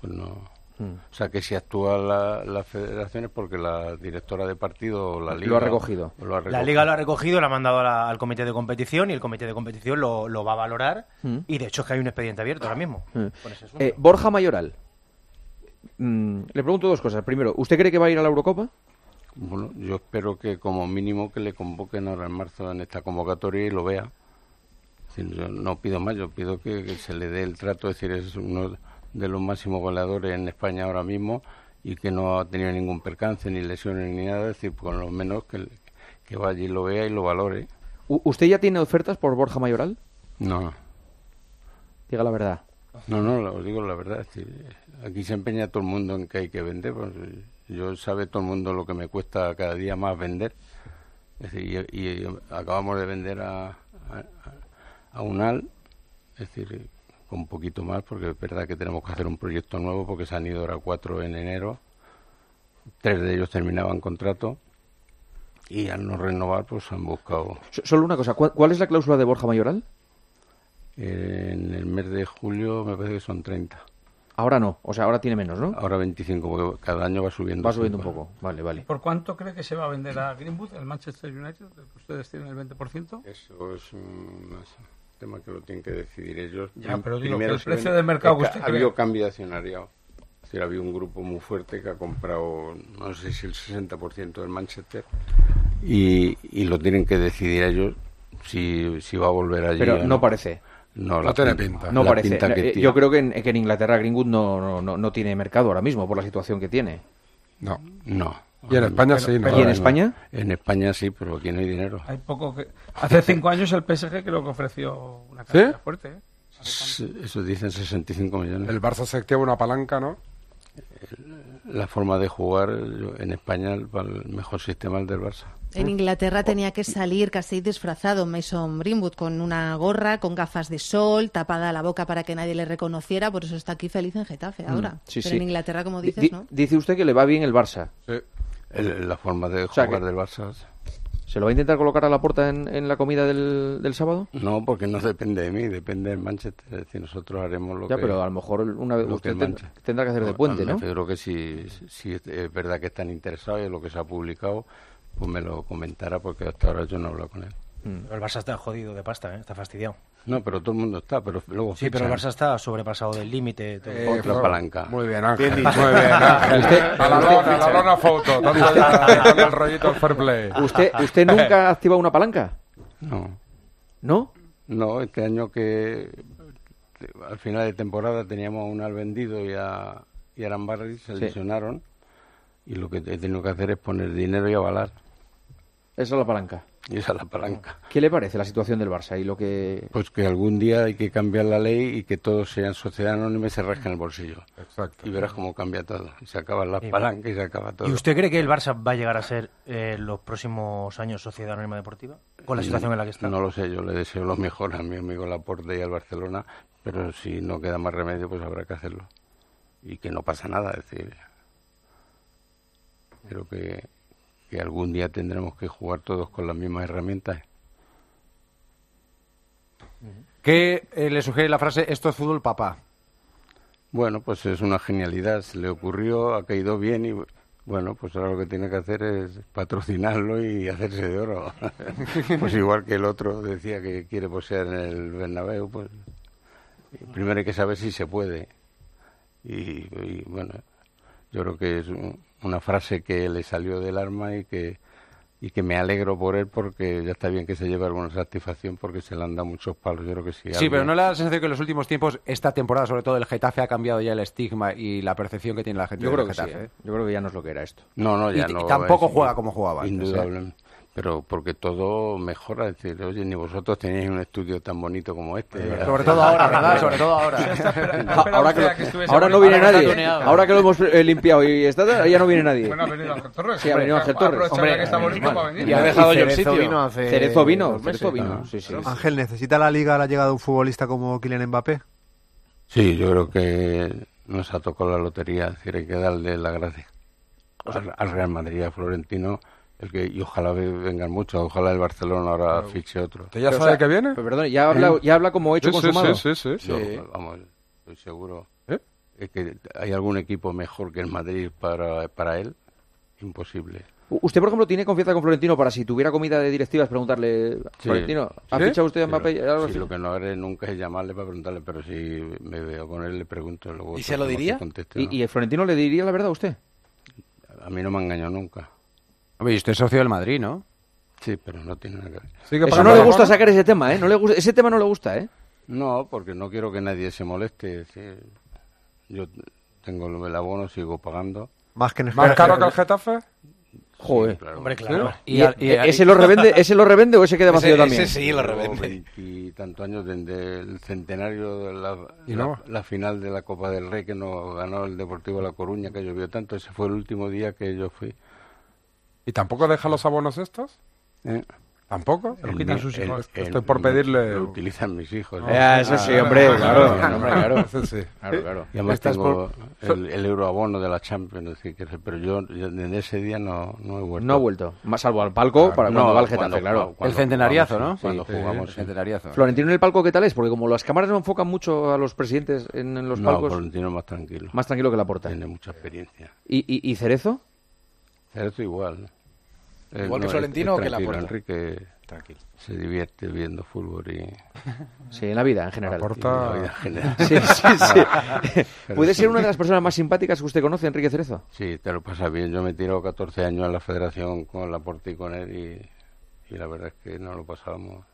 [0.00, 0.51] pues no.
[0.78, 0.84] Mm.
[1.10, 5.20] O sea, que si actúa la, la federación es porque la directora de partido o
[5.20, 5.50] la liga...
[5.50, 6.12] Lo ha recogido.
[6.22, 8.52] lo ha La liga lo ha recogido, lo ha mandado a la- al comité de
[8.52, 11.06] competición y el comité de competición lo, lo va a valorar.
[11.22, 11.38] Mm.
[11.46, 13.04] Y de hecho es que hay un expediente abierto ahora mismo.
[13.14, 13.26] Mm.
[13.44, 13.76] asunto.
[13.78, 14.74] Eh, Borja Mayoral.
[15.98, 17.22] Mm, le pregunto dos cosas.
[17.24, 18.68] Primero, ¿usted cree que va a ir a la Eurocopa?
[19.34, 23.66] Bueno, yo espero que como mínimo que le convoquen ahora en marzo en esta convocatoria
[23.66, 24.10] y lo vea.
[25.16, 28.12] Yo no pido más, yo pido que, que se le dé el trato, es decir,
[28.12, 28.76] es uno
[29.12, 31.42] de los máximos goleadores en España ahora mismo
[31.84, 35.10] y que no ha tenido ningún percance, ni lesiones, ni nada, es decir, por lo
[35.10, 35.68] menos que,
[36.24, 37.66] que vaya y lo vea y lo valore.
[38.08, 39.96] ¿Usted ya tiene ofertas por Borja Mayoral?
[40.38, 40.72] No,
[42.08, 42.60] Diga la verdad.
[43.06, 46.28] no, no, os digo la verdad, es decir, aquí se empeña todo el mundo en
[46.28, 47.10] que hay que vender, pues,
[47.68, 50.54] yo sabe todo el mundo lo que me cuesta cada día más vender,
[51.40, 54.24] es decir, y, y acabamos de vender a, a,
[55.12, 55.68] a Unal,
[56.34, 57.01] es decir, con
[57.34, 60.34] un poquito más, porque es verdad que tenemos que hacer un proyecto nuevo, porque se
[60.34, 61.78] han ido ahora cuatro en enero,
[63.00, 64.58] tres de ellos terminaban contrato,
[65.68, 68.86] y al no renovar, pues han buscado So- Solo una cosa, ¿cuál, cuál es la
[68.86, 69.82] cláusula de Borja Mayoral?
[70.96, 73.78] en el mes de julio, me parece que son 30.
[74.36, 75.72] Ahora no, o sea, ahora tiene menos, ¿no?
[75.76, 77.62] Ahora 25, porque cada año va subiendo.
[77.66, 78.28] Va subiendo un poco.
[78.42, 78.82] Vale, vale.
[78.82, 81.66] ¿Por cuánto cree que se va a vender a Greenwood, el Manchester United?
[81.96, 83.22] Ustedes tienen el 20%.
[83.24, 84.54] Eso es un
[85.22, 86.70] tema que lo tienen que decidir ellos.
[86.74, 89.88] Ya, pero digo, que el precio ven- de mercado usted ha habido cambio de accionariado.
[90.42, 94.40] Es decir, había un grupo muy fuerte que ha comprado, no sé si el 60%
[94.40, 95.04] del Manchester,
[95.84, 97.94] y, y lo tienen que decidir ellos
[98.44, 99.78] si, si va a volver allí.
[99.78, 100.60] Pero no parece.
[100.94, 101.72] No, No la tiene pinta.
[101.78, 101.92] pinta.
[101.92, 102.28] No la parece.
[102.30, 102.80] pinta que Eh.
[102.80, 106.06] Yo creo que en, que en Inglaterra Greenwood no, no, no tiene mercado ahora mismo
[106.08, 107.00] por la situación que tiene.
[107.60, 107.80] No.
[108.04, 108.34] No.
[108.70, 109.58] Y en España sí, ¿no?
[109.58, 110.14] ¿Y en España?
[110.30, 112.00] En España sí, pero aquí no hay dinero.
[112.06, 112.68] Hay poco que...
[112.94, 116.08] Hace cinco años el PSG creo que ofreció una cantidad fuerte.
[116.08, 116.18] ¿eh?
[116.60, 118.68] Sí, Eso dicen 65 millones.
[118.68, 120.16] El Barça se activa una palanca, ¿no?
[121.66, 123.88] La forma de jugar en España, el,
[124.28, 125.44] mejor sistema es el del Barça.
[125.74, 130.78] En Inglaterra tenía que salir casi disfrazado Mason Greenwood con una gorra, con gafas de
[130.78, 134.26] sol, tapada la boca para que nadie le reconociera, por eso está aquí feliz en
[134.26, 134.90] Getafe ahora.
[134.90, 135.36] Mm, sí, Pero sí.
[135.36, 136.46] en Inglaterra, como Di- dices, di- ¿no?
[136.50, 137.88] Dice usted que le va bien el Barça.
[138.72, 140.52] El- la forma de sea, jugar que- del Barça.
[141.26, 143.94] ¿Se lo va a intentar colocar a la puerta en, en la comida del, del
[143.94, 144.28] sábado?
[144.34, 146.66] No, porque no depende de mí, depende del Manchester.
[146.70, 148.02] Es decir, nosotros haremos lo Ya, que.
[148.02, 150.78] pero a lo mejor una vez lo usted ten- tendrá que hacer de puente, ¿no?
[150.78, 154.04] figuro que si, si es verdad que están interesados y es lo que se ha
[154.04, 154.66] publicado,
[155.18, 157.54] pues me lo comentara porque hasta ahora yo no he hablado con él.
[157.82, 159.40] Pero el Barça está jodido de pasta, ¿eh?
[159.40, 159.96] está fastidiado.
[160.26, 162.12] No, pero todo el mundo está, pero luego Sí, pero el.
[162.12, 163.80] Barça está sobrepasado del límite.
[163.84, 164.86] Eh, Otra palanca.
[164.88, 165.50] Muy bien, Ángel.
[165.50, 166.60] Muy bien, Ángel.
[166.60, 168.40] Usted- a la lona, a la lona foto.
[168.42, 170.50] Con el rollito del fair play.
[170.62, 172.52] ¿Usted, ¿Usted nunca ha activado una palanca?
[173.00, 173.30] No.
[174.02, 174.32] ¿No?
[174.68, 176.08] No, este año que
[177.28, 180.02] al final de temporada teníamos a un al vendido y a,
[180.36, 181.20] y a Arambarri, se Sí.
[181.20, 181.82] lesionaron
[182.64, 184.90] y lo que he tenido que hacer es poner dinero y avalar.
[185.94, 186.64] Esa es la palanca.
[186.88, 187.78] Y esa es la palanca.
[187.90, 189.86] ¿Qué le parece la situación del Barça y lo que...
[189.92, 193.46] Pues que algún día hay que cambiar la ley y que todos sean sociedad anónima
[193.46, 194.42] y se rasquen el bolsillo.
[194.56, 195.06] Exacto.
[195.06, 196.10] Y verás cómo cambia todo.
[196.20, 197.88] Y se acaban las Y- palancas y se acaba todo.
[197.88, 201.22] ¿Y usted cree que el Barça va a llegar a ser eh, los próximos años
[201.22, 202.18] Sociedad Anónima Deportiva?
[202.44, 203.28] Con la situación en la que está.
[203.28, 206.44] No lo sé, yo le deseo lo mejor a mi amigo Laporte y al Barcelona,
[206.82, 209.06] pero si no queda más remedio, pues habrá que hacerlo.
[209.84, 211.14] Y que no pasa nada, es decir.
[213.28, 213.84] Creo que,
[214.52, 217.40] que algún día tendremos que jugar todos con las mismas herramientas.
[220.42, 222.76] ¿Qué eh, le sugiere la frase esto es fútbol, papá?
[223.92, 227.14] Bueno, pues es una genialidad, se le ocurrió, ha caído bien y
[227.64, 231.54] bueno, pues ahora lo que tiene que hacer es patrocinarlo y hacerse de oro.
[232.38, 235.88] pues igual que el otro decía que quiere poseer el Bernabéu, pues
[237.14, 238.48] primero hay que saber si se puede.
[239.44, 240.52] Y, y, bueno,
[241.32, 244.78] yo creo que es un- una frase que le salió del arma y que
[245.44, 248.76] y que me alegro por él porque ya está bien que se lleve alguna satisfacción
[248.76, 250.06] porque se le han dado muchos palos.
[250.06, 250.54] Yo creo que sí.
[250.54, 253.02] Sí, pero no le da la sensación que en los últimos tiempos, esta temporada, sobre
[253.02, 256.04] todo el Getafe, ha cambiado ya el estigma y la percepción que tiene la gente
[256.04, 256.64] Yo del creo que sí, Getafe.
[256.66, 256.70] ¿eh?
[256.84, 257.82] Yo creo que ya no es lo que era esto.
[257.96, 259.88] No, no, ya Y- tampoco es- juega como jugaba ¿eh?
[259.88, 260.61] Indudablemente.
[260.94, 262.68] Pero porque todo mejora.
[262.68, 265.82] Es decir, oye, ni vosotros tenéis un estudio tan bonito como este.
[265.86, 266.80] Sobre todo ahora, ¿verdad?
[266.80, 267.38] Sobre todo ahora.
[268.32, 270.06] ahora que lo- ahora no viene nadie.
[270.06, 272.68] Ahora que lo hemos eh, limpiado y está, ya no viene nadie.
[272.68, 273.60] Bueno, ha venido Ángel Torres.
[273.62, 274.50] Sí, ha venido Ángel Torres.
[274.54, 275.68] Ya que está bonito para venir.
[275.68, 276.62] Y ha dejado yo el Cerezo sitio.
[276.62, 277.78] vino hace Cerezo vino.
[277.78, 278.40] Cerezo vino.
[278.42, 278.46] Ah.
[278.46, 278.74] Sí, sí.
[278.84, 281.80] Ángel, ¿necesita la liga la llegada de un futbolista como Kylian Mbappé?
[282.66, 285.46] Sí, yo creo que nos ha tocado la lotería.
[285.48, 286.86] Es decir, hay que darle la gracia
[287.64, 289.40] al, al Real Madrid, a Florentino.
[289.82, 291.42] El que, y ojalá ve- vengan muchos.
[291.42, 293.24] Ojalá el Barcelona ahora fiche otro.
[293.24, 294.10] ¿Usted ya sabe que viene?
[294.14, 296.14] Pero perdón, ya habla, ya habla como hecho Sí, consumado.
[296.14, 296.68] sí, sí, sí.
[296.68, 296.78] Yo,
[297.12, 297.40] vamos,
[297.80, 298.46] estoy seguro.
[299.18, 302.54] Es que hay algún equipo mejor que el Madrid para, para él.
[303.20, 303.84] Imposible.
[304.08, 307.62] ¿Usted, por ejemplo, tiene confianza con Florentino para si tuviera comida de directivas preguntarle, Sí.
[307.80, 308.64] Florentino, ¿ha ¿Sí?
[308.64, 309.72] fichado usted a Sí, Mbappé?
[309.72, 311.90] sí, lo que no haré nunca es llamarle para preguntarle, pero si
[312.40, 313.72] me veo con él le pregunto.
[313.72, 314.54] Luego ¿Y se lo diría?
[314.54, 315.12] que conteste, ¿Y, ¿no?
[315.12, 316.56] y el Florentino le diría la verdad a usted?
[317.64, 318.68] A mí no me ha engañado nunca.
[319.42, 320.62] Hombre, y usted es socio del Madrid, ¿no?
[321.20, 322.18] Sí, pero no tiene nada que
[322.60, 322.68] ver.
[322.68, 323.98] Eso no le gusta sacar ese tema, ¿eh?
[323.98, 325.28] No le gusta, ese tema no le gusta, ¿eh?
[325.66, 327.84] No, porque no quiero que nadie se moleste.
[327.86, 328.00] sí.
[329.08, 329.26] Yo
[329.84, 331.50] tengo el abono, sigo pagando.
[331.74, 333.18] Más que ¿Más caro que el Getafe?
[333.98, 334.36] Joder.
[334.36, 334.58] claro.
[334.58, 335.12] Hombre, claro.
[335.26, 338.06] ¿Y, ese, lo revende, ¿Ese lo revende o ese queda vacío también?
[338.06, 341.98] Llevo veintitantos años desde el centenario de la,
[342.28, 342.58] ¿Y la- no?
[342.66, 346.04] la final de la Copa del Rey que nos ganó el Deportivo La Coruña, que
[346.04, 346.54] llovió tanto.
[346.56, 348.14] Ese fue el último día que yo fui.
[349.26, 350.78] ¿Y tampoco deja los abonos estos?
[351.24, 351.42] ¿Eh?
[351.88, 352.38] ¿Tampoco?
[352.42, 353.28] El quitan sus hijos.
[353.34, 354.32] el- Estoy por pedirle...
[354.36, 355.42] Lo utilizan mis hijos.
[355.46, 357.58] Ah, eso sí, hombre, claro, hombre, claro.
[357.58, 358.02] Eso sí.
[358.18, 358.66] Claro, claro.
[358.72, 359.50] Y además tengo
[359.82, 361.58] por- el, el euroabono de la Champions,
[362.02, 364.26] pero yo, desde ese día no, no he vuelto.
[364.26, 364.72] No ha vuelto.
[364.84, 366.94] Más salvo al palco para No, cuando va el cuando- Getafe, claro.
[366.96, 367.98] cuando El centenariazo, ¿no?
[368.00, 368.62] Cuando Sí, jugamos.
[368.62, 368.74] el sí.
[368.76, 369.28] centenariazo.
[369.34, 370.32] Florentino en el palco, ¿qué tal es?
[370.32, 373.52] Porque como las cámaras no enfocan mucho a los presidentes en, en los No, palcos,
[373.52, 374.48] Florentino es más tranquilo.
[374.54, 375.28] más tranquilo que la porta.
[375.28, 376.30] Tiene mucha experiencia.
[376.48, 377.42] ¿Y, y, y Cerezo?
[378.32, 379.10] Cerezo igual.
[379.92, 381.20] Él ¿Igual que Florentino es o que Laporta?
[381.20, 382.40] Enrique Tranquilo.
[382.56, 384.26] se divierte viendo fútbol y...
[385.10, 386.00] Sí, en la vida en general.
[386.00, 387.16] Y la vida en general.
[387.18, 388.64] Sí, sí, sí.
[388.94, 391.44] ¿Puede ser una de las personas más simpáticas que usted conoce, Enrique Cerezo?
[391.50, 392.52] Sí, te lo pasa bien.
[392.52, 396.54] Yo me he tirado 14 años en la federación con Laporte y con él y,
[396.54, 398.04] y la verdad es que no lo pasábamos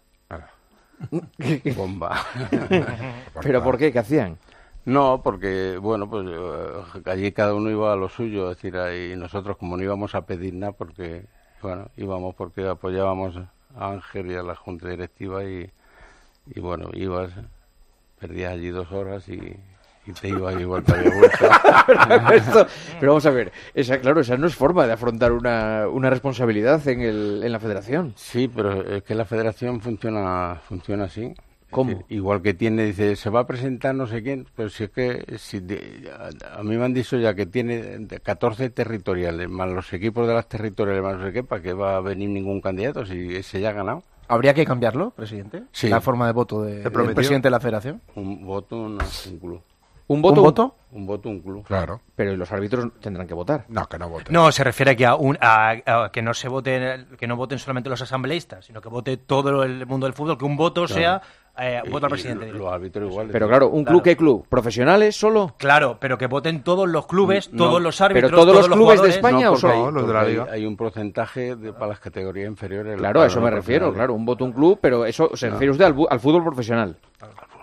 [1.76, 2.24] bomba.
[3.42, 3.92] ¿Pero por qué?
[3.92, 4.36] ¿Qué hacían?
[4.84, 9.14] No, porque, bueno, pues eh, allí cada uno iba a lo suyo, es decir, ahí
[9.16, 11.26] nosotros como no íbamos a pedir nada porque,
[11.60, 15.70] bueno, íbamos porque apoyábamos a Ángel y a la junta directiva y,
[16.46, 17.32] y bueno, ibas,
[18.18, 19.56] perdías allí dos horas y,
[20.06, 22.66] y te ibas y vuelta y de vuelta.
[22.98, 26.86] pero vamos a ver, esa, claro, esa no es forma de afrontar una, una responsabilidad
[26.88, 28.14] en, el, en la federación.
[28.16, 31.34] Sí, pero es que la federación funciona funciona así.
[31.68, 31.90] Es ¿Cómo?
[31.90, 34.90] decir, igual que tiene, dice, se va a presentar no sé quién, pero si es
[34.90, 36.10] que si de-
[36.50, 40.26] a, a mí me han dicho ya que tiene de 14 territoriales, más los equipos
[40.26, 43.36] de las territoriales, más no sé qué, ¿para qué va a venir ningún candidato si
[43.36, 44.02] ese ya ha ganado?
[44.28, 45.62] ¿Habría que cambiarlo, presidente?
[45.72, 45.88] Sí.
[45.88, 48.00] La forma de voto de- ¿Se del presidente de la federación.
[48.14, 48.98] Un voto, un
[49.40, 49.60] club.
[50.08, 50.40] ¿Un voto?
[50.40, 50.74] ¿Un voto?
[50.90, 51.64] Un voto, un club.
[51.66, 52.00] Claro.
[52.16, 53.66] Pero los árbitros tendrán que votar.
[53.68, 54.32] No, que no voten.
[54.32, 57.36] No, se refiere a que, a un- a- a que no se vote, que no
[57.36, 60.86] voten solamente los asambleístas, sino que vote todo el mundo del fútbol, que un voto
[60.86, 60.94] Claro.
[61.00, 61.22] sea
[61.60, 62.52] eh, voto al presidente.
[62.52, 63.28] Los árbitros igual.
[63.32, 64.46] Pero claro, ¿un club qué club?
[64.48, 65.54] ¿Profesionales solo?
[65.58, 69.02] Claro, pero que voten todos los clubes, No, todos los pero árbitros, todos los clubes
[69.02, 69.08] de.
[69.08, 70.46] España o solo hay- los de porque la hay- liga?
[70.52, 72.96] Hay, un porcentaje de- para las categorías inferiores.
[72.96, 75.54] Claro, a eso me refiero, claro, un voto, un club, pero eso se No.
[75.54, 76.96] refiere usted al, fútbol profesional.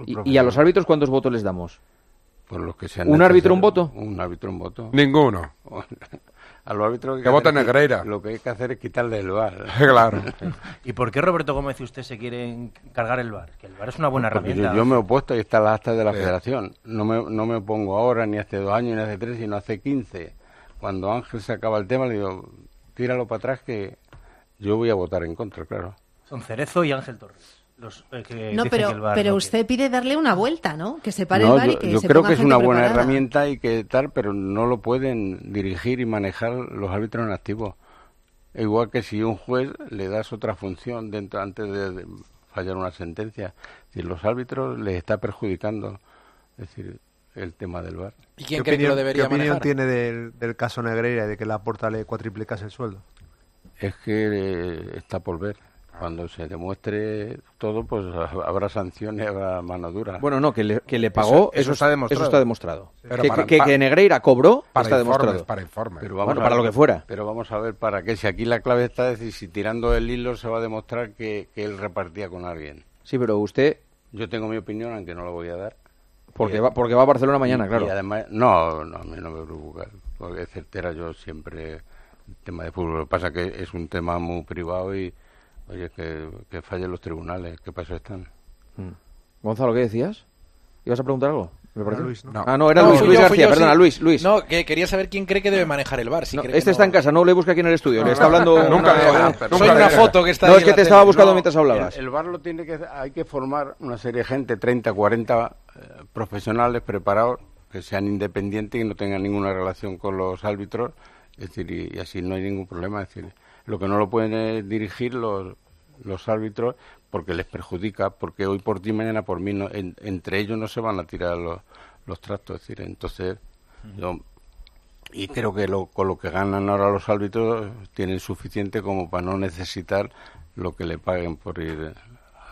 [0.06, 1.80] Y, y a los árbitros cuántos votos les damos?
[2.48, 3.92] Por los que sean ¿Un árbitro, un voto?
[3.96, 4.90] Un árbitro, un voto.
[4.94, 5.54] Ninguno.
[6.66, 8.04] A los árbitros Que es qui- Negreira.
[8.04, 9.66] Lo que hay que hacer es quitarle el bar.
[9.78, 10.22] Claro.
[10.84, 13.52] ¿Y por qué Roberto Gómez y usted se quieren cargar el VAR?
[13.60, 14.72] Que el VAR es una buena Porque herramienta.
[14.74, 16.18] yo, yo me he opuesto y está la acta de la Sí.
[16.20, 16.74] federación.
[16.84, 19.80] No me, no me opongo ahora, ni hace dos años, ni hace tres, sino hace
[19.80, 20.34] quince.
[20.80, 22.50] Cuando Ángel se acaba el tema, le digo,
[22.96, 23.98] tíralo para atrás que
[24.58, 25.96] yo voy a votar en contra, claro.
[26.28, 27.64] Son Cerezo y Ángel Torres.
[27.78, 30.34] Los, eh, que No, dicen pero, que el VAR pero no usted pide darle una
[30.34, 31.00] vuelta, ¿no?
[31.02, 32.40] Que se pare No, el bar y yo, que yo se creo ponga que es
[32.40, 33.02] una buena preparada.
[33.02, 37.78] herramienta y que tal, pero no lo pueden dirigir y manejar los árbitros en activo.
[38.54, 42.08] Igual que si un juez le das otra función dentro antes de, de
[42.54, 43.54] fallar una sentencia,
[43.94, 46.00] si los árbitros les está perjudicando,
[46.58, 47.00] es decir,
[47.36, 48.14] el tema del VAR.
[48.38, 49.62] ¿Y quién ¿Qué cree que lo opinión, debería ¿qué opinión manejar?
[49.62, 53.04] tiene del, del caso Negreira y de que la porta le cuatriplicase el sueldo?
[53.78, 55.58] Es que eh, está por ver.
[56.00, 58.06] Cuando se demuestre todo, pues
[58.46, 60.18] habrá sanciones, habrá mano dura.
[60.20, 62.22] Bueno, no, que le, que le pagó, eso, está demostrado.
[62.22, 62.92] Eso está demostrado.
[63.22, 65.46] que, que- que Negreira cobró, para está informes, demostrado.
[65.46, 66.00] para informes.
[66.02, 67.04] Pero vamos para ver- lo que fuera.
[67.08, 68.16] Pero vamos a ver para qué.
[68.18, 71.12] Si aquí la clave está, es decir, si tirando el hilo se va a demostrar
[71.12, 72.84] que, que él repartía con alguien.
[73.04, 73.78] Sí, pero usted...
[74.12, 75.76] Yo tengo mi opinión, aunque no la voy a dar.
[76.34, 77.86] Porque Y- va- porque va a Barcelona mañana, y- claro.
[77.86, 79.86] Y además, no, no, a mí no me preocupa.
[80.18, 81.82] Porque es certera yo siempre el
[82.44, 82.94] tema de fútbol.
[82.94, 85.14] Lo que pasa que es un tema muy privado y,
[85.68, 87.60] oye, que, que fallen los tribunales.
[87.62, 88.28] ¿Qué paso están?
[89.42, 90.26] Gonzalo, ¿qué decías?
[90.86, 91.52] ¿Ibas a preguntar algo?
[91.74, 92.06] Me Era pareció.
[92.06, 92.44] Luis, ¿no?
[92.48, 93.78] Ah, no, era No, Luis, Luis yo, García, yo, perdona, sí.
[93.78, 94.24] Luis, Luis.
[94.24, 96.26] No, que quería saber quién cree que debe manejar el bar.
[96.26, 97.74] Si No, cree que este no- está en casa, no le busca aquí en el
[97.74, 98.58] estudio, le está no, hablando...
[98.70, 100.84] nunca Nunca- llega, nunca Soy una foto que está No, ahí es que te tele.
[100.84, 101.98] estaba buscando No, mientras hablabas.
[101.98, 105.56] El, el bar lo tiene que hay que formar una serie de gente, 30, 40
[105.76, 105.80] eh,
[106.14, 107.40] profesionales preparados
[107.72, 110.94] que sean independientes y no tengan ninguna relación con los árbitros,
[111.38, 113.34] es decir, y, y así no hay ningún problema, es decir,
[113.66, 115.56] lo que no lo pueden es dirigir los
[116.04, 116.76] los árbitros
[117.10, 120.68] porque les perjudica, porque hoy por ti, mañana por mí, no- en- entre ellos no
[120.68, 121.62] se van a tirar los,
[122.06, 123.38] los trastos, es decir, entonces
[123.98, 124.20] yo
[125.14, 129.24] y creo que lo, con lo que ganan ahora los árbitros tienen suficiente como para
[129.26, 130.12] no necesitar
[130.56, 131.94] lo que le paguen por ir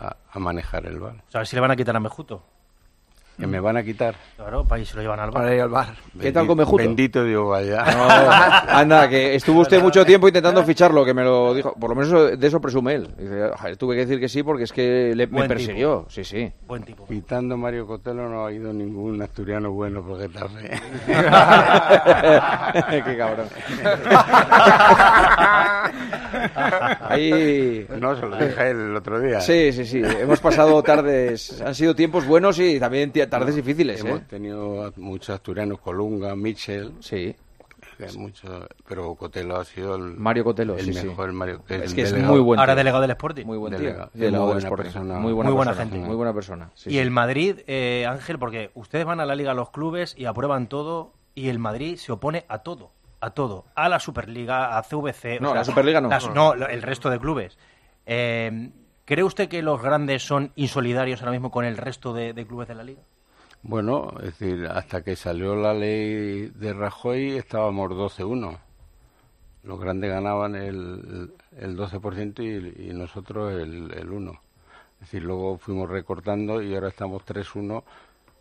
[0.00, 1.16] a, a manejar el bar.
[1.28, 2.42] O sea, a ver si le van a quitar a Mejuto.
[3.38, 4.14] Que me van a quitar.
[4.36, 5.42] Claro, para ahí se lo llevan al bar.
[5.42, 5.88] Para ir al bar.
[6.20, 6.76] ¿Qué tal con Mejuto?
[6.84, 7.84] Bendito Dios, vaya.
[7.84, 8.06] No,
[8.78, 11.74] anda, que estuvo usted mucho tiempo intentando ficharlo, que me lo dijo.
[11.74, 13.08] Por lo menos eso- de eso presume él.
[13.18, 16.06] Dice, "Joder, tuve que decir que sí porque es que le, me persiguió.
[16.08, 16.50] Sí, sí.
[16.66, 17.06] Buen tipo.
[17.06, 20.70] Quitando Mario Cotelo no ha ido ningún asturiano bueno por Getafe.
[23.04, 23.46] Qué cabrón.
[27.08, 27.86] Ahí...
[27.98, 29.40] No, se lo dije el otro día.
[29.40, 30.02] Sí, sí, sí.
[30.04, 31.60] Hemos pasado tardes.
[31.64, 34.24] Han sido tiempos buenos y también tardes difíciles, Hemos ¿eh?
[34.28, 36.92] tenido muchos asturianos, Colunga, Mitchell.
[37.00, 37.34] Sí.
[38.16, 41.06] Mucho, pero Cotelo ha sido el Mario Cotelo, el sí, sí.
[41.06, 41.62] mejor Mario.
[41.68, 43.46] Es el que es muy buen Ahora delegado del Sporting.
[43.46, 44.10] Muy buen tío.
[44.12, 44.46] Delegado.
[44.46, 45.14] Muy buena persona.
[45.20, 46.06] Muy buena, Muy buena persona, gente.
[46.08, 46.70] Muy buena persona.
[46.74, 46.98] sí, y sí.
[46.98, 50.66] el Madrid, eh, Ángel, porque ustedes van a la Liga a los clubes y aprueban
[50.68, 52.90] todo y el Madrid se opone a todo.
[53.20, 53.64] A todo.
[53.76, 55.38] A la Superliga, a CVC.
[55.40, 56.08] No, la Superliga no.
[56.08, 57.56] las- no, el resto de clubes.
[58.06, 58.70] Eh,
[59.04, 62.68] ¿Cree usted que los grandes son insolidarios ahora mismo con el resto de, de clubes
[62.68, 63.02] de la Liga?
[63.62, 68.58] Bueno, es decir, hasta que salió la ley de Rajoy estábamos 12-1.
[69.62, 74.38] Los grandes ganaban el, el 12% y, y nosotros el, el 1%.
[75.00, 77.82] Es decir, luego fuimos recortando y ahora estamos 3-1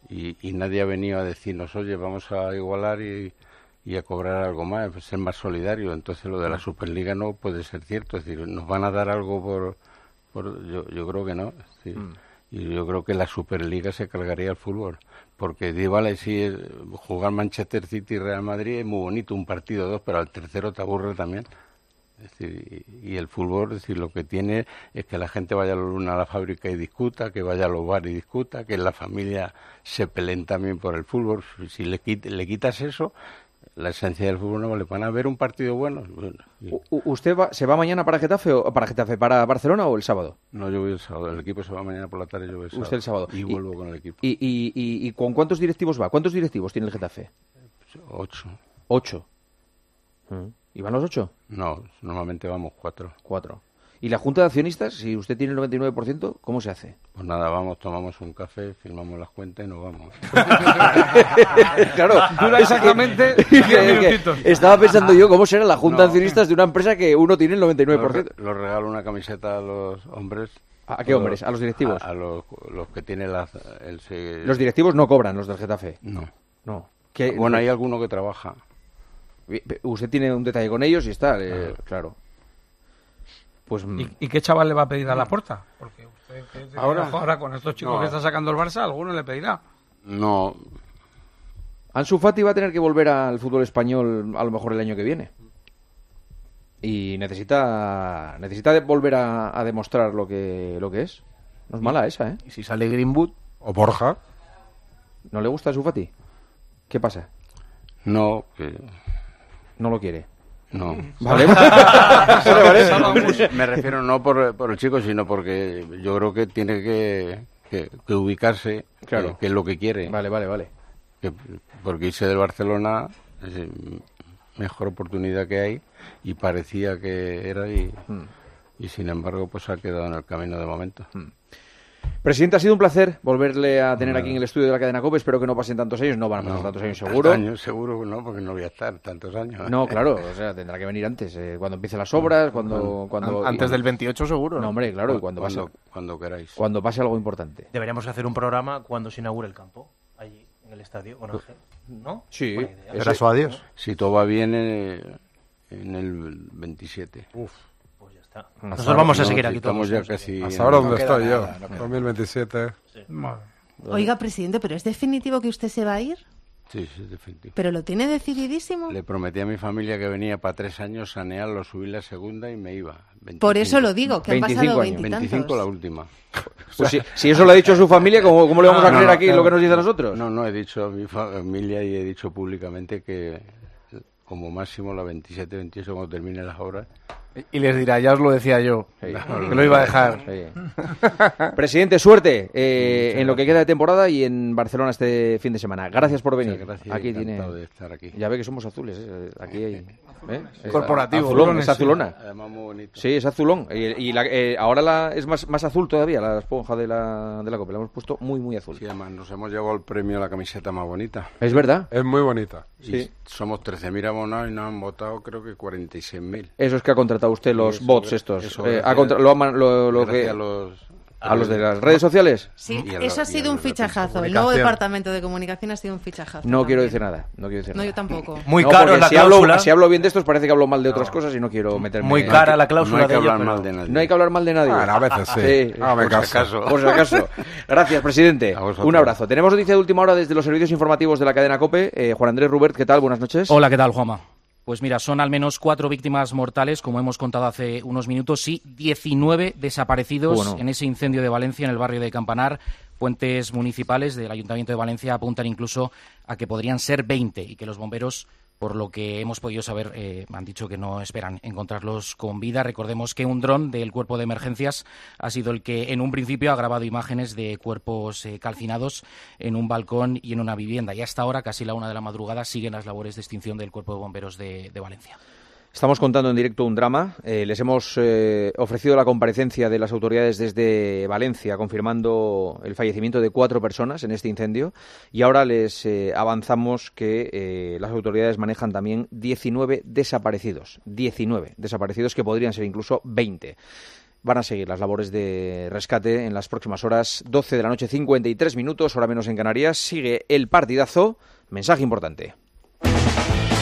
[0.09, 3.33] y, y nadie ha venido a decirnos, oye, vamos a igualar y,
[3.85, 5.93] y a cobrar algo más, ser más solidario.
[5.93, 8.17] Entonces lo de la Superliga no puede ser cierto.
[8.17, 9.77] Es decir, nos van a dar algo por...
[10.33, 11.53] por yo, yo creo que no.
[11.83, 11.97] decir,
[12.51, 14.97] Y yo creo que la Superliga se cargaría al fútbol.
[15.37, 16.57] Porque di, vale, sí, eh,
[16.93, 20.29] jugar Manchester City y Real Madrid es muy bonito, un partido o dos, pero al
[20.31, 21.45] tercero te aburre también.
[22.23, 25.75] Es decir, y el fútbol, es decir, lo que tiene es que la gente vaya
[25.75, 28.75] los lunes a la fábrica y discuta, que vaya a los bares y discuta, que
[28.75, 29.53] en la familia
[29.83, 31.43] se peleen también por el fútbol.
[31.69, 33.13] Si le, le quitas eso,
[33.75, 34.83] la esencia del fútbol no vale.
[34.83, 36.03] ¿Van a ver un partido bueno?
[36.89, 40.37] ¿Usted va- se va mañana para Getafe o para Getafe, para Barcelona o el sábado?
[40.51, 41.31] No, yo voy el sábado.
[41.31, 42.83] El equipo se va mañana por la tarde, yo voy el sábado.
[42.83, 43.27] Usted el sábado.
[43.33, 44.17] Y, vuelvo con el equipo.
[44.21, 46.09] ¿Y, y, y- y con cuántos directivos va?
[46.09, 47.29] ¿Cuántos directivos tiene el Getafe?
[48.09, 48.49] Ocho.
[48.87, 49.25] Ocho.
[50.29, 50.47] Mm.
[50.75, 51.29] ¿Y van los ocho?
[51.49, 53.13] No, normalmente vamos cuatro.
[53.23, 53.61] Cuatro.
[54.03, 56.95] ¿Y la Junta de Accionistas, si usted tiene el 99%, cómo se hace?
[57.13, 60.13] Pues nada, vamos, tomamos un café, firmamos las cuentas y nos vamos.
[61.95, 62.15] claro.
[62.41, 66.07] Dura exactamente Que- que estaba pensando yo cómo será la Junta de.
[66.07, 67.97] Accionistas de una empresa que uno tiene el 99%.
[67.97, 70.51] Los, los regalo una camiseta a los hombres.
[70.87, 71.41] ¿A qué hombres?
[71.43, 72.01] ¿A los directivos?
[72.03, 73.47] A, a los, los que tienen la,
[73.85, 75.97] el, Los directivos no cobran, los del Getafe.
[76.01, 76.27] No.
[76.65, 76.89] No.
[77.13, 78.55] ¿Qué- Bueno, hay alguno que trabaja.
[79.83, 82.15] Usted tiene un detalle con ellos y está, eh, claro.
[83.65, 85.63] Pues mm, ¿Y, y qué chaval le va a pedir a la puerta?
[85.79, 86.43] Porque usted
[86.77, 87.99] Ahora- con estos chicos No.
[87.99, 89.61] que está sacando el Barça, alguno le pedirá.
[90.05, 90.55] No,
[91.93, 94.95] Ansu Fati va a tener que volver al fútbol español a lo mejor el año
[94.95, 95.31] que viene.
[96.81, 101.23] Y necesita necesita volver a, a demostrar lo que lo que es.
[101.69, 102.37] No es mala esa, ¿eh?
[102.45, 104.17] Y si sale Greenwood o Borja,
[105.31, 106.09] ¿No le gusta Ansu Fati?
[106.89, 107.29] ¿Qué pasa?
[108.05, 108.77] no, que
[109.77, 110.25] No lo quiere.
[110.73, 110.97] No.
[111.19, 111.45] Vale.
[111.47, 113.49] Vale, vale.
[113.53, 117.39] Me refiero no por, por el chico, sino porque yo creo que tiene que,
[117.69, 119.33] que, que ubicarse, Claro.
[119.33, 120.09] que, que es lo que quiere.
[120.09, 120.67] Vale, vale, vale.
[121.21, 121.31] Que-
[121.83, 123.07] porque irse del Barcelona
[123.45, 123.69] es eh,
[124.57, 125.81] mejor oportunidad que hay
[126.23, 128.23] y parecía que era y, Hmm.
[128.79, 131.05] y sin embargo pues ha quedado en el camino de momento.
[132.23, 135.01] Presidente, ha sido un placer volverle a tener aquí en el estudio de la cadena
[135.01, 135.17] COPE.
[135.17, 136.17] Espero que no pasen tantos años.
[136.17, 137.31] No van a pasar tantos años, seguro.
[137.31, 139.69] Años, seguro que no, porque no voy a estar tantos años.
[139.69, 143.07] No, claro, o sea, tendrá que venir antes, eh, cuando empiecen las obras, cuando...
[143.09, 144.61] cuando Antes del 28 seguro.
[144.61, 146.53] No, hombre, claro, y cuando, cuando, pase, cuando queráis.
[146.53, 147.67] cuando pase algo importante.
[147.73, 151.55] Deberíamos hacer un programa cuando se inaugure el campo, allí, en el estadio, con Ángel.
[151.89, 152.23] ¿No?
[152.29, 152.55] Sí.
[152.93, 153.61] Era su adiós.
[153.75, 155.03] Si todo va bien eh,
[155.69, 157.27] en el 27.
[157.33, 157.72] Pues ya
[158.33, 158.67] está.
[158.67, 160.41] Nosotros vamos a seguir aquí Estamos todos, ya o sea casi...
[160.41, 162.73] Hasta ahora donde estoy yo, nada, no queda 2027.
[163.85, 166.17] Oiga, presidente, ¿pero es definitivo que usted se va a ir?
[166.71, 167.53] Sí, sí, definitivo.
[167.55, 168.91] ¿Pero lo tiene decididísimo?
[168.91, 172.55] Le prometí a mi familia que venía para tres años, sanearlo, subir la segunda y
[172.55, 173.01] me iba.
[173.21, 173.39] 25.
[173.39, 174.93] Por eso lo digo, que han 25 pasado años.
[175.01, 175.31] veintitantos.
[175.31, 176.07] 25 la última.
[176.75, 178.95] Pues si, si eso lo ha dicho su familia, ¿cómo, cómo le vamos a No,
[178.97, 180.17] creer no, aquí no, lo que nos dice a nosotros?
[180.17, 183.39] No, no, he dicho a mi familia y he dicho públicamente que
[184.25, 186.87] como máximo la 27, 28 cuando termine las obras.
[187.51, 189.11] Y les dirá, ya os lo decía yo, que
[189.55, 190.23] lo iba a dejar.
[191.55, 195.57] Presidente, suerte eh, en lo que queda de temporada y en Barcelona este fin de
[195.59, 195.89] semana.
[195.89, 196.59] Gracias por venir.
[196.59, 197.33] Gracias, aquí tiene.
[197.33, 198.11] encantado de estar aquí.
[198.17, 198.97] Ya ve que somos azules.
[198.99, 199.85] eh, Aquí hay.
[200.29, 200.43] ¿eh?
[200.63, 202.15] Es Corporativo, Azulón, azulones, es azulona.
[202.19, 202.99] Además muy bonito.
[202.99, 203.67] Sí, es azulón.
[203.71, 203.77] Y,
[204.09, 207.51] y la- eh, ahora la, es más, más azul todavía, la esponja de la, de
[207.51, 207.71] la copa.
[207.73, 208.77] La hemos puesto muy, muy azul.
[208.77, 211.29] Sí, además nos hemos llevado el premio a la camiseta más bonita.
[211.39, 211.87] Es verdad.
[211.91, 212.67] Es muy bonita.
[212.81, 216.51] Y somos 13.000 abonados y nos han votado creo que 46.000.
[216.57, 218.43] Eso es que ha contratado usted los Eso, bots estos.
[218.43, 220.87] eso, Eh, ha contra- lo lo- lo gracias que- a los...
[221.23, 222.49] a los de las redes sociales.
[222.55, 224.23] Sí, Y a la- eso ha a sido un fichajazo.
[224.23, 226.47] El nuevo departamento de comunicación ha sido un fichajazo.
[226.47, 227.27] No quiero decir nada.
[227.37, 227.89] No quiero decir No, nada.
[227.89, 228.39] yo tampoco.
[228.45, 229.59] Muy No, caro la si hablo, cláusula.
[229.59, 231.79] si hablo bien de estos parece que hablo mal de otras cosas y no quiero
[231.79, 232.07] meterme.
[232.09, 233.89] Muy en- cara la No cláusula hay que de hablar mal de nadie.
[233.89, 234.73] No hay que hablar mal de nadie.
[234.73, 235.81] Bueno, a veces sí.
[235.81, 236.57] Hágame por si caso.
[236.57, 236.69] acaso.
[236.69, 237.29] Por si acaso.
[237.67, 238.53] Gracias, presidente.
[238.55, 238.61] A.
[238.63, 239.27] Un abrazo.
[239.27, 241.91] Tenemos noticia de última hora desde los servicios informativos de la cadena COPE.
[241.95, 242.99] Eh, Juan Andrés Rubert, ¿qué tal?
[242.99, 243.49] Buenas noches.
[243.49, 244.19] Hola, ¿qué tal, Juanma?
[244.65, 248.61] Pues mira, son al menos cuatro víctimas mortales, como hemos contado hace unos minutos, y
[248.63, 250.55] 19 desaparecidos Bueno.
[250.57, 252.59] en ese incendio de Valencia, en el barrio de Campanar.
[252.97, 255.91] Fuentes municipales del Ayuntamiento de Valencia apuntan incluso
[256.25, 258.27] a que podrían ser 20 y que los bomberos,
[258.63, 262.63] por lo que hemos podido saber, eh, han dicho que no esperan encontrarlos con vida.
[262.63, 264.85] Recordemos que un dron del cuerpo de emergencias
[265.19, 269.03] ha sido el que en un principio ha grabado imágenes de cuerpos eh, calcinados
[269.37, 270.95] en un balcón y en una vivienda.
[270.95, 273.69] Y hasta ahora, casi la una de la madrugada, siguen las labores de extinción del
[273.69, 275.17] cuerpo de bomberos de, de Valencia.
[275.73, 277.15] Estamos contando en directo un drama.
[277.23, 283.19] Eh, les hemos eh, ofrecido la comparecencia de las autoridades desde Valencia, confirmando el fallecimiento
[283.19, 284.71] de cuatro personas en este incendio.
[285.11, 290.79] Y ahora les eh, avanzamos que las autoridades manejan también 19 desaparecidos.
[290.85, 293.57] 19 desaparecidos que podrían ser incluso 20.
[294.21, 297.23] Van a seguir las labores de rescate en las próximas horas.
[297.27, 299.79] 12 de la noche, 53 minutos, hora menos en Canarias.
[299.79, 301.17] Sigue el partidazo.
[301.49, 302.35] Mensaje importante.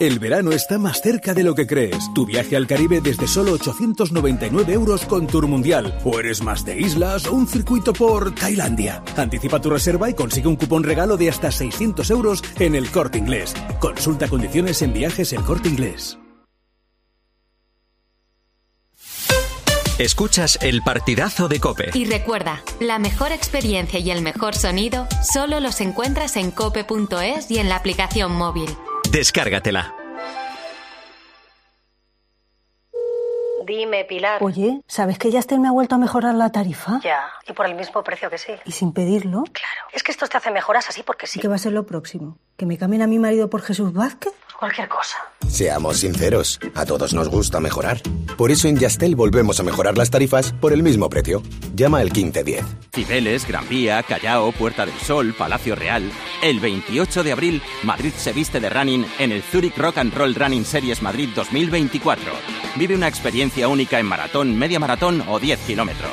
[0.00, 2.08] El verano está más cerca de lo que crees.
[2.14, 5.94] Tu viaje al Caribe desde solo 899 euros con Tour Mundial.
[6.06, 9.04] O eres más de islas o un circuito por Tailandia.
[9.18, 13.18] Anticipa tu reserva y consigue un cupón regalo de hasta 600 euros en el Corte
[13.18, 13.54] Inglés.
[13.78, 16.16] Consulta condiciones en viajes El Corte Inglés.
[19.98, 21.90] Escuchas el partidazo de Cope.
[21.92, 27.58] Y recuerda, la mejor experiencia y el mejor sonido solo los encuentras en cope.es y
[27.58, 28.70] en la aplicación móvil.
[29.12, 29.92] Descárgatela.
[33.66, 34.42] Dime, Pilar.
[34.42, 37.00] Oye, ¿sabes que Yastel me ha vuelto a mejorar la tarifa?
[37.02, 38.52] Ya, y por el mismo precio que sí.
[38.64, 39.42] ¿Y sin pedirlo?
[39.52, 39.88] Claro.
[39.92, 41.38] Es que esto te hace mejoras así porque sí.
[41.38, 42.38] ¿Y qué va a ser lo próximo?
[42.56, 44.32] ¿Que me cambien a mi marido por Jesús Vázquez?
[44.60, 45.16] Cualquier cosa.
[45.48, 48.02] Seamos sinceros, a todos nos gusta mejorar.
[48.36, 51.42] Por eso en Yastel volvemos a mejorar las tarifas por el mismo precio.
[51.74, 52.66] Llama al 1510.
[52.94, 56.12] Cibeles, Gran Vía, Callao, Puerta del Sol, Palacio Real.
[56.42, 60.34] El 28 de abril, Madrid se viste de running en el Zurich Rock and Roll
[60.34, 62.30] Running Series Madrid 2024.
[62.76, 66.12] Vive una experiencia única en maratón, media maratón o 10 kilómetros.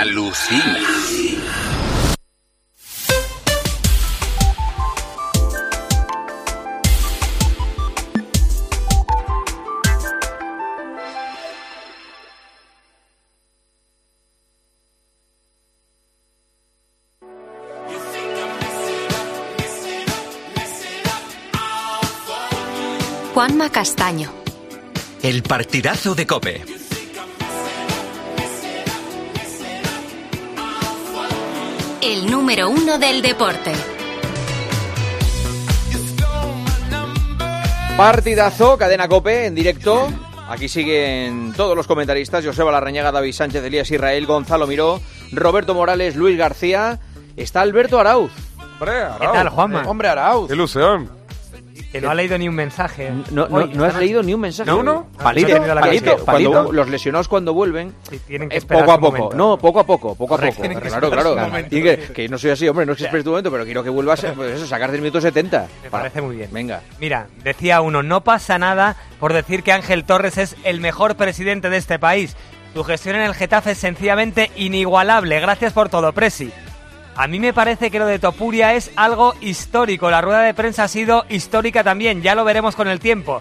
[0.00, 0.78] Alucina.
[23.34, 24.32] Juanma Castaño.
[25.20, 26.73] El partidazo de Cope.
[32.06, 33.72] El número uno del deporte.
[37.96, 40.08] Partidazo, cadena Cope, en directo.
[40.46, 45.00] Aquí siguen todos los comentaristas: Joseba Larrañaga, David Sánchez, Elías Israel, Gonzalo Miró,
[45.32, 47.00] Roberto Morales, Luis García.
[47.38, 48.32] Está Alberto Arauz.
[48.78, 49.20] Hombre, Arauz.
[49.20, 49.82] ¿Qué tal, Juanma?
[49.86, 50.48] Hombre, Arauz.
[50.48, 51.08] Qué ilusión.
[51.94, 53.08] Que no ha leído ni un mensaje.
[53.30, 54.68] No, no, Hoy, no has leído ni un mensaje.
[54.68, 55.06] ¿No, no?
[55.16, 56.16] Palito, la palito.
[56.24, 56.72] Cuando Palito.
[56.72, 57.94] los lesionados cuando vuelven,
[58.26, 59.16] tienen que es esperar poco a poco.
[59.18, 59.36] momento.
[59.36, 60.52] No, poco a poco, poco a poco.
[60.60, 61.66] tienen que Claro, esperar claro.
[61.70, 63.84] Y que, que no soy así, hombre, no es que esperes tu momento, pero quiero
[63.84, 65.68] que vuelvas, pues eso, sacar del minuto 70.
[65.84, 66.48] Me parece muy bien.
[66.50, 66.80] Venga.
[66.98, 71.70] Mira, decía uno, no pasa nada por decir que Ángel Torres es el mejor presidente
[71.70, 72.36] de este país.
[72.74, 75.38] Su gestión en el Getafe es sencillamente inigualable.
[75.38, 76.50] Gracias por todo, Presi.
[77.16, 80.10] A mí me parece que lo de Topuria es algo histórico.
[80.10, 83.40] La rueda de prensa ha sido histórica también, ya lo veremos con el tiempo.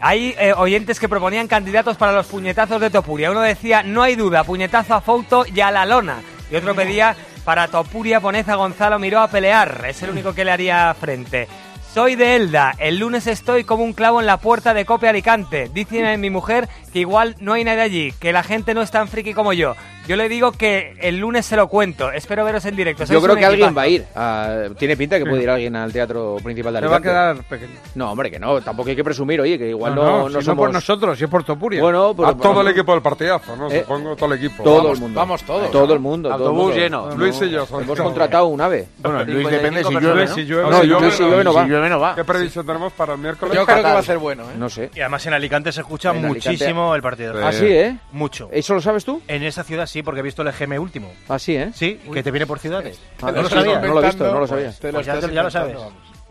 [0.00, 3.30] Hay eh, oyentes que proponían candidatos para los puñetazos de Topuria.
[3.30, 6.22] Uno decía, no hay duda, puñetazo a Fouto y a la lona.
[6.50, 7.14] Y otro pedía,
[7.44, 9.84] para Topuria poned a Gonzalo Miró a pelear.
[9.86, 11.46] Es el único que le haría frente.
[11.92, 12.72] Soy de Elda.
[12.78, 15.68] El lunes estoy como un clavo en la puerta de Cope Alicante.
[15.74, 19.08] Dice mi mujer que igual no hay nadie allí, que la gente no es tan
[19.08, 19.74] friki como yo.
[20.08, 22.10] Yo le digo que el lunes se lo cuento.
[22.10, 23.04] Espero veros en directo.
[23.04, 23.76] Yo creo que alguien equipazo.
[23.76, 24.04] va a ir.
[24.16, 27.08] Ah, tiene pinta que puede ir alguien al teatro principal de Me va a Alicante.
[27.36, 27.78] quedar pequeño.
[27.94, 28.60] No, hombre, que no.
[28.60, 30.46] Tampoco hay que presumir, oye, que igual no, No, no, no, si somos...
[30.46, 31.80] no por nosotros, si es por Topuria.
[31.80, 33.70] Bueno, pero- a todo el equipo del partidazo, ¿no?
[33.70, 34.64] Eh, Supongo todo el equipo.
[34.64, 35.20] Todo Vamos, el mundo.
[35.20, 35.70] Vamos todos.
[35.70, 36.28] Todo el mundo.
[36.30, 36.76] todo el Autobús mundo.
[36.80, 37.06] lleno.
[37.10, 37.58] No, Luis y yo.
[37.58, 38.88] Hemos somos- contratado un ave.
[38.98, 40.70] Bueno, Luis depende si 55 llueve, si llueve.
[40.70, 41.62] No, si Luis si llueve no va.
[41.62, 42.14] Si llueve no va.
[42.16, 43.54] ¿Qué previsión tenemos para el miércoles?
[43.54, 44.54] Yo creo que va a ser bueno, ¿eh?
[44.58, 44.90] No sé.
[44.94, 46.40] Y además en Alicante se escucha Alicante-
[46.80, 47.46] muchísimo el partido.
[47.46, 47.98] Ah, sí, ¿eh?
[48.12, 48.48] Mucho.
[48.52, 49.22] ¿Eso lo sabes tú?
[49.28, 51.12] En esa ciudad sí, porque he visto el EGM último.
[51.28, 51.70] Ah, sí, ¿eh?
[51.74, 53.00] Sí, que te viene por ciudades.
[53.22, 54.72] Ah, no, lo sabía, no lo he visto, no lo sabía.
[54.80, 55.76] Pues ya, ya lo sabes.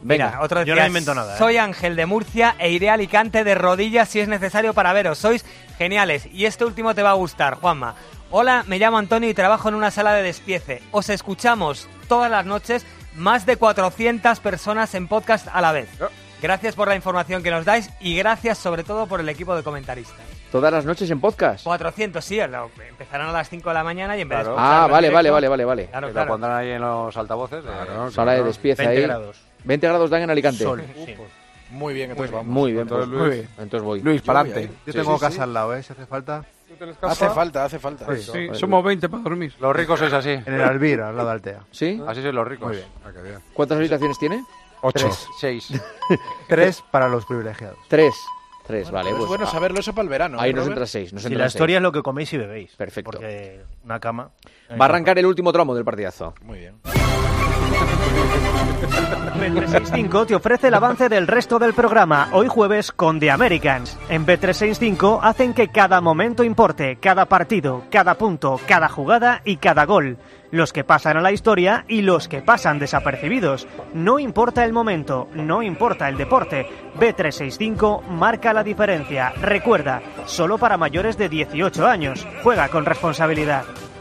[0.02, 1.36] Mira, otro Yo no invento nada.
[1.36, 1.38] ¿eh?
[1.38, 5.18] Soy Ángel de Murcia e iré a Alicante de rodillas si es necesario para veros.
[5.18, 5.46] Sois
[5.78, 6.28] geniales.
[6.32, 7.96] Y este último te va a gustar, Juanma.
[8.32, 10.82] Hola, me llamo Antonio y trabajo en una sala de despiece.
[10.92, 12.86] Os escuchamos todas las noches,
[13.16, 15.90] más de 400 personas en podcast a la vez.
[16.42, 19.64] Gracias por la información que nos dais y gracias sobre todo por el equipo de
[19.64, 20.39] comentaristas.
[20.52, 21.64] Todas las noches en podcast.
[21.64, 24.88] 400, sí, lo- empezarán a las 5 de la mañana y en vez de Ah,
[24.90, 25.86] vale, vale, vale, vale, vale.
[25.88, 26.26] Claro, claro.
[26.28, 27.64] lo pondrán ahí en los altavoces.
[27.64, 29.04] Claro, Sala de despiece 20 ahí.
[29.08, 29.38] grados.
[29.64, 30.64] 20 grados dan en Alicante.
[30.64, 31.16] Sol, sí.
[31.72, 32.48] Muy bien, entonces vamos.
[32.48, 33.28] Muy bien, Entonces, pues, Luis.
[33.30, 33.50] muy bien.
[33.60, 34.02] Entonces voy.
[34.02, 34.72] Luis, para adelante.
[34.88, 35.42] Yo tengo sí, casa sí.
[35.42, 35.84] al lado, ¿eh?
[35.84, 36.44] Si hace falta.
[37.02, 38.06] Hace falta, hace falta.
[38.16, 38.56] Sí, Eso.
[38.56, 39.54] somos 20 para dormir.
[39.60, 40.30] Los ricos sois así.
[40.32, 41.60] En el Alvir, al lado de Altea.
[41.72, 42.02] ¿Sí?
[42.08, 42.70] Así sois los ricos.
[42.70, 42.88] Muy bien.
[43.06, 43.40] Ah.
[43.54, 44.44] ¿Cuántas habitaciones tiene?
[44.82, 45.06] Ocho.
[45.08, 45.28] Tres.
[45.40, 45.82] Seis.
[46.48, 47.78] Tres para los privilegiados.
[47.88, 48.16] Tres.
[48.70, 49.10] Tres, vale.
[49.10, 50.40] es Pues, bueno ah, saberlo eso para el verano.
[50.40, 50.78] Ahí ¿eh, nos Robert?
[50.78, 51.12] entra seis.
[51.12, 51.56] Nos Si entra la seis.
[51.56, 52.76] historia es lo que coméis y bebéis.
[52.76, 53.10] Perfecto.
[53.10, 54.30] Porque una cama.
[54.80, 56.36] Va a arrancar el último tramo del partidazo.
[56.44, 56.76] Muy bien.
[59.40, 63.98] Bet365 te ofrece el avance del resto del programa, hoy jueves con The Americans.
[64.10, 69.86] En Bet365 hacen que cada momento importe, cada partido, cada punto, cada jugada y cada
[69.86, 70.18] gol.
[70.52, 73.68] Los que pasan a la historia y los que pasan desapercibidos.
[73.94, 76.68] No importa el momento, no importa el deporte.
[77.00, 79.32] Bet365 marca la diferencia.
[79.42, 82.26] Recuerda, solo para mayores de 18 años.
[82.44, 83.64] Juega con responsabilidad.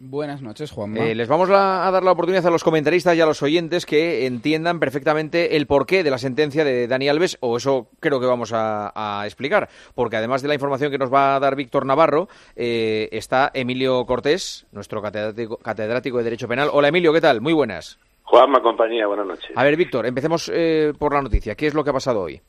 [0.00, 1.00] Buenas noches, Juanma.
[1.00, 4.26] Eh, les vamos a dar la oportunidad a los comentaristas y a los oyentes que
[4.26, 8.52] entiendan perfectamente el porqué de la sentencia de Dani Alves, o eso creo que vamos
[8.52, 12.28] a, a explicar, porque además de la información que nos va a dar Víctor Navarro,
[12.54, 16.70] eh, está Emilio Cortés, nuestro catedrático, catedrático de Derecho Penal.
[16.72, 17.40] Hola Emilio, ¿qué tal?
[17.40, 17.98] Muy buenas.
[18.22, 19.50] Juanma, compañía, buenas noches.
[19.56, 21.54] A ver, Víctor, empecemos eh, por la noticia.
[21.54, 22.40] ¿Qué es lo que ha pasado hoy?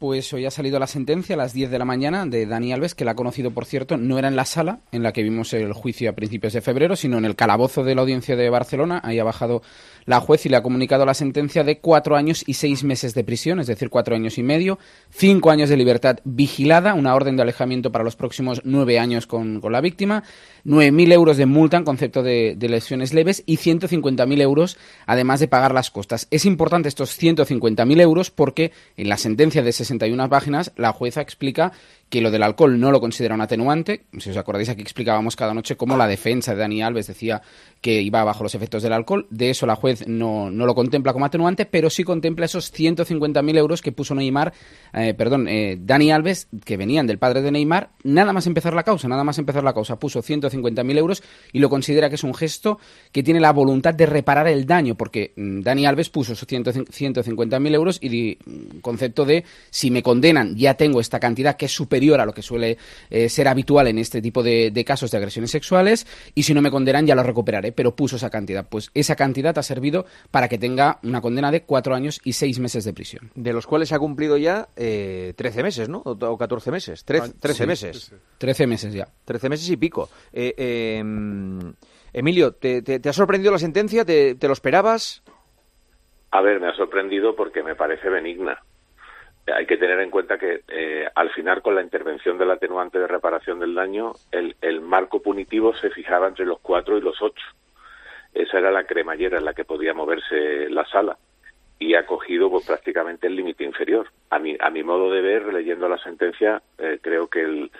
[0.00, 2.94] Pues hoy ha salido la sentencia a las 10 de la mañana de Dani Alves,
[2.94, 5.52] que la ha conocido, por cierto, no era en la sala en la que vimos
[5.52, 9.02] el juicio a principios de febrero, sino en el calabozo de la audiencia de Barcelona.
[9.04, 9.60] Ahí ha bajado
[10.06, 13.24] la juez y le ha comunicado la sentencia de cuatro años y seis meses de
[13.24, 14.78] prisión, es decir, cuatro años y medio,
[15.10, 19.60] cinco años de libertad vigilada, una orden de alejamiento para los próximos nueve años con,
[19.60, 20.24] con la víctima,
[20.64, 25.48] 9.000 euros de multa en concepto de, de lesiones leves y 150.000 euros además de
[25.48, 26.26] pagar las costas.
[26.30, 31.72] Es importante estos 150.000 euros porque en la sentencia de 61 páginas la jueza explica
[32.10, 34.02] que lo del alcohol no lo considera un atenuante.
[34.18, 37.40] Si os acordáis, aquí explicábamos cada noche cómo la defensa de Dani Alves decía
[37.80, 39.28] que iba bajo los efectos del alcohol.
[39.30, 43.56] De eso la juez no, no lo contempla como atenuante, pero sí contempla esos 150.000
[43.56, 44.52] euros que puso Neymar,
[44.92, 48.82] eh, perdón, eh, Dani Alves, que venían del padre de Neymar, nada más empezar la
[48.82, 51.22] causa, nada más empezar la causa, puso 150.000 euros
[51.52, 52.80] y lo considera que es un gesto
[53.12, 56.64] que tiene la voluntad de reparar el daño, porque mm, Dani Alves puso esos 100
[56.64, 61.66] 150.000 euros y di, mm, concepto de si me condenan ya tengo esta cantidad que
[61.66, 62.78] es superior a lo que suele
[63.10, 66.62] eh, ser habitual en este tipo de, de casos de agresiones sexuales y si no
[66.62, 68.66] me condenan ya lo recuperaré, pero puso esa cantidad.
[68.68, 72.58] Pues esa cantidad ha servido para que tenga una condena de cuatro años y seis
[72.58, 73.30] meses de prisión.
[73.34, 75.98] De los cuales se ha cumplido ya eh, 13 meses, ¿no?
[76.04, 77.06] O, o 14 meses.
[77.06, 78.00] Tre- Ah, 13 sí, meses.
[78.10, 78.14] sí.
[78.38, 79.06] 13 meses ya.
[79.26, 80.08] 13 meses y pico.
[80.32, 81.02] Eh, eh,
[82.12, 84.04] Emilio, ¿te, te- te ha sorprendido la sentencia?
[84.04, 85.22] ¿Te, te lo esperabas?
[86.32, 88.58] A ver, me ha sorprendido porque me parece benigna.
[89.50, 93.06] Hay que tener en cuenta que eh, al final, con la intervención del atenuante de
[93.06, 97.44] reparación del daño, el, el marco punitivo se fijaba entre los cuatro y los ocho.
[98.32, 101.16] Esa era la cremallera en la que podía moverse la sala
[101.80, 104.08] y ha cogido pues, prácticamente el límite inferior.
[104.28, 107.70] A mi, a mi modo de ver, leyendo la sentencia, eh, creo que, el,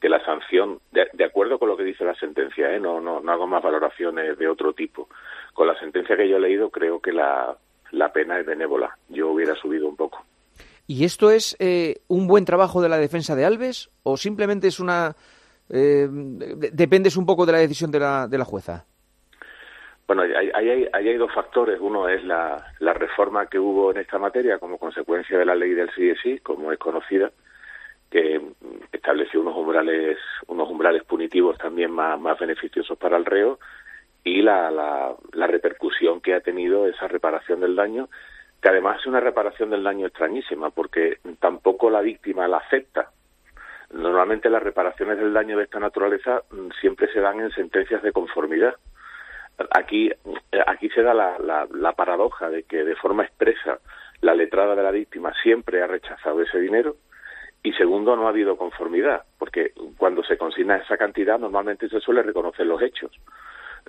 [0.00, 2.80] que la sanción, de, de acuerdo con lo que dice la sentencia, ¿eh?
[2.80, 5.08] no, no, no hago más valoraciones de otro tipo,
[5.52, 7.54] con la sentencia que yo he leído creo que la,
[7.90, 8.96] la pena es benévola.
[9.10, 10.24] Yo hubiera subido un poco.
[10.90, 14.80] ¿Y esto es eh, un buen trabajo de la defensa de Alves o simplemente es
[14.80, 15.14] una...
[15.68, 18.86] eh, de- dependes un poco de la decisión de la, de la jueza?
[20.08, 21.78] Bueno, ahí hay, hay, dos factores.
[21.80, 25.74] Uno es la, la, reforma que hubo en esta materia como consecuencia de la ley
[25.74, 27.30] del CSI, como es conocida,
[28.10, 28.40] que
[28.90, 30.18] estableció unos umbrales,
[30.48, 33.60] unos umbrales punitivos también más, más beneficiosos para el reo
[34.24, 38.08] y la, la, la repercusión que ha tenido esa reparación del daño,
[38.60, 43.10] que además es una reparación del daño extrañísima, porque tampoco la víctima la acepta.
[43.92, 48.12] Normalmente las reparaciones del daño de esta naturaleza mm, siempre se dan en sentencias de
[48.12, 48.74] conformidad
[49.70, 50.10] aquí,
[50.66, 53.78] aquí se da la, la, paradoja de que de forma expresa
[54.20, 56.96] la letrada de la víctima siempre ha rechazado ese dinero
[57.62, 62.22] y segundo no ha habido conformidad porque cuando se consigna esa cantidad normalmente se suele
[62.22, 63.10] reconocer los hechos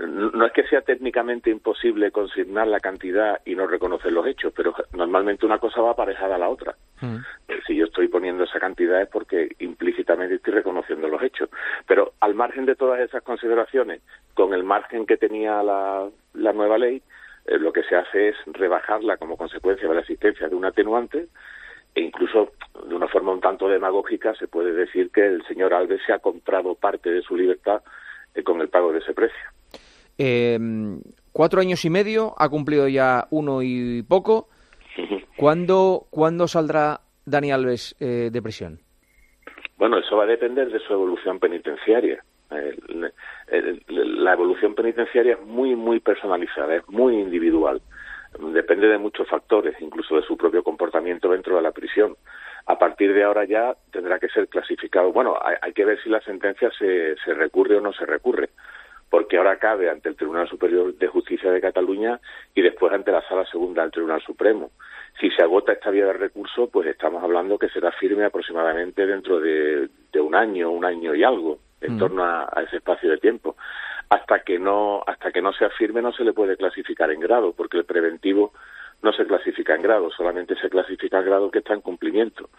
[0.08, 4.74] no es que sea técnicamente imposible consignar la cantidad y no reconocer los hechos, pero
[4.94, 6.76] normalmente una cosa va aparejada a la otra.
[7.02, 7.18] Mm.
[7.48, 11.50] Eh, si yo estoy poniendo esa cantidad es porque implícitamente estoy reconociendo los hechos.
[11.88, 14.02] Pero al margen de todas esas consideraciones,
[14.34, 17.02] con el margen que tenía la, la nueva ley,
[17.46, 21.28] eh, lo que se hace es rebajarla como consecuencia de la existencia de un atenuante
[21.94, 22.54] e incluso
[22.88, 26.20] de una forma un tanto demagógica se puede decir que el señor Alves se ha
[26.20, 27.82] comprado parte de su libertad
[28.34, 29.42] eh, con el pago de ese precio.
[30.18, 30.58] Eh,
[31.32, 34.50] cuatro años y medio, ha cumplido ya uno y poco.
[35.38, 38.80] ¿Cuándo, ¿cuándo saldrá Dani Alves eh, de prisión?
[39.78, 42.24] Bueno, eso va a depender de su evolución penitenciaria.
[43.88, 47.82] la evolución penitenciaria es muy, muy personalizada, es muy individual.
[48.54, 52.16] Depende de muchos factores, incluso de su propio comportamiento dentro de la prisión.
[52.68, 55.12] A partir de ahora ya tendrá que ser clasificado.
[55.12, 58.52] Bueno, hay, hay que ver si la sentencia se, se recurre o no se recurre
[59.12, 62.18] porque ahora cabe ante el Tribunal Superior de Justicia de Cataluña
[62.56, 64.72] y después ante la Sala Segunda del Tribunal Supremo.
[65.20, 69.42] Si se agota esta vía de recurso, pues estamos hablando que será firme aproximadamente dentro
[69.42, 72.00] de, un año, un año y algo, en mm.
[72.00, 73.58] torno a, ese espacio de tiempo.
[74.10, 77.52] Hasta que no, hasta que no sea firme no se le puede clasificar en grado,
[77.52, 78.54] porque el preventivo
[79.02, 82.50] no se clasifica en grado, solamente se clasifica en grado que está en cumplimiento.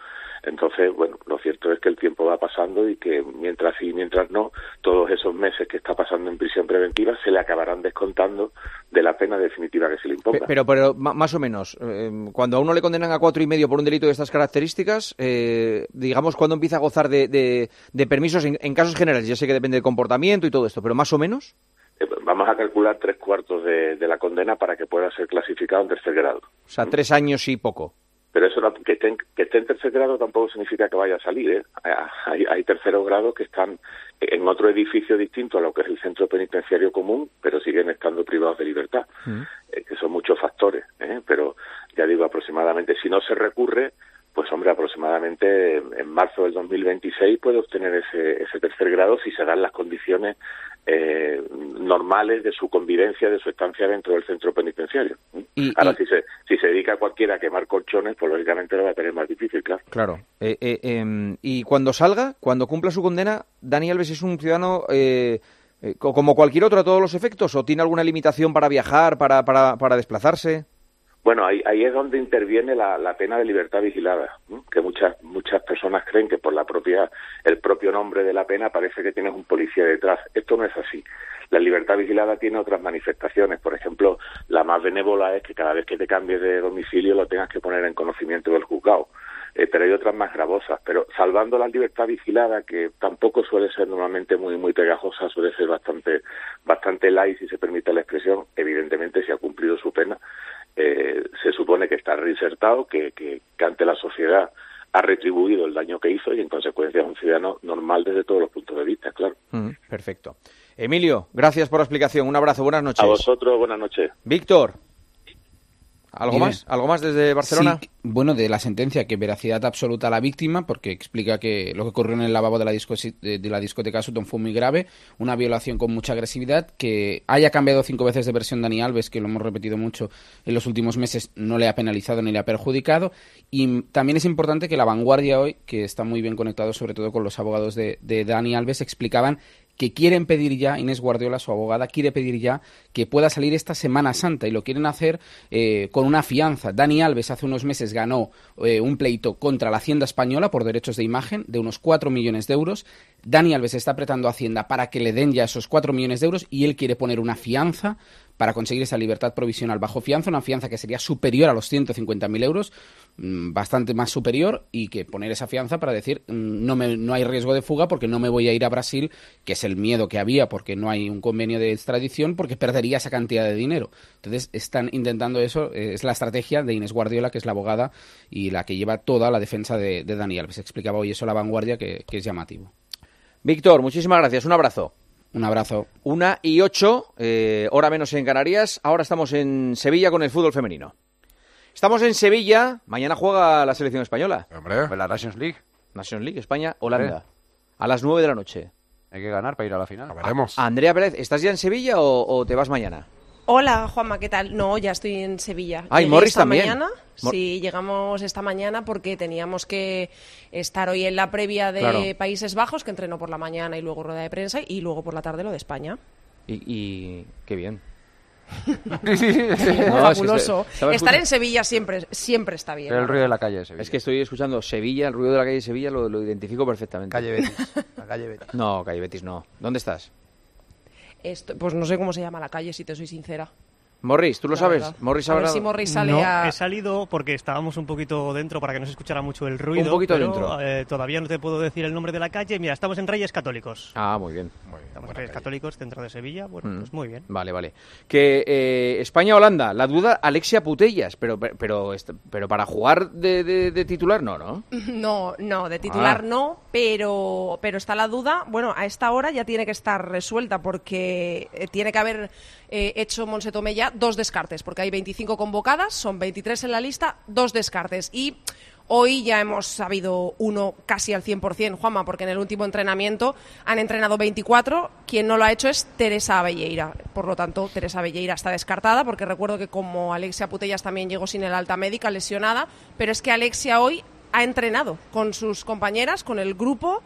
[0.43, 4.29] Entonces, bueno, lo cierto es que el tiempo va pasando y que mientras sí, mientras
[4.29, 4.51] no,
[4.81, 8.51] todos esos meses que está pasando en prisión preventiva se le acabarán descontando
[8.91, 10.45] de la pena definitiva que se le imponga.
[10.45, 13.69] Pero, pero, más o menos, eh, cuando a uno le condenan a cuatro y medio
[13.69, 18.43] por un delito de estas características, eh, digamos, ¿cuándo empieza a gozar de, de, permisos
[18.43, 19.27] en, casos generales?
[19.27, 21.55] Ya sé que depende del comportamiento y todo esto, pero más o menos.
[21.99, 25.83] Eh, vamos a calcular tres cuartos de, de la condena para que pueda ser clasificado
[25.83, 26.39] en tercer grado.
[26.65, 27.93] O sea, tres años y poco.
[28.33, 31.19] Pero eso que esté, en, que esté en tercer grado tampoco significa que vaya a
[31.19, 31.51] salir.
[31.51, 31.63] ¿eh?
[32.25, 33.77] Hay, hay terceros grados que están
[34.19, 38.25] en otro edificio distinto a lo que es el centro penitenciario común, pero siguen estando
[38.25, 39.41] privados de libertad, mm.
[39.71, 40.83] eh, que son muchos factores.
[40.99, 41.21] ¿eh?
[41.27, 41.55] Pero
[41.95, 43.93] ya digo, aproximadamente, si no se recurre,
[44.33, 49.45] pues hombre, aproximadamente en marzo del 2026 puede obtener ese, ese tercer grado si se
[49.45, 50.37] dan las condiciones
[50.85, 51.41] eh,
[51.79, 55.17] normales de su convivencia, de su estancia dentro del centro penitenciario.
[55.75, 58.89] Ahora, Si, se, si se dedica a cualquiera a quemar colchones, pues lógicamente lo va
[58.89, 59.81] a tener más difícil, claro.
[59.89, 60.19] Claro.
[60.39, 64.83] Eh, eh, em, y cuando salga, cuando cumpla su condena, Dani Alves es un ciudadano
[64.89, 65.39] eh,
[65.99, 69.77] como cualquier otro a todos los efectos, o tiene alguna limitación para viajar, para, para,
[69.77, 70.65] para desplazarse?
[71.23, 74.39] Bueno, ahí, ahí es donde interviene la, pena de libertad vigilada,
[74.69, 77.09] que muchas muchas personas creen que por la propia
[77.45, 80.19] el propio nombre de la pena parece que tienes un policía detrás.
[80.33, 81.01] Esto no es así.
[81.49, 83.61] La libertad vigilada tiene otras manifestaciones.
[83.61, 84.17] Por ejemplo,
[84.49, 87.61] la más benévola es que cada vez que te cambies de domicilio lo tengas que
[87.61, 89.07] poner en conocimiento del juzgado.
[89.55, 90.81] Eh, pero hay otras más gravosas.
[90.83, 95.67] Pero salvando la libertad vigilada, que tampoco suele ser normalmente muy muy pegajosa, suele ser
[95.67, 96.21] bastante
[96.65, 100.17] bastante light, si se permite la expresión, evidentemente si ha cumplido su pena,
[100.75, 104.51] eh, se supone que está reinsertado, que, que, ante la sociedad
[104.91, 108.41] ha retribuido el daño que hizo y en consecuencia es un ciudadano normal desde todos
[108.41, 109.35] los puntos de vista, claro.
[109.51, 110.35] Mm, perfecto.
[110.77, 112.27] Emilio, gracias por la explicación.
[112.27, 113.03] Un abrazo, buenas noches.
[113.03, 114.11] A vosotros, buenas noches.
[114.23, 114.73] Víctor.
[116.13, 116.63] ¿Algo más?
[116.67, 117.79] ¿Algo más desde Barcelona?
[118.03, 121.89] bueno, de la sentencia, que veracidad absoluta a la víctima, porque explica que lo que
[121.89, 124.87] ocurrió en el lavabo de la, de, la discoteca Sutton fue muy grave,
[125.17, 129.21] una violación con mucha agresividad, que haya cambiado cinco veces de versión Dani Alves, que
[129.21, 130.11] lo hemos repetido mucho
[130.45, 133.11] en los últimos meses, no le ha penalizado ni le ha perjudicado.
[133.49, 137.11] Y también es importante que la vanguardia hoy, que está muy bien conectado sobre todo
[137.11, 139.39] con los abogados de, de Dani Alves, explicaban
[139.77, 142.61] que quieren pedir ya, Inés Guardiola, su abogada, quiere pedir ya
[142.93, 145.19] que pueda salir esta Semana Santa y lo quieren hacer
[145.51, 146.71] eh, con una fianza.
[146.71, 148.31] Dani Alves hace unos meses ganó
[148.63, 152.47] eh, un pleito contra la Hacienda Española por derechos de imagen de unos 4 millones
[152.47, 152.85] de euros.
[153.23, 156.25] Dani Alves está apretando a Hacienda para que le den ya esos 4 millones de
[156.25, 157.97] euros y él quiere poner una fianza
[158.37, 162.43] para conseguir esa libertad provisional bajo fianza, una fianza que sería superior a los 150.000
[162.43, 162.73] euros,
[163.17, 167.13] mm, bastante más superior, y que poner esa fianza para decir mm, no, me, no
[167.13, 169.11] hay riesgo de fuga porque no me voy a ir a Brasil,
[169.45, 172.97] que es el miedo que había porque no hay un convenio de extradición, porque perdería
[172.97, 173.91] esa cantidad de dinero.
[174.15, 177.91] Entonces están intentando eso, eh, es la estrategia de Inés Guardiola, que es la abogada
[178.29, 180.57] y la que lleva toda la defensa de, de Dani Alves.
[180.57, 182.71] Explicaba hoy eso la vanguardia que, que es llamativo.
[183.43, 184.45] Víctor, muchísimas gracias.
[184.45, 184.93] Un abrazo.
[185.33, 185.87] Un abrazo.
[186.03, 188.79] Una y ocho, eh, hora menos en Canarias.
[188.83, 190.95] Ahora estamos en Sevilla con el fútbol femenino.
[191.73, 192.81] Estamos en Sevilla.
[192.85, 194.47] Mañana juega la selección española.
[194.55, 195.57] Hombre, la Nations League.
[195.95, 197.25] Nations League, España, Holanda.
[197.79, 198.71] A las nueve de la noche.
[199.09, 200.13] Hay que ganar para ir a la final.
[200.13, 200.57] veremos.
[200.57, 203.07] Andrea Pérez, ¿estás ya en Sevilla o, o te vas mañana?
[203.45, 204.55] Hola, Juanma, ¿qué tal?
[204.55, 205.85] No, ya estoy en Sevilla.
[205.89, 206.65] Ay, Llegué Morris esta también.
[206.67, 206.87] Mañana.
[207.21, 210.09] Mor- Sí, llegamos esta mañana porque teníamos que
[210.51, 211.99] estar hoy en la previa de Claro.
[212.17, 215.13] Países Bajos, que entrenó por la mañana y luego rueda de prensa, y luego por
[215.13, 215.97] la tarde lo de España.
[216.47, 217.81] Y, y- qué bien.
[219.89, 220.65] Fabuloso.
[220.91, 222.93] Estar en Sevilla siempre, siempre está bien.
[222.93, 223.81] El ruido de la calle de Sevilla.
[223.81, 226.65] Es que estoy escuchando Sevilla, el ruido de la calle de Sevilla lo, lo identifico
[226.65, 227.11] perfectamente.
[227.11, 227.51] Calle Betis.
[227.97, 228.53] La calle Betis.
[228.53, 229.45] No, calle Betis no.
[229.59, 230.11] ¿Dónde estás?
[231.23, 233.51] Esto- pues no sé cómo se llama la calle, si te soy sincera.
[234.03, 234.81] Morris, ¿tú lo La sabes?
[234.81, 234.95] verdad.
[234.99, 236.47] Morris A ver si Morris sale no, a...
[236.49, 239.85] he salido porque estábamos un poquito dentro para que no se escuchara mucho el ruido.
[239.85, 240.59] Un poquito pero, dentro.
[240.61, 242.59] eh, todavía no te puedo decir el nombre de la calle.
[242.59, 243.93] Mira, estamos en Reyes Católicos.
[243.95, 244.51] Ah, muy bien.
[244.87, 246.47] Estamos en Reyes Católicos, centro de Sevilla.
[246.47, 246.79] Bueno, Mm.
[246.79, 247.23] pues muy bien.
[247.29, 247.73] Vale, vale.
[248.07, 251.93] Que eh, España-Holanda, la duda Alexia Putellas, pero pero
[252.29, 254.63] pero, para jugar de, de- de titular no, ¿no?
[254.87, 256.27] No, no, de titular Ah.
[256.27, 258.43] no, pero, pero está la duda.
[258.49, 262.29] Bueno, a esta hora ya tiene que estar resuelta porque eh, tiene que haber
[262.69, 266.81] eh, hecho Monse Tomé ya dos descartes, porque hay 25 convocadas, son 23 en la
[266.81, 268.09] lista, dos descartes.
[268.11, 268.37] Y
[268.87, 273.79] hoy ya hemos sabido uno casi al 100%, Juanma, porque en el último entrenamiento han
[273.79, 274.91] entrenado 24.
[275.07, 276.93] Quien no lo ha hecho es Teresa Abelleira.
[277.13, 281.27] Por lo tanto, Teresa Abelleira está descartada, porque recuerdo que como Alexia Putellas también llegó
[281.27, 282.67] sin el alta médica, lesionada,
[282.97, 287.03] pero es que Alexia hoy ha entrenado con sus compañeras, con el grupo,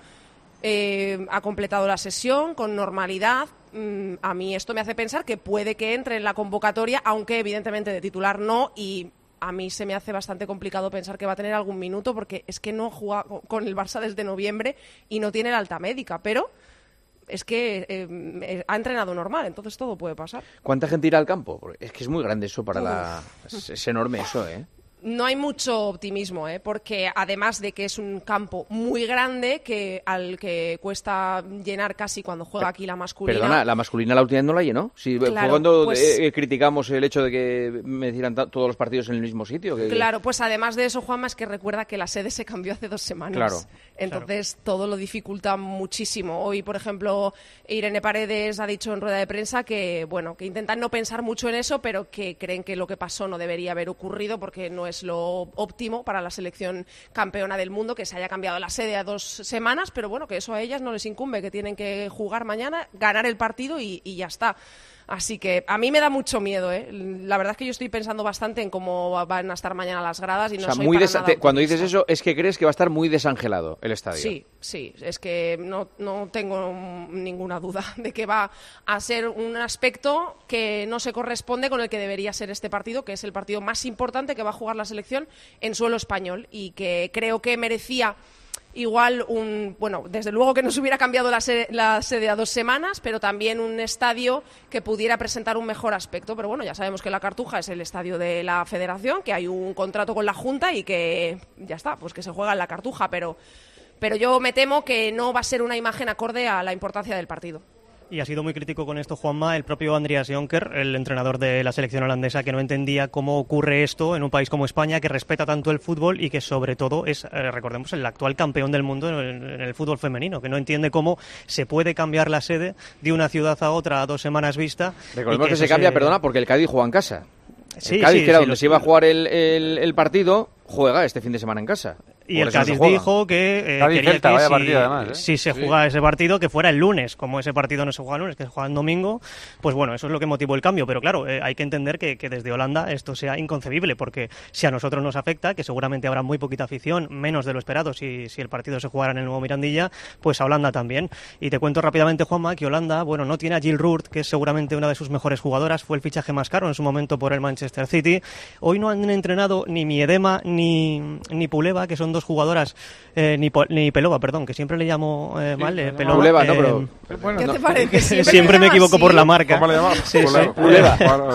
[0.64, 3.48] eh, ha completado la sesión con normalidad.
[3.74, 7.40] Mm, a mí esto me hace pensar que puede que entre en la convocatoria, aunque
[7.40, 11.34] evidentemente de titular no, y a mí se me hace bastante complicado pensar que va
[11.34, 14.76] a tener algún minuto, porque es que no juega co- con el Barça desde noviembre
[15.10, 16.50] y no tiene la alta médica, pero
[17.28, 18.08] es que eh,
[18.42, 20.44] eh, ha entrenado normal, entonces todo puede pasar.
[20.64, 21.60] ¿Cuánta gente irá al campo?
[21.60, 23.22] Porque es que es muy grande eso para la...
[23.46, 24.66] Es, es enorme eso, ¿eh?
[25.00, 26.60] No hay mucho optimismo, ¿eh?
[26.60, 32.24] porque además de que es un campo muy grande que al que cuesta llenar casi
[32.24, 33.40] cuando juega aquí la masculina.
[33.40, 34.92] Perdona, la masculina la última vez no la llenó.
[34.96, 38.76] Si fue Claro, cuando pues- eh, criticamos el hecho de que me hicieran todos los
[38.76, 39.76] partidos en el mismo sitio.
[39.76, 42.74] que- Claro, pues además de eso, Juanma, es que recuerda que la sede se cambió
[42.74, 43.36] hace dos semanas.
[43.38, 43.58] Claro.
[43.98, 46.44] Entonces todo lo dificulta muchísimo.
[46.44, 47.34] Hoy, por ejemplo,
[47.68, 51.50] Irene Paredes ha dicho en rueda de prensa que, bueno, que intentan no pensar mucho
[51.50, 54.88] en eso, pero que creen que lo que pasó no debería haber ocurrido porque no
[54.88, 58.96] es lo óptimo para la selección campeona del mundo que se haya cambiado la sede
[58.96, 62.10] a dos semanas, pero bueno, que eso a ellas no les incumbe, que tienen que
[62.10, 64.56] jugar mañana, ganar el partido y, y ya está.
[65.08, 66.90] Así que a mí me da mucho miedo, ¿eh?
[66.92, 70.20] La verdad es que yo estoy pensando bastante en cómo van a estar mañana las
[70.20, 72.22] gradas y no o sea, soy muy para desa- nada te- cuando dices eso es
[72.22, 74.22] que crees que va a estar muy desangelado el estadio.
[74.22, 76.74] Sí, sí, es que no, no tengo
[77.10, 78.52] ninguna duda de que va
[78.86, 83.06] a ser un aspecto que no se corresponde con el que debería ser este partido,
[83.06, 85.30] que es el partido más importante que va a jugar la selección
[85.62, 88.16] en suelo español y que creo que merecía
[88.78, 91.40] igual un, bueno, desde luego que nos hubiera cambiado la,
[91.70, 96.36] la sede a dos semanas, pero también un estadio que pudiera presentar un mejor aspecto.
[96.36, 99.48] Pero bueno, ya sabemos que la Cartuja es el estadio de la Federación, que hay
[99.48, 102.68] un contrato con la Junta y que ya está, pues que se juega en la
[102.68, 103.38] Cartuja, pero
[104.00, 107.16] pero yo me temo que no va a ser una imagen acorde a la importancia
[107.16, 107.62] del partido.
[108.10, 111.62] Y ha sido muy crítico con esto Juanma, el propio Andreas Jonker, el entrenador de
[111.62, 115.10] la selección holandesa, que no entendía cómo ocurre esto en un país como España, que
[115.10, 118.84] respeta tanto el fútbol y que sobre todo es, eh, recordemos, el actual campeón del
[118.84, 122.76] mundo en, en el fútbol femenino, que no entiende cómo se puede cambiar la sede
[123.02, 124.94] de una ciudad a otra a dos semanas vista.
[125.14, 127.26] Recordemos que, se cambia, perdona, porque el Cádiz juega en casa.
[127.78, 129.94] Sí, el Cádiz, sí, que era sí, donde se iba a jugar el, el- el
[129.94, 131.98] partido, juega este fin de semana en casa.
[132.30, 135.16] Y el Cádiz dijo que eh, Cádiz quería Celta, que vaya si, partido además, ¿eh?
[135.16, 135.62] si se Sí.
[135.64, 138.36] jugaba ese partido que fuera el lunes, como ese partido no se juega el lunes,
[138.36, 139.22] que se juega el domingo,
[139.62, 140.86] pues bueno, eso es lo que motivó el cambio.
[140.86, 144.68] Pero claro, eh, hay que entender que, que desde Holanda esto sea inconcebible, porque si
[144.68, 148.28] a nosotros nos afecta, que seguramente habrá muy poquita afición, menos de lo esperado si,
[148.28, 149.90] si el partido se jugara en el nuevo Mirandilla,
[150.20, 151.10] pues a Holanda también.
[151.40, 154.28] Y te cuento rápidamente, Juanma, que Holanda, bueno, no tiene a Jill Roord, que es
[154.28, 157.32] seguramente una de sus mejores jugadoras, fue el fichaje más caro en su momento por
[157.32, 158.22] el Manchester City.
[158.60, 162.76] Hoy no han entrenado ni Miedema ni, ni Puleva, que son dos jugadoras,
[163.16, 166.16] eh, ni, ni Pelova, perdón, que siempre le llamo eh, mal, eh, Pelova.
[166.18, 168.02] Puleva, no, eh, pero- ¿Qué te parece?
[168.08, 169.02] Siempre, Siempre me equivoco así.
[169.02, 169.56] por la marca.
[169.60, 169.98] ¿Cómo le llamas?
[170.04, 170.38] Sí, sí.
[170.56, 170.98] Puleva.
[170.98, 171.30] Bueno,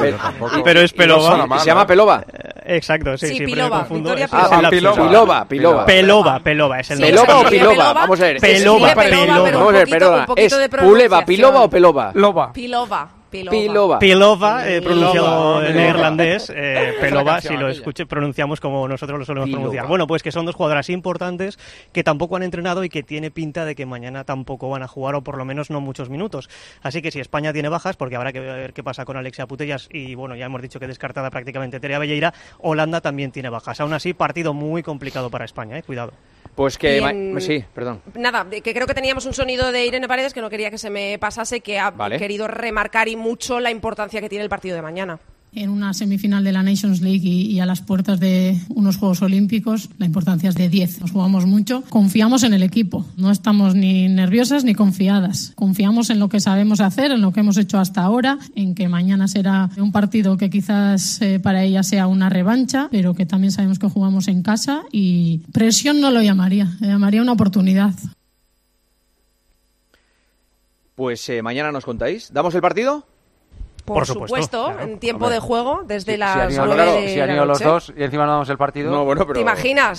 [0.65, 1.59] Pero- es no Pelova.
[1.61, 2.25] ¿Se llama Pelova?
[2.31, 4.15] Eh, Exacto, sí, Sí, siempre Pilova, me confundo.
[4.15, 4.95] Victoria Es- Pilova.
[5.09, 5.87] Pilova, Pilova.
[5.87, 7.21] Pelova, Pelova, es el Sí, nombre.
[7.23, 7.71] ¿Pelova o Pilova?
[7.73, 8.41] Pelova, Vamos a ver.
[8.41, 10.17] Pelova, Pelova, Vamos a ver, perdona.
[10.21, 11.25] un poquito ¿Es de Puleva.
[11.25, 12.11] Pilova o Pelova?
[12.15, 12.53] Loba.
[12.53, 13.09] Pilova.
[13.33, 13.99] Pilova.
[13.99, 14.69] Pilova.
[14.71, 15.81] Eh, pronunciado Pilova, en Pilova.
[15.83, 19.61] neerlandés, eh, Pelova, si lo escuche, pronunciamos como nosotros lo solemos Pilova.
[19.63, 19.87] pronunciar.
[19.89, 21.59] Bueno, pues que son dos jugadoras importantes
[21.93, 25.15] que tampoco han entrenado y que tiene pinta de que mañana tampoco van a jugar
[25.15, 26.49] o por lo menos no muchos minutos.
[26.83, 29.89] Así que si España tiene bajas, porque habrá que ver qué pasa con Alexia Putellas
[29.91, 33.81] y bueno, ya hemos dicho que descartada prácticamente Terea Belleira, Holanda también tiene bajas.
[33.81, 36.13] Aún así, partido muy complicado para España, eh, cuidado.
[36.55, 37.01] Pues que...
[37.39, 38.03] Sí, perdón.
[38.15, 40.91] Nada, que creo que teníamos un sonido de Irene Paredes que no quería que se
[40.91, 42.19] me pasase, que ha Vale.
[42.19, 45.19] querido remarcar y mucho la importancia que tiene el partido de mañana.
[45.55, 49.21] en una semifinal de la Nations League y, y a las puertas de unos Juegos
[49.21, 51.03] Olímpicos, la importancia es de 10.
[51.03, 51.83] Nos jugamos mucho.
[51.91, 53.05] Confiamos en el equipo.
[53.19, 55.53] No estamos ni nerviosas ni confiadas.
[55.55, 58.89] Confiamos en lo que sabemos hacer, en lo que hemos hecho hasta ahora, en que
[58.89, 63.53] mañana será un partido que quizás eh, para ella sea una revancha, pero que también
[63.53, 67.93] sabemos que jugamos en casa y presión no lo llamaría, le llamaría una oportunidad.
[70.95, 72.33] Pues eh, mañana nos contáis.
[72.33, 73.12] ¿Damos el partido?
[73.85, 74.83] Por, Por supuesto, supuesto, claro.
[74.93, 75.35] en tiempo Hombre.
[75.35, 77.59] de juego, desde Si las han ido, 9 claro, de si han la ido los
[77.61, 78.91] dos y encima no damos el partido.
[78.93, 79.35] No, bueno, pero...
[79.35, 79.99] ¿Te imaginas?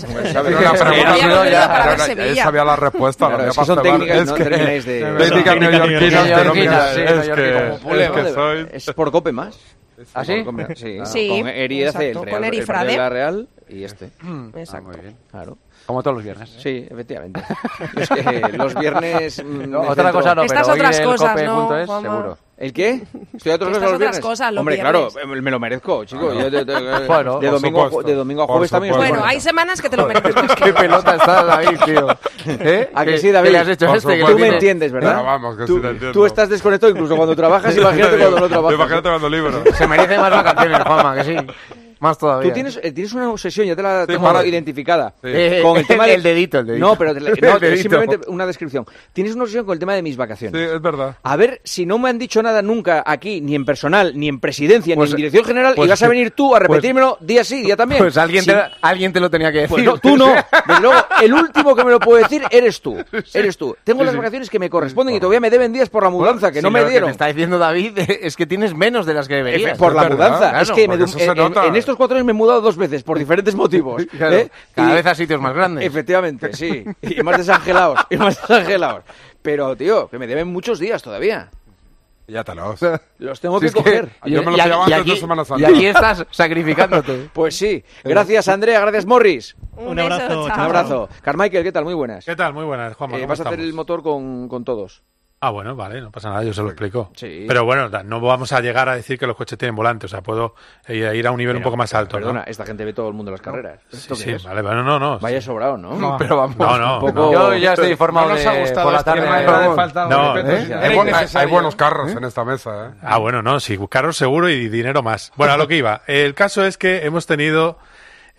[2.35, 3.27] Sabía la respuesta.
[3.27, 6.97] Claro, la es que son técnicas, Es no termináis de- técnicas neoyorquinas,
[8.71, 9.59] es por Cope más.
[10.13, 10.41] ¿Ah, sí?
[10.43, 10.99] Por Cope, sí.
[11.05, 12.97] Sí, Con Eri hace el Real, con Eri el partido de Frade.
[12.97, 14.05] la Real y este.
[14.55, 14.87] Exacto.
[14.89, 15.17] Ah, muy bien.
[15.29, 15.57] Claro.
[15.85, 16.49] Como todos los viernes.
[16.59, 17.41] Sí, efectivamente.
[17.97, 19.43] Es que los viernes...
[19.43, 22.37] mm, No, otra cosa no, Estas pero otras hoy el cosas, cope.es, ¿no, seguro.
[22.55, 23.01] ¿El qué?
[23.35, 24.19] Estoy a cosas los otras viernes.
[24.19, 25.11] cosas, los Hombre, viernes.
[25.13, 26.31] claro, me lo merezco, chico.
[26.33, 28.11] Yo de, de- de- Bueno, de por domingo, a ju- supuesto.
[28.11, 29.09] de domingo a Por jueves también estoy.
[29.09, 30.55] Bueno, hay semanas que te lo mereces más.
[30.55, 32.07] Qué pelota está David, tío.
[32.45, 32.91] ¿Eh?
[32.93, 33.47] ¿A que ¿Qué- sí, David?
[33.47, 34.17] qué le has hecho a Por este?
[34.17, 35.15] Que Tú me tiene- entiendes, ¿verdad?
[35.17, 36.11] Ah, vamos, que tú, sí te entiendo.
[36.13, 38.75] tú estás desconectado incluso cuando trabajas, imagínate cuando no trabajas.
[38.75, 39.63] Imagínate cuando libro.
[39.73, 41.35] Se merece más vacaciones, Juanma, que sí.
[42.03, 42.49] Más todavía.
[42.49, 45.13] Tú tienes, eh, tienes una obsesión, ya te la Sí, tengo identificada.
[45.21, 45.29] Sí.
[45.33, 46.85] Eh, Con el tema de- el dedito, el dedito.
[46.85, 47.81] No, pero te la- El no, dedito.
[47.81, 48.85] simplemente una descripción.
[49.13, 50.71] Tienes una obsesión con el tema de mis Sí, vacaciones.
[50.73, 51.15] es verdad.
[51.23, 54.39] A ver si no me han dicho nada nunca aquí, ni en personal, ni en
[54.39, 57.17] presidencia, Pues- ni en dirección general, pues- y vas a venir tú a pues- repetírmelo
[57.21, 58.01] día sí, día también.
[58.03, 59.69] Pues alguien, te, alguien te lo tenía que decir.
[59.69, 60.25] Pues no, tú no.
[60.67, 62.97] Desde luego, el último que me lo puede decir eres tú.
[63.33, 63.75] Eres tú.
[63.83, 64.17] Tengo Sí, las sí.
[64.17, 66.69] vacaciones que me corresponden y todavía me deben días por la mudanza, que Sí, no
[66.69, 67.07] me lo que dieron.
[67.07, 69.77] te está diciendo David es que tienes menos de las que deberías.
[69.77, 70.49] por la es verdad, mudanza.
[70.49, 71.65] claro, es que me porque du- eso se en, en- nota.
[71.65, 74.05] en estos cuatro años me he mudado dos veces por diferentes motivos.
[74.17, 74.51] Claro, ¿eh?
[74.75, 75.85] cada Y- vez a sitios más grandes.
[75.85, 76.83] Efectivamente, sí.
[77.01, 77.99] Y más desangelados.
[78.09, 79.03] Y más desangelados.
[79.41, 81.49] Pero, tío, que me deben muchos días todavía.
[82.27, 82.79] Ya te los.
[83.19, 84.09] Los tengo Si que es que coger.
[84.25, 85.67] yo me lo Y- y pillaba antes aquí- de Semana Y Santa.
[85.67, 87.29] aquí estás sacrificándote.
[87.33, 87.83] Pues sí.
[88.03, 88.79] Gracias, Andrea.
[88.79, 89.55] Gracias, Morris.
[89.75, 90.43] Un beso, abrazo, chao.
[90.45, 91.09] Un abrazo.
[91.21, 91.83] Carmichael, ¿qué tal?
[91.83, 92.23] Muy buenas.
[92.25, 92.53] ¿Qué tal?
[92.53, 93.17] Muy buenas, Juanma.
[93.17, 93.69] Eh, ¿cómo vas a hacer estamos?
[93.69, 95.03] el motor con, con todos.
[95.45, 97.11] Ah, bueno, vale, no pasa nada, yo se lo explico.
[97.17, 97.43] Sí.
[97.45, 100.21] Pero bueno, no vamos a llegar a decir que los coches tienen volante, o sea,
[100.21, 100.55] puedo
[100.87, 102.45] eh, ir a un nivel un poco más alto, Perdona, ¿no?
[102.47, 103.81] esta gente ve todo el mundo las carreras.
[103.91, 104.43] Sí, ¿Esto qué sí, es?
[104.45, 105.19] vale, bueno, no, no.
[105.19, 106.15] Vaya sobrado, ¿no?
[106.17, 106.55] Pero vamos.
[106.55, 108.99] No, no, un poco- Yo ya estoy informado No nos ha de, gustado por la
[108.99, 109.21] este tarde.
[109.25, 110.55] tema, de- no le falta No, respeto.
[110.55, 110.65] ¿eh?
[110.65, 110.79] Era
[111.19, 112.91] Hay, hay- buenos carros en esta mesa, ¿eh?
[113.01, 115.33] Ah, bueno, no, sí, carros seguro y dinero más.
[115.35, 116.03] Bueno, a lo que iba.
[116.07, 117.77] El caso es que hemos tenido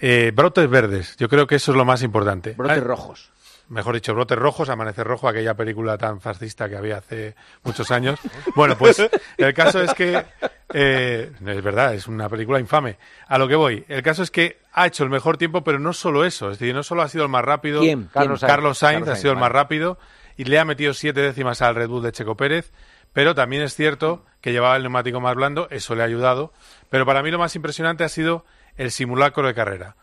[0.00, 1.16] eh, brotes verdes.
[1.18, 2.54] Yo creo que eso es lo más importante.
[2.56, 3.30] Brotes Ah, rojos.
[3.68, 8.20] Mejor dicho, brotes rojos, Amanecer Rojo, aquella película tan fascista que había hace muchos años.
[8.54, 9.02] Bueno, pues
[9.38, 10.22] el caso es que,
[10.72, 12.98] eh, es verdad, es una película infame.
[13.26, 15.92] A lo que voy, el caso es que ha hecho el mejor tiempo, pero no
[15.92, 17.80] solo eso, es decir, no solo ha sido el más rápido.
[17.80, 18.10] ¿Quién?
[18.12, 18.48] Carlos, ¿Quién?
[18.48, 19.98] Carlos Sainz Carlos ha sido el más rápido
[20.36, 22.70] y le ha metido siete décimas al Red Bull de Checo Pérez.
[23.14, 26.52] Pero también es cierto que llevaba el neumático más blando, eso le ha ayudado.
[26.90, 28.44] Pero para mí lo más impresionante ha sido
[28.76, 29.96] el simulacro de carrera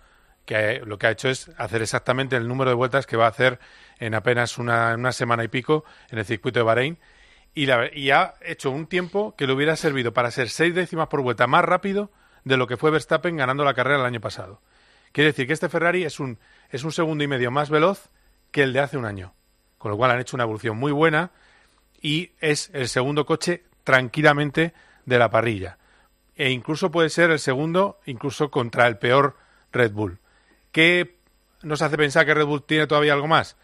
[0.51, 3.29] que lo que ha hecho es hacer exactamente el número de vueltas que va a
[3.29, 3.57] hacer
[3.99, 6.97] en apenas una, semana y pico en el circuito de Bahrein.
[7.53, 11.07] Y, la- y ha hecho un tiempo que le hubiera servido para ser seis décimas
[11.07, 12.11] por vuelta más rápido
[12.43, 14.61] de lo que fue Verstappen ganando la carrera el año pasado.
[15.13, 16.37] Quiere decir que este Ferrari es un,
[16.69, 18.09] es un segundo y medio más veloz
[18.51, 19.33] que el de hace un año.
[19.77, 21.31] Con lo cual han hecho una evolución muy buena
[22.01, 24.73] y es el segundo coche tranquilamente
[25.05, 25.77] de la parrilla.
[26.35, 29.37] E incluso puede ser el segundo, incluso contra el peor
[29.71, 30.20] Red Bull.
[30.72, 31.15] ¿Qué
[31.64, 33.57] nos hace pensar que Red Bull tiene todavía algo más?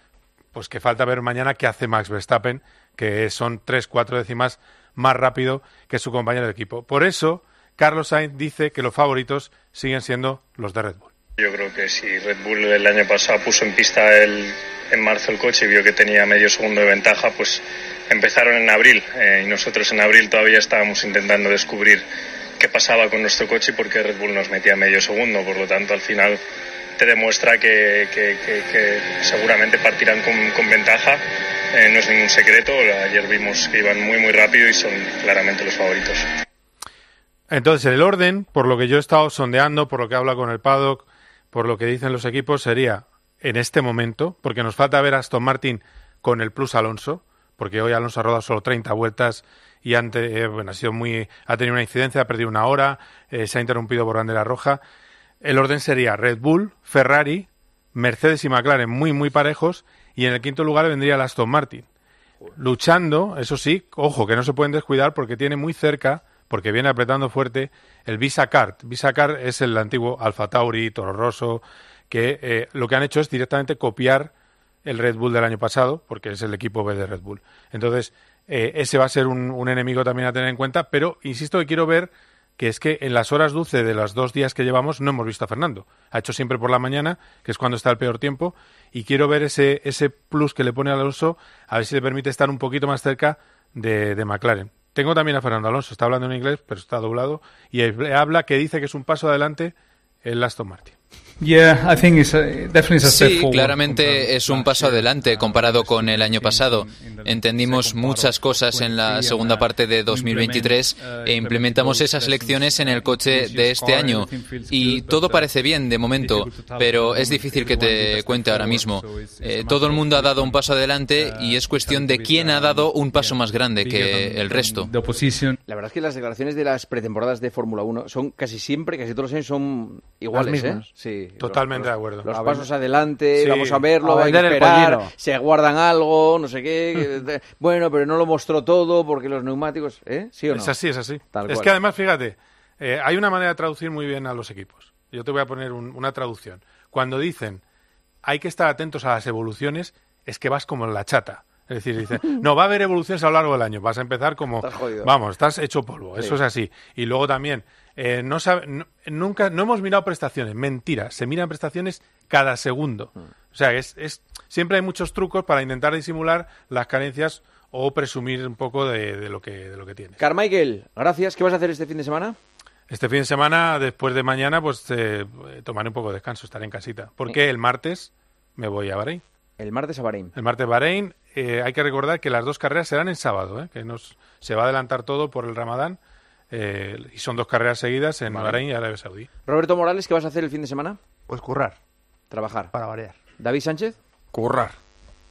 [0.52, 2.62] Pues que falta ver mañana qué hace Max Verstappen,
[2.96, 4.60] que son tres, cuatro décimas
[4.96, 6.84] más rápido que su compañero de equipo.
[6.84, 7.44] Por eso,
[7.76, 11.12] Carlos Sainz dice que los favoritos siguen siendo los de Red Bull.
[11.38, 14.52] Yo creo que si Red Bull el año pasado puso en pista el,
[14.92, 17.62] en marzo el coche y vio que tenía medio segundo de ventaja, pues
[18.10, 22.02] empezaron en abril eh, y nosotros en abril todavía estábamos intentando descubrir
[22.58, 25.44] qué pasaba con nuestro coche y por qué Red Bull nos metía medio segundo.
[25.46, 26.40] Por lo tanto, al final
[26.98, 28.08] te demuestra que,
[29.22, 31.16] seguramente partirán con, ventaja.
[31.76, 34.92] Eh, no es ningún secreto, ayer vimos que iban muy muy rápido y son
[35.22, 36.18] claramente los favoritos.
[37.50, 40.50] Entonces, el orden, por lo que yo he estado sondeando, por lo que habla con
[40.50, 41.06] el paddock,
[41.50, 43.06] por lo que dicen los equipos, sería
[43.40, 45.84] en este momento, porque nos falta ver a Aston Martin
[46.22, 47.24] con el plus Alonso,
[47.56, 49.46] porque hoy Alonso ha rodado solo 30 vueltas
[49.82, 53.00] y ante, eh, bueno, ha sido muy, ha tenido una incidencia, ha perdido una hora,
[53.30, 54.82] eh, se ha interrumpido por bandera roja.
[55.40, 57.48] El orden sería Red Bull, Ferrari,
[57.94, 59.86] Mercedes y McLaren muy, muy parejos,
[60.16, 61.86] y en el quinto lugar vendría el Aston Martin.
[62.56, 66.90] Luchando, eso sí, ojo, que no se pueden descuidar porque tiene muy cerca, porque viene
[66.90, 67.72] apretando fuerte,
[68.06, 68.76] el Visa Card.
[68.84, 71.62] Visa Card es el antiguo Alfa Tauri, Toro Rosso,
[72.10, 74.34] que eh, lo que han hecho es directamente copiar
[74.84, 77.42] el Red Bull del año pasado, porque es el equipo B de Red Bull.
[77.72, 78.14] Entonces,
[78.48, 81.60] eh, ese va a ser un, un enemigo también a tener en cuenta, pero insisto
[81.60, 82.12] que quiero ver
[82.58, 85.26] que es que en las horas dulce de los dos días que llevamos no hemos
[85.26, 85.88] visto a Fernando.
[86.10, 88.56] Ha hecho siempre por la mañana, que es cuando está el peor tiempo,
[88.92, 92.30] y quiero ver ese, ese plus que le pone Alonso, a ver si le permite
[92.30, 93.38] estar un poquito más cerca
[93.74, 94.72] de, de McLaren.
[94.94, 98.58] Tengo también a Fernando Alonso, está hablando en inglés, pero está doblado, y habla que
[98.58, 99.76] dice que es un paso adelante
[100.24, 100.97] el Aston Martin.
[101.40, 104.88] Yeah, I think it's a, definitely it's a step Sí, forward claramente es un paso
[104.88, 106.88] adelante comparado con el año pasado.
[107.26, 113.04] Entendimos muchas cosas en la segunda parte de 2023 e implementamos esas lecciones en el
[113.04, 114.28] coche de este año.
[114.70, 116.48] Y todo parece bien de momento,
[116.80, 119.04] pero es difícil que te cuente ahora mismo.
[119.40, 122.60] Eh, todo el mundo ha dado un paso adelante y es cuestión de quién ha
[122.60, 124.90] dado un paso más grande que el resto.
[125.66, 128.98] La verdad es que las declaraciones de las pretemporadas de Fórmula 1 son casi siempre,
[128.98, 130.68] casi todos los años son iguales, ¿eh?
[130.68, 130.92] mismas.
[131.32, 131.38] Sí.
[131.38, 132.24] Totalmente los- de acuerdo.
[132.24, 133.50] Los A pasos ver- adelante, Sí.
[133.50, 137.42] vamos a verlo, A hay que esperar, se guardan algo, no sé qué.
[137.60, 140.28] bueno, pero no lo mostró todo porque los neumáticos, ¿eh?
[140.32, 140.62] ¿Sí o no?
[140.62, 141.20] Es así, es así.
[141.32, 141.64] Tal es cual.
[141.64, 142.38] que además, fíjate,
[142.80, 144.94] eh, hay una manera de traducir muy bien a los equipos.
[145.12, 146.64] Yo te voy a poner un- una traducción.
[146.90, 147.62] Cuando dicen
[148.24, 149.94] hay que estar atentos a las evoluciones,
[150.26, 151.46] es que vas como en la chata.
[151.70, 153.80] Es decir, dicen, no, va a haber evoluciones a lo largo del año.
[153.82, 156.16] Vas a empezar como, Estás vamos, estás hecho polvo.
[156.16, 156.22] Sí.
[156.22, 156.70] Eso es así.
[156.96, 157.64] Y luego también,
[157.98, 160.56] eh, no sabe, no- nunca, no hemos mirado prestaciones.
[160.56, 163.12] Mentira, se miran prestaciones cada segundo.
[163.14, 163.20] Mm.
[163.20, 168.48] O sea, es, es, siempre hay muchos trucos para intentar disimular las carencias o presumir
[168.48, 170.16] un poco de, de lo que, de lo que tienes.
[170.18, 171.36] Carmichael, gracias.
[171.36, 172.36] ¿Qué vas a hacer este fin de semana?
[172.88, 175.26] Este fin de semana, después de mañana, pues eh,
[175.66, 177.12] tomaré un poco de descanso, estaré en casita.
[177.18, 178.14] Porque el martes
[178.56, 179.22] me voy a Bahrein.
[179.58, 180.32] El martes a Bahrein.
[180.36, 181.14] El martes Bahrein.
[181.36, 183.70] eh, hay que recordar que las dos carreras serán en sábado, ¿eh?
[183.74, 186.00] que nos, se va a adelantar todo por el Ramadán.
[186.52, 188.46] Eh, y son dos carreras seguidas en Vale.
[188.46, 189.30] Bahrein y Arabia Saudí.
[189.46, 190.98] Roberto Morales, ¿qué vas a hacer el fin de semana?
[191.28, 191.76] Pues currar.
[192.30, 192.72] Trabajar.
[192.72, 193.16] Para variar.
[193.38, 194.00] David Sánchez.
[194.32, 194.72] Currar.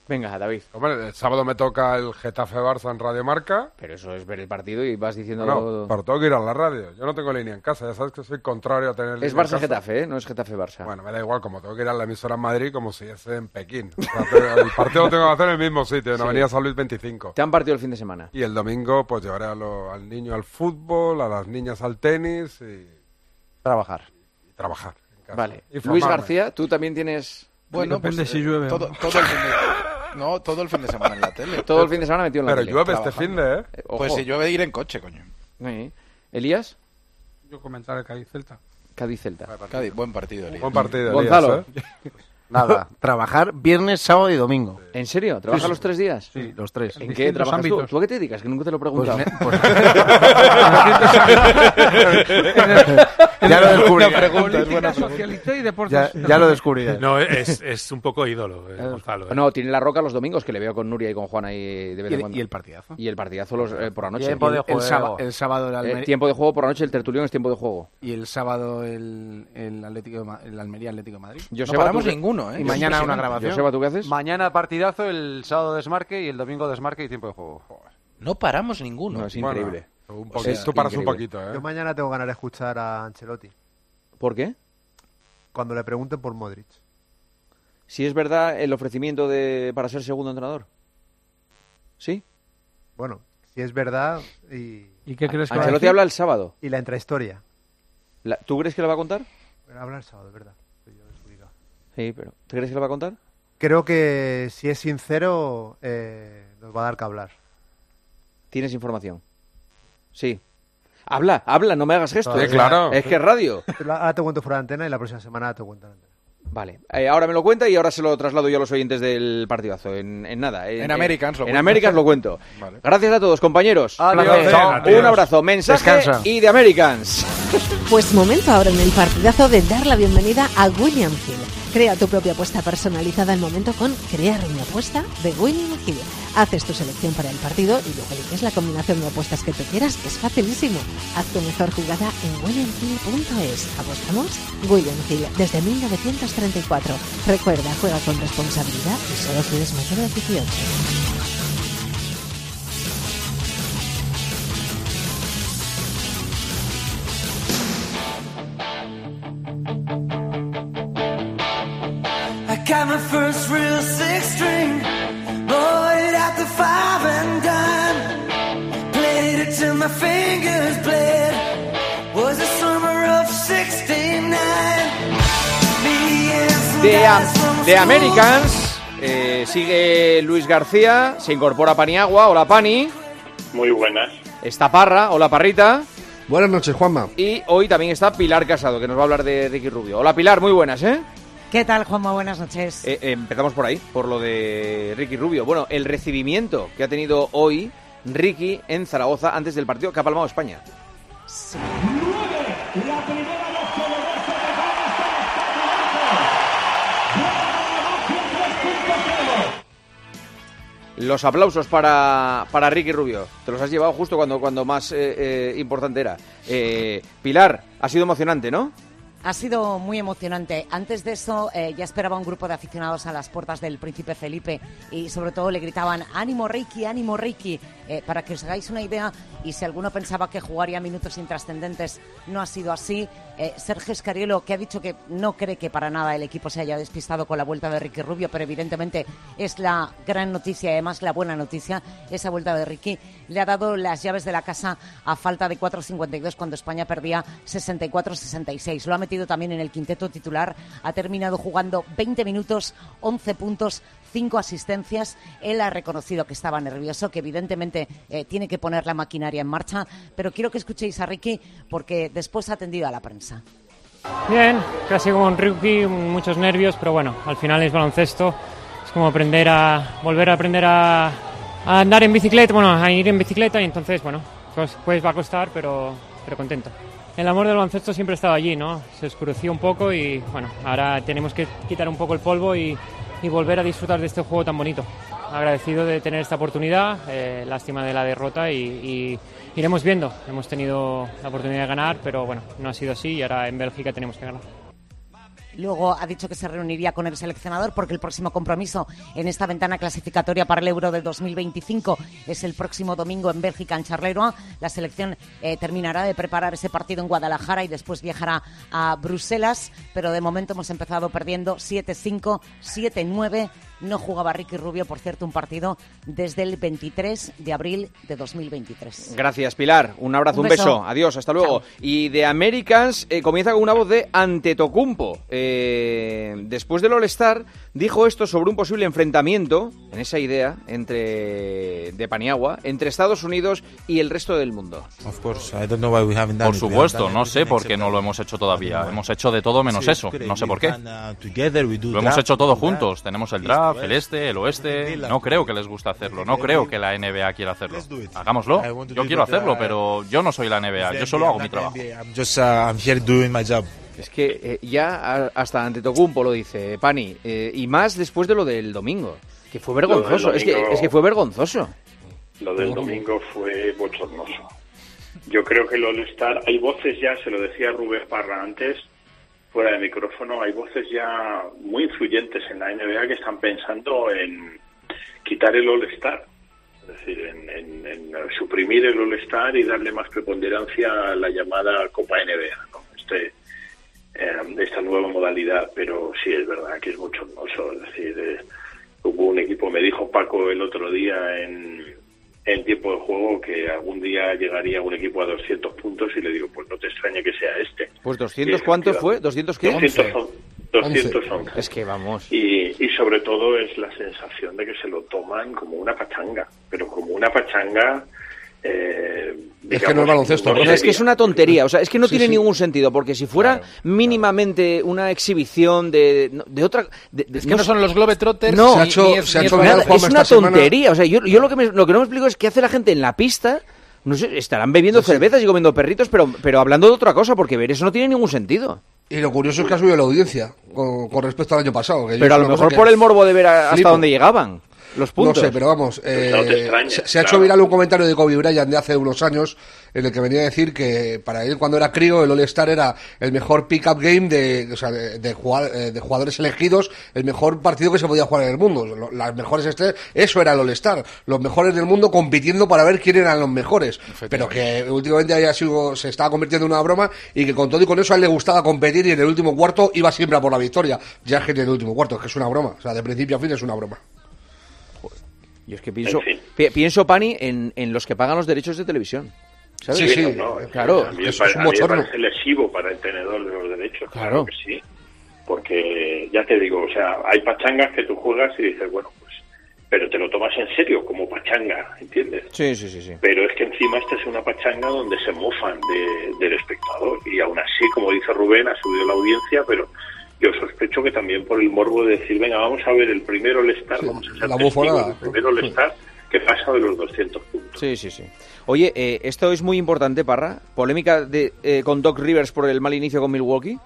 [0.09, 0.63] Venga, David.
[0.73, 3.71] Hombre, el sábado me toca el Getafe Barça en Radio Marca.
[3.77, 5.45] Pero eso es ver el partido y vas diciendo...
[5.45, 6.93] No, pero tengo que ir a la radio.
[6.93, 7.87] Yo no tengo línea en casa.
[7.89, 9.59] Ya sabes que soy contrario a tener línea Es en Barça casa.
[9.59, 10.07] Getafe, ¿eh?
[10.07, 10.85] No es Getafe Barça.
[10.85, 13.05] Bueno, me da igual, como tengo que ir a la emisora en Madrid como si
[13.07, 13.91] es en Pekín.
[13.99, 16.23] O sea, te- el partido lo tengo que hacer en el mismo sitio, en Sí.
[16.25, 17.33] Avenida San Luis 25.
[17.35, 18.31] ¿Te han partido el fin de semana?
[18.33, 21.99] Y el domingo, pues llevaré a lo- al niño al fútbol, a las niñas al
[21.99, 22.87] tenis y,
[23.63, 24.03] Trabajar.
[24.49, 24.95] y trabajar.
[25.19, 25.37] en casa.
[25.37, 25.65] Vale.
[25.71, 26.07] Y Luis.
[26.07, 27.51] García, tú también tienes...
[27.69, 29.27] Bueno, Depende pues, si eh, llueve o Todo, todo el.
[30.17, 31.63] No, todo el fin de semana en la tele.
[31.63, 32.73] Todo el fin de semana metido en la Pero tele.
[32.73, 33.27] llueve este trabajando.
[33.27, 33.65] fin de, ¿eh?
[33.75, 33.99] Eh, ojo.
[33.99, 35.25] Pues si llueve, ir en coche, coño.
[35.63, 35.93] Sí.
[36.33, 36.77] ¿Elías?
[37.51, 38.59] Yo comentar el Cádiz Celta.
[38.95, 39.47] Cádiz Celta.
[39.71, 40.61] Cádiz, buen partido, Elías.
[40.63, 41.13] Buen partido.
[41.13, 41.65] Gonzalo.
[41.69, 42.11] Elías, ¿eh?
[42.49, 44.81] Nada, trabajar viernes, sábado y domingo.
[44.93, 45.41] ¿En serio?
[45.41, 45.71] ¿Trabajas Sí, sí.
[45.71, 46.31] los tres días?
[46.33, 46.97] Sí, los tres.
[46.99, 47.67] ¿En qué trabajas tú?
[47.75, 47.91] ámbitos.
[47.91, 48.41] ¿Tú a qué te dedicas?
[48.43, 49.19] Que nunca te lo he Pues preguntado.
[49.19, 49.61] ne- pues-
[53.49, 54.17] ya lo descubriré.
[54.17, 54.95] pregunta, es buena Política, pregunta.
[54.95, 56.13] socialité y deportes.
[56.15, 56.99] Ya, ya lo descubriré.
[56.99, 59.31] No, es, es un poco ídolo, eh, Gonzalo.
[59.31, 59.35] eh.
[59.35, 61.95] No, tiene la roca los domingos, que le veo con Nuria y con Juana y
[61.95, 62.39] de vez Y en el, cuando.
[62.39, 62.95] y el partidazo.
[62.97, 64.27] Y el partidazo los, eh, por la noche.
[64.27, 64.79] Tiempo de juego.
[64.81, 65.17] el El, sábado.
[65.19, 66.05] el sábado el Eh, Almería.
[66.05, 67.91] tiempo de juego por la noche, el tertulión es tiempo de juego.
[68.01, 71.43] Y el sábado el, el Atlético de el Almería Atlético de Madrid.
[71.51, 72.11] Joseba, no paramos ¿tú
[72.53, 72.59] ¿eh?
[72.59, 73.51] Y Es mañana una grabación.
[73.53, 74.07] Joseba, ¿tú qué haces?
[74.09, 77.63] Mañana partidazo, el sábado desmarque y el domingo desmarque y tiempo de juego.
[78.21, 79.19] No paramos ninguno.
[79.21, 79.87] No, es Bueno, increíble.
[80.09, 81.53] un poquito- Es tú paras un poquito, ¿eh?
[81.55, 83.51] Yo mañana tengo ganas de escuchar a Ancelotti.
[84.19, 84.55] ¿Por qué?
[85.53, 86.67] Cuando le pregunten por Modric.
[87.87, 90.67] Si es verdad el ofrecimiento de para ser segundo entrenador.
[91.99, 92.23] ¿Sí?
[92.97, 93.21] Bueno,
[93.55, 96.55] si es verdad y, ¿Y qué crees que va a Ancelotti habla el sábado.
[96.61, 97.43] y la intrahistoria.
[98.25, 99.23] La- ¿Tú crees que lo va a contar?
[99.79, 100.53] Habla el sábado, es verdad.
[101.97, 103.15] Sí, pero ¿tú crees que lo va a contar?
[103.59, 107.31] Creo que si es sincero, eh, nos va a dar que hablar.
[108.51, 109.23] ¿Tienes información?
[110.13, 110.39] Sí.
[111.07, 112.39] Habla, habla, no me hagas gestos.
[112.41, 112.93] Sí, claro.
[112.93, 113.63] Es que es radio.
[113.89, 116.13] Ahora te cuento fuera de antena y la próxima semana te cuento en antena.
[116.49, 119.01] Vale, eh, ahora me lo cuenta y ahora se lo traslado yo a los oyentes
[119.01, 119.95] del partidazo.
[119.95, 120.71] En, en nada.
[120.71, 121.57] En Americans lo En.
[121.57, 122.39] Americans lo cuento.
[122.61, 122.79] Vale.
[122.83, 123.99] Gracias a todos, compañeros.
[123.99, 124.51] Adiós.
[124.51, 124.69] Chao.
[124.71, 125.05] Un Adiós.
[125.05, 126.21] abrazo, mensaje Descansa.
[126.25, 127.27] y de Americans.
[127.91, 131.56] Pues momento ahora en el partidazo de dar la bienvenida a William Hill.
[131.77, 135.99] Crea tu propia apuesta personalizada al momento con Crear una apuesta de William Hill.
[136.35, 139.63] Haces tu selección para el partido y luego eliges la combinación de apuestas que tú
[139.65, 139.99] quieras.
[140.07, 140.79] Es facilísimo.
[141.17, 143.69] Haz tu mejor jugada en williamhill.es.
[143.79, 144.31] ¿Apostamos?
[144.71, 146.95] William Hill, desde 1934.
[147.27, 151.06] Recuerda, juega con responsabilidad y solo si eres mayor de 18.
[162.67, 164.81] Got my first real six string,
[165.47, 168.93] bought it at the five and dime.
[168.93, 171.35] Played it till my fingers bled.
[172.15, 174.31] Was the summer of 69.
[175.85, 177.83] Me and some De, guys from Am- de school.
[177.83, 182.89] Americans eh, sigue Luis García, se incorpora Paniagua, hola Pani.
[183.53, 184.11] Muy buenas.
[184.43, 185.83] Está Parra, hola Parrita.
[186.29, 187.09] Buenas noches, Juanma.
[187.17, 189.99] Y hoy también está Pilar Casado, que nos va a hablar de Ricky Rubio.
[190.01, 191.01] Hola Pilar, muy buenas, ¿eh?
[191.57, 192.13] ¿Qué tal, Juanma?
[192.13, 192.85] Buenas noches.
[192.85, 195.47] Eh, eh, empezamos por ahí, por lo de Ricky Rubio.
[195.47, 197.73] Bueno, el recibimiento que ha tenido hoy
[198.05, 200.61] Ricky en Zaragoza antes del partido que ha palmado España.
[210.99, 213.27] Los aplausos para, para Ricky Rubio.
[213.47, 216.19] Te los has llevado justo cuando, cuando más eh, eh, importante era.
[217.23, 218.73] Pilar, ha sido emocionante, ¿no?
[219.27, 220.69] Ha sido muy emocionante.
[220.71, 224.15] Antes de eso, eh, ya esperaba un grupo de aficionados a las puertas del Príncipe
[224.15, 224.61] Felipe
[224.93, 228.83] y sobre todo le gritaban ánimo Ricky, ánimo Ricky, Eh, para que os hagáis una
[228.83, 229.13] idea
[229.45, 233.09] y si alguno pensaba que jugaría minutos intrascendentes, no ha sido así.
[233.39, 236.61] Eh, Sergio Escariolo, que ha dicho que no cree que para nada el equipo se
[236.61, 239.05] haya despistado con la vuelta de Ricky Rubio, pero evidentemente
[239.37, 242.99] es la gran noticia además la buena noticia, esa vuelta de Ricky,
[243.29, 247.25] le ha dado las llaves de la casa a falta de 4.52 cuando España perdía
[247.47, 248.87] 64-66.
[248.87, 253.83] Lo ha metido también en el quinteto titular, ha terminado jugando 20 minutos, 11 puntos,
[254.13, 255.17] 5 asistencias.
[255.41, 259.47] Él ha reconocido que estaba nervioso, que evidentemente eh, tiene que poner la maquinaria en
[259.47, 263.43] marcha, pero quiero que escuchéis a Ricky porque después ha atendido a la prensa.
[264.29, 264.59] Bien,
[264.89, 268.35] casi como un rookie, muchos nervios, pero bueno, al final es baloncesto.
[268.85, 273.09] Es como aprender a volver a aprender a, a andar en bicicleta, bueno, a ir
[273.09, 274.21] en bicicleta y entonces, bueno,
[274.55, 276.71] pues, pues va a costar, pero, pero contento.
[277.17, 278.83] El amor del baloncesto siempre ha estado allí, ¿no?
[279.01, 282.77] Se oscureció un poco y bueno, ahora tenemos que quitar un poco el polvo y,
[283.23, 284.85] y volver a disfrutar de este juego tan bonito.
[285.31, 289.19] Agradecido de tener esta oportunidad, eh, lástima de la derrota y, y
[289.57, 290.13] iremos viendo.
[290.29, 293.59] Hemos tenido la oportunidad de ganar, pero bueno, no ha sido así y ahora en
[293.59, 294.41] Bélgica tenemos que ganar.
[295.57, 299.47] Luego ha dicho que se reuniría con el seleccionador porque el próximo compromiso en esta
[299.47, 304.33] ventana clasificatoria para el Euro del 2025 es el próximo domingo en Bélgica, en Charleroi.
[304.61, 309.73] La selección eh, terminará de preparar ese partido en Guadalajara y después viajará a Bruselas,
[309.95, 313.51] pero de momento hemos empezado perdiendo 7-5, 7-9.
[313.81, 315.77] No jugaba Ricky Rubio, por cierto, un partido
[316.07, 319.15] desde el 23 de abril de 2023.
[319.17, 319.95] Gracias, Pilar.
[319.99, 320.85] Un abrazo, un, Un beso.
[320.85, 321.63] Adiós, hasta luego.
[321.81, 325.19] Y de Americans eh, comienza con una voz de Antetokounmpo.
[325.29, 327.45] Eh, después del All-Star
[327.75, 333.63] dijo esto sobre un posible enfrentamiento, en esa idea, entre de Paniagua, entre Estados Unidos
[333.87, 334.85] y el resto del mundo.
[336.47, 338.87] Por supuesto, no sé por qué no lo hemos hecho todavía.
[338.89, 340.11] Hemos hecho de todo menos eso.
[340.27, 340.75] No sé por qué.
[341.83, 343.03] Lo hemos hecho todo juntos.
[343.03, 344.97] Tenemos el draft, el este, el oeste.
[344.97, 346.25] No creo que les guste hacerlo.
[346.25, 347.79] No creo que la NBA quiera hacerlo.
[348.15, 348.87] Hagámoslo.
[348.87, 351.01] Yo quiero hacerlo, pero yo no soy la NBA.
[351.01, 351.77] Yo solo hago mi trabajo.
[353.99, 358.45] Es que eh, ya hasta Antetokounmpo lo dice Pani, eh, y más después de lo
[358.45, 359.17] del domingo,
[359.51, 360.35] que fue vergonzoso.
[360.35, 361.69] Es que, es que fue vergonzoso.
[362.41, 364.49] Lo del domingo fue bochornoso.
[365.29, 368.77] Yo creo que el All-Star, hay voces ya, se lo decía Rubén Parra antes,
[369.57, 374.61] fuera de micrófono, hay voces ya muy influyentes en la NBA que están pensando en
[375.25, 376.27] quitar el All-Star.
[376.83, 381.89] Es decir, en, en- en suprimir el All-Star y darle más preponderancia a la llamada
[381.89, 382.81] Copa NBA, ¿no?
[382.99, 383.33] Este,
[384.15, 387.73] eh, esta nueva modalidad, pero sí es verdad que es bochornoso.
[387.73, 388.39] Es decir, eh,
[389.05, 391.86] hubo un equipo, me dijo Paco el otro día en,
[392.47, 396.31] en tiempo de juego que algún día llegaría un equipo a 200 puntos y le
[396.31, 397.91] digo, pues no te extrañe que sea este.
[398.03, 399.21] Pues 200, ¿cuánto fue?
[399.21, 399.73] ¿200 qué?
[399.73, 400.33] 211.
[400.73, 401.59] 211.
[401.59, 402.33] Es que vamos.
[402.33, 406.47] Y, y sobre todo es la sensación de que se lo toman como una pachanga,
[406.71, 408.05] pero como una pachanga...
[408.69, 409.35] eh,
[409.71, 411.99] Es que no es baloncesto, no es que es una tontería, o sea, es que
[411.99, 412.31] no Sí, tiene sí.
[412.31, 416.87] ningún sentido, porque si fuera mínimamente una exhibición de, de otra...
[417.11, 419.41] de- de- Es que no son los Globetrotters No, Se ha hecho- ni es- se
[419.43, 419.85] ni nada.
[419.89, 422.27] una semana- tontería, o sea, yo, yo lo, que me- lo que no me explico
[422.27, 423.61] es qué hace la gente en la pista,
[424.05, 427.57] no sé, estarán bebiendo cervezas y comiendo perritos, pero, pero hablando de otra cosa, porque
[427.57, 428.81] ver eso no tiene ningún sentido.
[429.09, 432.07] Y lo curioso es que ha subido la audiencia con, con respecto al año pasado.
[432.09, 434.61] que Pero a lo mejor que por el morbo de ver a- hasta dónde llegaban
[434.97, 435.43] los puntos.
[435.43, 438.07] No sé, pero vamos, eh, no te extrañes, se, se ha hecho viral un comentario
[438.07, 439.57] de Kobe Bryant de hace unos años
[439.95, 442.95] en el que venía a decir que para él cuando era crío el All-Star era
[443.19, 447.25] el mejor pick-up game de, o sea, de, de jugar- eh, de jugadores elegidos, el
[447.25, 449.09] mejor partido que se podía jugar en el mundo.
[449.13, 453.17] Las mejores estrellas, eso era el All-Star, los mejores del mundo compitiendo para ver quién
[453.17, 453.99] eran los mejores.
[454.29, 457.81] Pero que últimamente había sido, se estaba convirtiendo en una broma y que con todo
[457.81, 460.37] y con eso a él le gustaba competir y en el último cuarto iba siempre
[460.37, 460.99] a por la victoria.
[461.25, 462.75] Ya es que en el último cuarto, es que es una broma.
[462.79, 463.99] O sea, de principio a fin es una broma.
[465.67, 466.21] Yo es que pienso,
[466.57, 469.33] pi- pienso Pani, en, en los que pagan los derechos de televisión.
[469.83, 470.11] ¿Sabes?
[470.13, 471.05] Sí, no, no, claro.
[471.07, 471.97] A mí, eso es un a mí me bochorno.
[472.03, 474.11] parece lesivo para el tenedor de los derechos.
[474.11, 474.31] Claro.
[474.31, 474.83] Claro que sí.
[475.47, 479.33] Porque ya te digo, o sea, hay pachangas que tú juegas y dices, bueno, pues,
[479.89, 482.45] pero te lo tomas en serio como pachanga, ¿entiendes?
[482.53, 483.13] Sí, sí, sí, sí.
[483.21, 487.19] Pero es que encima esta es una pachanga donde se mofan de- del espectador.
[487.27, 489.89] Y aún así, como dice Rubén, ha subido la audiencia, pero
[490.41, 493.61] yo sospecho que también por el morbo de decir, venga, vamos a ver el primero
[493.61, 495.07] All-Star, vamos a ser la testigos bufonada.
[495.09, 495.95] del primero All-Star
[496.31, 497.81] que pasa de los 200 puntos.
[497.81, 498.25] Sí, sí, sí.
[498.67, 500.61] Oye, eh, esto es muy importante, Parra.
[500.75, 503.79] Polémica de, eh, con Doc Rivers por el mal inicio con Milwaukee.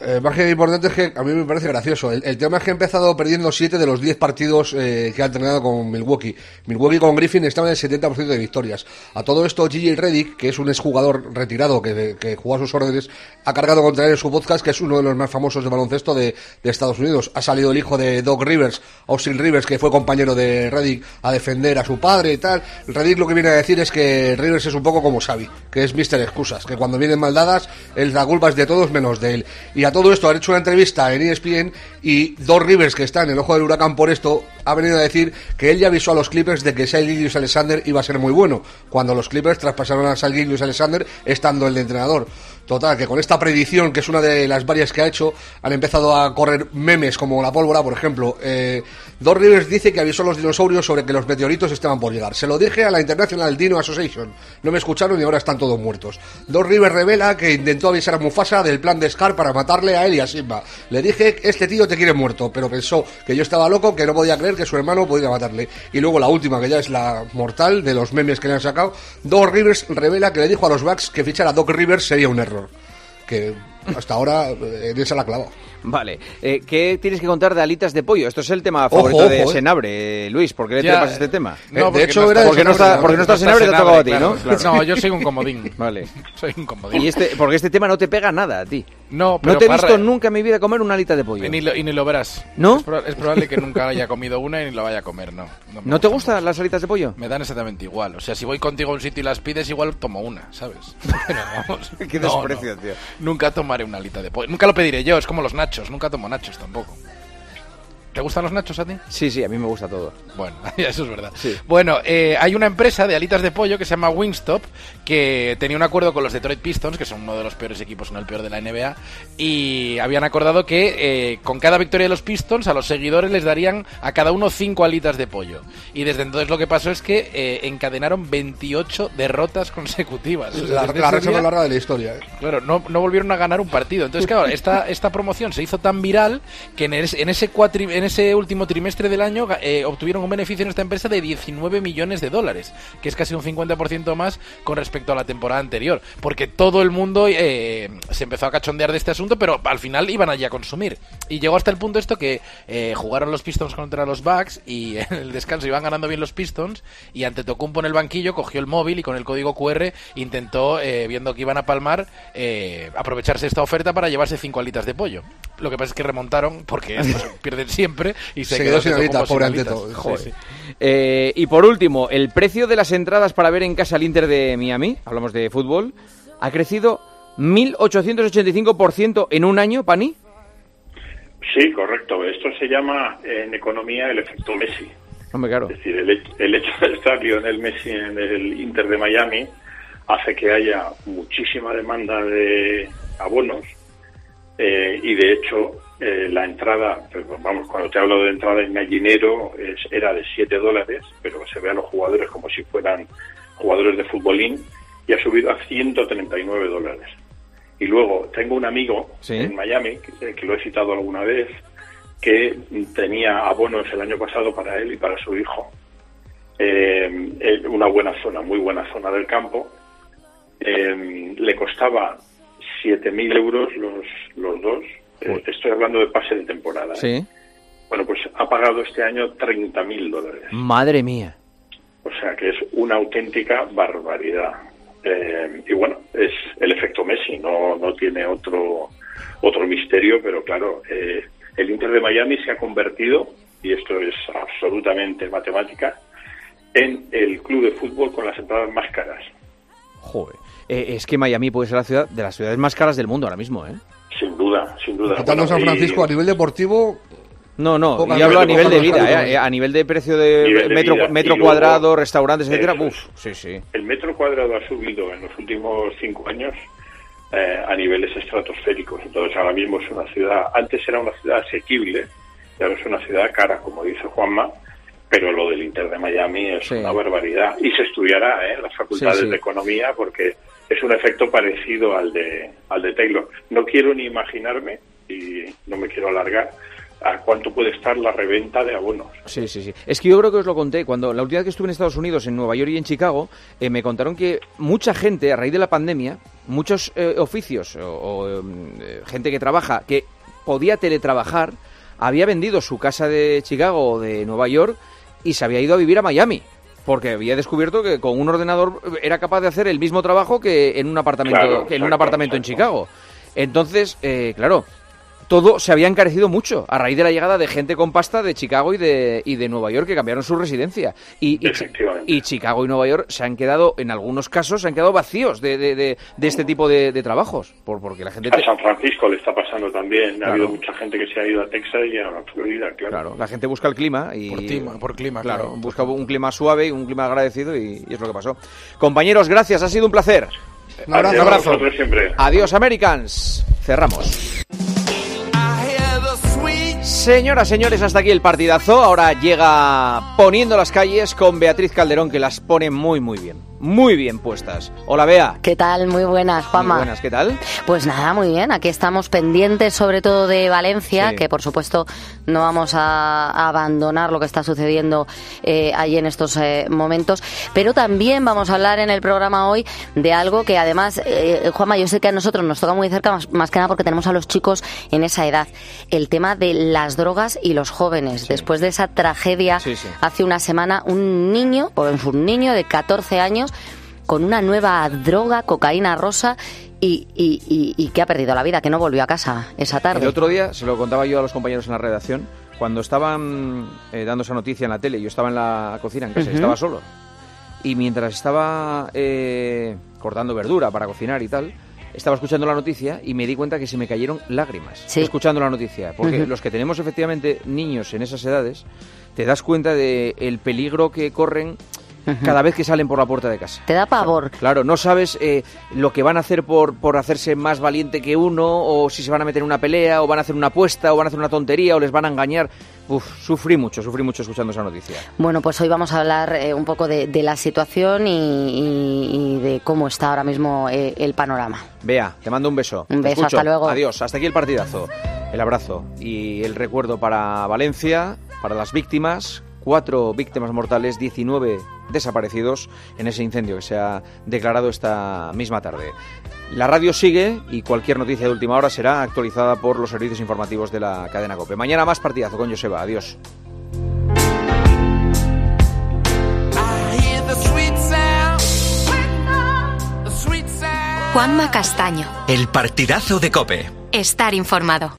[0.00, 2.10] Eh, más que importante es que a mí me parece gracioso.
[2.10, 5.26] El, tema es que ha empezado perdiendo 7 de los 10 partidos eh, que ha
[5.26, 6.34] entrenado con Milwaukee.
[6.66, 8.86] Milwaukee con Griffin estaba en el 70% de victorias.
[9.14, 12.74] A todo esto, Gigi Reddick, que es un exjugador retirado que, que jugó a sus
[12.74, 13.08] órdenes,
[13.44, 15.70] ha cargado contra él en su podcast, que es uno de los más famosos de
[15.70, 17.30] baloncesto de, de Estados Unidos.
[17.34, 21.30] Ha salido el hijo de Doc Rivers, Austin Rivers, que fue compañero de Reddick, a
[21.30, 22.62] defender a su padre y tal.
[22.88, 25.84] Reddick lo que viene a decir es que Rivers es un poco como Xavi, que
[25.84, 26.20] es Mr.
[26.20, 29.46] Excusas, que cuando vienen mal dadas, él da culpas de todos menos de él.
[29.84, 33.30] A todo esto han hecho una entrevista en ESPN y Doc Rivers, que está en
[33.30, 36.14] el ojo del huracán por esto, ha venido a decir que él ya avisó a
[36.14, 40.06] los Clippers de que Shai Alexander iba a ser muy bueno, cuando los Clippers traspasaron
[40.06, 42.26] a Shai Alexander estando el de entrenador.
[42.66, 45.72] Total, que con esta predicción, que es una de las varias que ha hecho, han
[45.74, 48.38] empezado a correr memes como la pólvora, por ejemplo.
[48.40, 48.82] Eh,
[49.20, 52.34] Doc Rivers dice que avisó a los dinosaurios sobre que los meteoritos estaban por llegar.
[52.34, 54.32] Se lo dije a la International Dino Association.
[54.62, 56.18] No me escucharon y ahora están todos muertos.
[56.46, 60.06] Doc Rivers revela que intentó avisar a Mufasa del plan de Scar para matarle a
[60.06, 60.62] él y a Simba.
[60.90, 64.14] Le dije, este tío te quiere muerto, pero pensó que yo estaba loco, que no
[64.14, 65.68] podía creer que su hermano podía matarle.
[65.92, 68.60] Y luego la última, que ya es la mortal de los memes que le han
[68.60, 68.92] sacado,
[69.22, 72.28] Doc Rivers revela que le dijo a los Bucks que fichar a Doc Rivers sería
[72.28, 72.68] un error.
[73.26, 73.54] Que
[73.96, 75.46] hasta ahora eh, en esa la clava.
[75.84, 76.18] Vale.
[76.42, 78.26] Eh, ¿Qué tienes que contar de alitas de pollo?
[78.28, 79.46] Esto es el tema Ojo, favorito de eh.
[79.46, 80.52] Senabre, Luis.
[80.52, 81.56] ¿Por qué le trepas este tema?
[81.70, 83.64] no, Eh, de porque hecho, no porque está- porque no está, porque no está Senabre,
[83.66, 84.36] te ha tocado a ti, claro, ¿no?
[84.36, 84.58] claro.
[84.76, 85.72] No, yo soy un comodín.
[85.78, 86.06] Vale.
[86.34, 87.02] Soy un comodín.
[87.02, 88.84] Y este, porque este tema no te pega nada a ti.
[89.10, 91.22] No, No pero te he Parra- visto nunca en mi vida comer una alita de
[91.24, 91.44] pollo.
[91.44, 92.44] Y ni, lo, y ni lo verás.
[92.56, 92.78] ¿No?
[92.78, 95.32] Es, pro- es probable que nunca haya comido una y ni lo vaya a comer,
[95.32, 95.44] no.
[95.72, 97.12] No, ¿No te gusta gustan las alitas de pollo?
[97.16, 98.16] Me dan exactamente igual.
[98.16, 100.96] O sea, si voy contigo a un sitio y las pides, igual tomo una, ¿sabes?
[101.26, 101.38] Pero
[101.68, 101.90] vamos.
[102.08, 102.80] Qué no, desprecio, no.
[102.82, 102.92] tío.
[103.20, 104.48] Nunca tomaré una alita de pollo.
[104.48, 105.73] Nunca lo pediré yo, es como los nachos.
[105.90, 106.96] Nunca tomo nachos tampoco.
[108.14, 108.96] ¿Te gustan los nachos a ti?
[109.08, 110.12] Sí, sí, a mí me gusta todo.
[110.36, 111.32] Bueno, eso es verdad.
[111.66, 114.62] Bueno, eh, hay una empresa de alitas de pollo que se llama Wingstop
[115.04, 118.10] que tenía un acuerdo con los Detroit Pistons, que son uno de los peores equipos,
[118.12, 118.96] no el peor de la NBA,
[119.36, 120.94] y habían acordado que
[121.32, 124.48] eh, con cada victoria de los Pistons a los seguidores les darían a cada uno
[124.48, 125.60] cinco alitas de pollo.
[125.92, 130.54] Y desde entonces lo que pasó es que eh, encadenaron 28 derrotas consecutivas.
[130.54, 132.14] O sea, La, la racha más larga de la historia.
[132.14, 132.20] ¿eh?
[132.40, 134.06] Claro, no, no volvieron a ganar un partido.
[134.06, 136.40] Entonces, claro, esta, esta promoción se hizo tan viral
[136.76, 140.30] que en ese, en ese, cuatri- en ese último trimestre del año eh, obtuvieron un
[140.30, 142.72] beneficio en esta empresa de 19 millones de dólares,
[143.02, 146.00] que es casi un 50% más con respecto a la temporada anterior.
[146.20, 150.08] Porque todo el mundo eh, se empezó a cachondear de este asunto, pero al final
[150.10, 150.98] iban allí a consumir.
[151.28, 154.96] Y llegó hasta el punto esto que eh, jugaron los Pistons contra los Bucks y
[155.10, 158.60] en el descanso iban ganando bien los Pistons y ante Tocumpo en el banquillo cogió
[158.60, 162.90] el móvil y con el código QR intentó, eh, viendo que iban a palmar, eh,
[162.96, 165.22] aprovecharse esta oferta para llevarse cinco alitas de pollo.
[165.58, 168.92] Lo que pasa es que remontaron porque estos pierden siempre y se, Se quedó sin
[168.92, 169.46] alitas, pobre.
[169.46, 169.88] Anteto.
[169.94, 170.18] Joder.
[170.18, 170.32] Sí,
[170.80, 174.26] Eh, y por último, el precio de las entradas para ver en casa al Inter
[174.26, 175.92] de Miami, hablamos de fútbol,
[176.40, 177.00] ha crecido
[177.38, 180.14] 1.885% en un año, Pani.
[181.54, 182.24] Sí, correcto.
[182.24, 184.88] Esto se llama en economía el efecto Messi.
[185.32, 185.68] Hombre, claro.
[185.68, 189.46] Es decir, el, hecho- el hecho de estar Lionel Messi en el Inter de Miami
[190.06, 192.88] hace que haya muchísima demanda de
[193.18, 193.64] abonos
[194.58, 198.74] eh, y de hecho eh, la entrada, pues, vamos, cuando te hablo de entrada en
[198.74, 203.06] gallinero es, era de 7 dólares, pero se ve a los jugadores como si fueran
[203.56, 204.62] jugadores de futbolín
[205.06, 207.06] y ha subido a 139 dólares.
[207.78, 209.36] Y luego tengo un amigo Sí.
[209.36, 211.48] en Miami, que, que lo he citado alguna vez,
[212.20, 212.56] que
[212.94, 215.70] tenía abonos el año pasado para él y para su hijo.
[216.58, 217.04] Eh,
[217.40, 219.68] en una buena zona, muy buena zona del campo.
[220.60, 222.16] Eh, le costaba
[222.82, 224.06] 7.000 euros los,
[224.36, 224.84] los dos.
[225.20, 226.94] Eh, estoy hablando de pase de temporada.
[226.94, 226.96] ¿eh?
[226.96, 227.26] Sí.
[227.88, 230.42] Bueno, pues ha pagado este año 30.000 dólares.
[230.52, 231.36] Madre mía.
[232.02, 234.52] O sea que es una auténtica barbaridad.
[235.04, 238.88] Eh, y bueno, es el efecto Messi, no, no tiene otro,
[239.42, 241.24] otro misterio, pero claro, eh,
[241.56, 243.28] el Inter de Miami se ha convertido,
[243.62, 245.98] y esto es absolutamente matemática,
[246.72, 249.22] en el club de fútbol con las entradas más caras.
[250.00, 250.36] Joder.
[250.68, 253.26] Eh, es que Miami puede ser la ciudad de las ciudades más caras del mundo
[253.26, 253.74] ahora mismo, ¿eh?
[254.18, 255.16] Sin duda, sin duda.
[255.16, 256.98] Quitando San y- Francisco a nivel deportivo.
[257.56, 260.42] No, no, Poca yo hablo a nivel de vida, eh, a nivel de precio de
[260.48, 261.08] Nivel de metro, vida.
[261.08, 262.72] metro luego- cuadrado, restaurantes, etcétera.
[262.72, 263.60] Eso Uf, sí, sí.
[263.72, 266.52] El metro cuadrado ha subido en los últimos cinco años
[267.32, 269.00] eh, a niveles estratosféricos.
[269.06, 272.06] Entonces ahora mismo es una ciudad, antes era una ciudad asequible,
[272.58, 274.50] y ahora es una ciudad cara, como dice Juanma,
[275.08, 277.56] pero lo del Inter de Miami es una barbaridad.
[277.60, 278.54] Y se estudiará ¿eh?
[278.54, 279.30] en las facultades Sí, sí.
[279.30, 280.34] de economía porque
[280.68, 283.28] es un efecto parecido al de, al de Taylor.
[283.50, 284.78] No quiero ni imaginarme,
[285.08, 286.50] y no me quiero alargar,
[287.04, 289.08] a cuánto puede estar la reventa de abonos.
[289.26, 289.74] Sí, sí, sí.
[289.86, 290.84] Es que yo creo que os lo conté.
[290.86, 293.28] Cuando la última vez que estuve en Estados Unidos, en Nueva York y en Chicago,
[293.60, 298.42] eh, me contaron que mucha gente, a raíz de la pandemia, muchos eh, oficios o,
[298.42, 300.04] mm, eh, gente que trabaja, que
[300.46, 301.52] podía teletrabajar,
[301.98, 304.76] había vendido su casa de Chicago o de Nueva York
[305.24, 306.42] y se había ido a vivir a Miami.
[306.84, 310.78] Porque había descubierto que con un ordenador era capaz de hacer el mismo trabajo que
[310.78, 312.88] en un apartamento, Claro, que en un apartamento en Chicago.
[313.34, 314.64] Entonces, eh, claro,
[315.28, 318.34] todo se había encarecido mucho a raíz de la llegada de gente con pasta de
[318.34, 320.94] Chicago y de, y de Nueva York que cambiaron su residencia.
[321.20, 321.52] Y, y,
[322.06, 325.40] y Chicago y Nueva York se han quedado, en algunos casos, se han quedado vacíos
[325.40, 327.54] de, de, de- de este tipo de, de trabajos.
[327.64, 328.28] Por, porque la gente...
[328.32, 330.16] A San Francisco le está pasando también.
[330.16, 330.30] Claro.
[330.30, 332.90] Ha habido mucha gente que se ha ido a Texas y a Florida, claro.
[332.90, 334.30] Claro, la gente busca el clima y...
[334.30, 335.44] Por clima, por clima, claro.
[335.44, 335.56] claro.
[335.60, 338.36] Busca un clima suave y un clima agradecido y, y es lo que pasó.
[338.78, 340.28] Compañeros, gracias, ha sido un placer.
[340.86, 341.22] Un abrazo.
[341.22, 342.12] A vosotros siempre.
[342.16, 343.44] Adiós, Americans.
[343.62, 344.44] Cerramos.
[346.84, 348.84] Señoras, señores, hasta aquí el partidazo.
[348.84, 353.38] Ahora llega poniendo las calles con Beatriz Calderón, que las pone muy, muy bien.
[353.60, 354.72] Muy bien puestas.
[354.86, 355.38] Hola, Bea.
[355.40, 355.86] ¿Qué tal?
[355.86, 356.74] Muy buenas, Juanma.
[356.74, 357.38] Muy buenas, ¿qué tal?
[357.66, 358.52] Pues nada, muy bien.
[358.52, 361.16] Aquí estamos pendientes sobre todo de Valencia, Sí.
[361.16, 361.86] que por supuesto
[362.26, 365.06] no vamos a, abandonar lo que está sucediendo
[365.42, 367.22] eh, allí en estos eh, momentos.
[367.54, 369.64] Pero también vamos a hablar en el programa hoy
[369.94, 373.12] de algo que además, eh, Juanma, yo sé que a nosotros nos toca muy cerca,
[373.12, 375.48] más, más que nada porque tenemos a los chicos en esa edad.
[375.90, 378.28] El tema de las drogas y los jóvenes.
[378.28, 379.74] Después de esa tragedia sí.
[380.00, 383.53] hace una semana, un niño, o es un niño de 14 años,
[384.06, 386.36] con una nueva droga, cocaína rosa,
[386.80, 389.80] y, y- y- y que ha perdido la vida, que no volvió a casa esa
[389.80, 390.02] tarde.
[390.02, 392.26] El otro día se lo contaba yo a los compañeros en la redacción.
[392.58, 396.12] Cuando estaban eh, dando esa noticia en la tele, yo estaba en la cocina, en
[396.12, 396.82] casa, estaba solo.
[397.62, 401.54] Y mientras estaba eh, cortando verdura para cocinar y tal,
[401.94, 405.00] estaba escuchando la noticia y me di cuenta que se me cayeron lágrimas Sí.
[405.00, 405.94] escuchando la noticia.
[405.96, 408.66] Porque los que tenemos efectivamente niños en esas edades,
[409.16, 411.56] te das cuenta de el peligro que corren.
[412.24, 413.62] Cada vez que salen por la puerta de casa.
[413.66, 414.30] Te da pavor.
[414.30, 415.42] Claro, no sabes eh,
[415.74, 419.10] lo que van a hacer por, por hacerse más valiente que uno, o si se
[419.10, 421.08] van a meter en una pelea, o van a hacer una apuesta, o van a
[421.08, 422.50] hacer una tontería, o les van a engañar.
[422.86, 424.96] Uf, sufrí mucho, sufrí mucho escuchando esa noticia.
[425.16, 428.10] Bueno, pues hoy vamos a hablar eh, un poco de, de la situación y,
[428.50, 431.62] y- y de cómo está ahora mismo eh, el panorama.
[431.82, 432.86] Bea, te mando un beso.
[432.90, 433.68] Un beso, hasta luego.
[433.68, 434.88] Adiós, hasta aquí el partidazo.
[435.32, 439.42] El abrazo y el recuerdo para Valencia, para las víctimas.
[439.64, 441.58] Cuatro víctimas mortales, 19
[441.90, 442.68] desaparecidos
[442.98, 445.92] en ese incendio que se ha declarado esta misma tarde.
[446.52, 450.70] La radio sigue y cualquier noticia de última hora será actualizada por los servicios informativos
[450.70, 451.56] de la cadena COPE.
[451.56, 452.82] Mañana más partidazo con Joseba.
[452.82, 453.18] Adiós.
[461.14, 462.08] Juanma Castaño.
[462.26, 463.70] El partidazo de Cope.
[463.92, 464.90] Estar informado.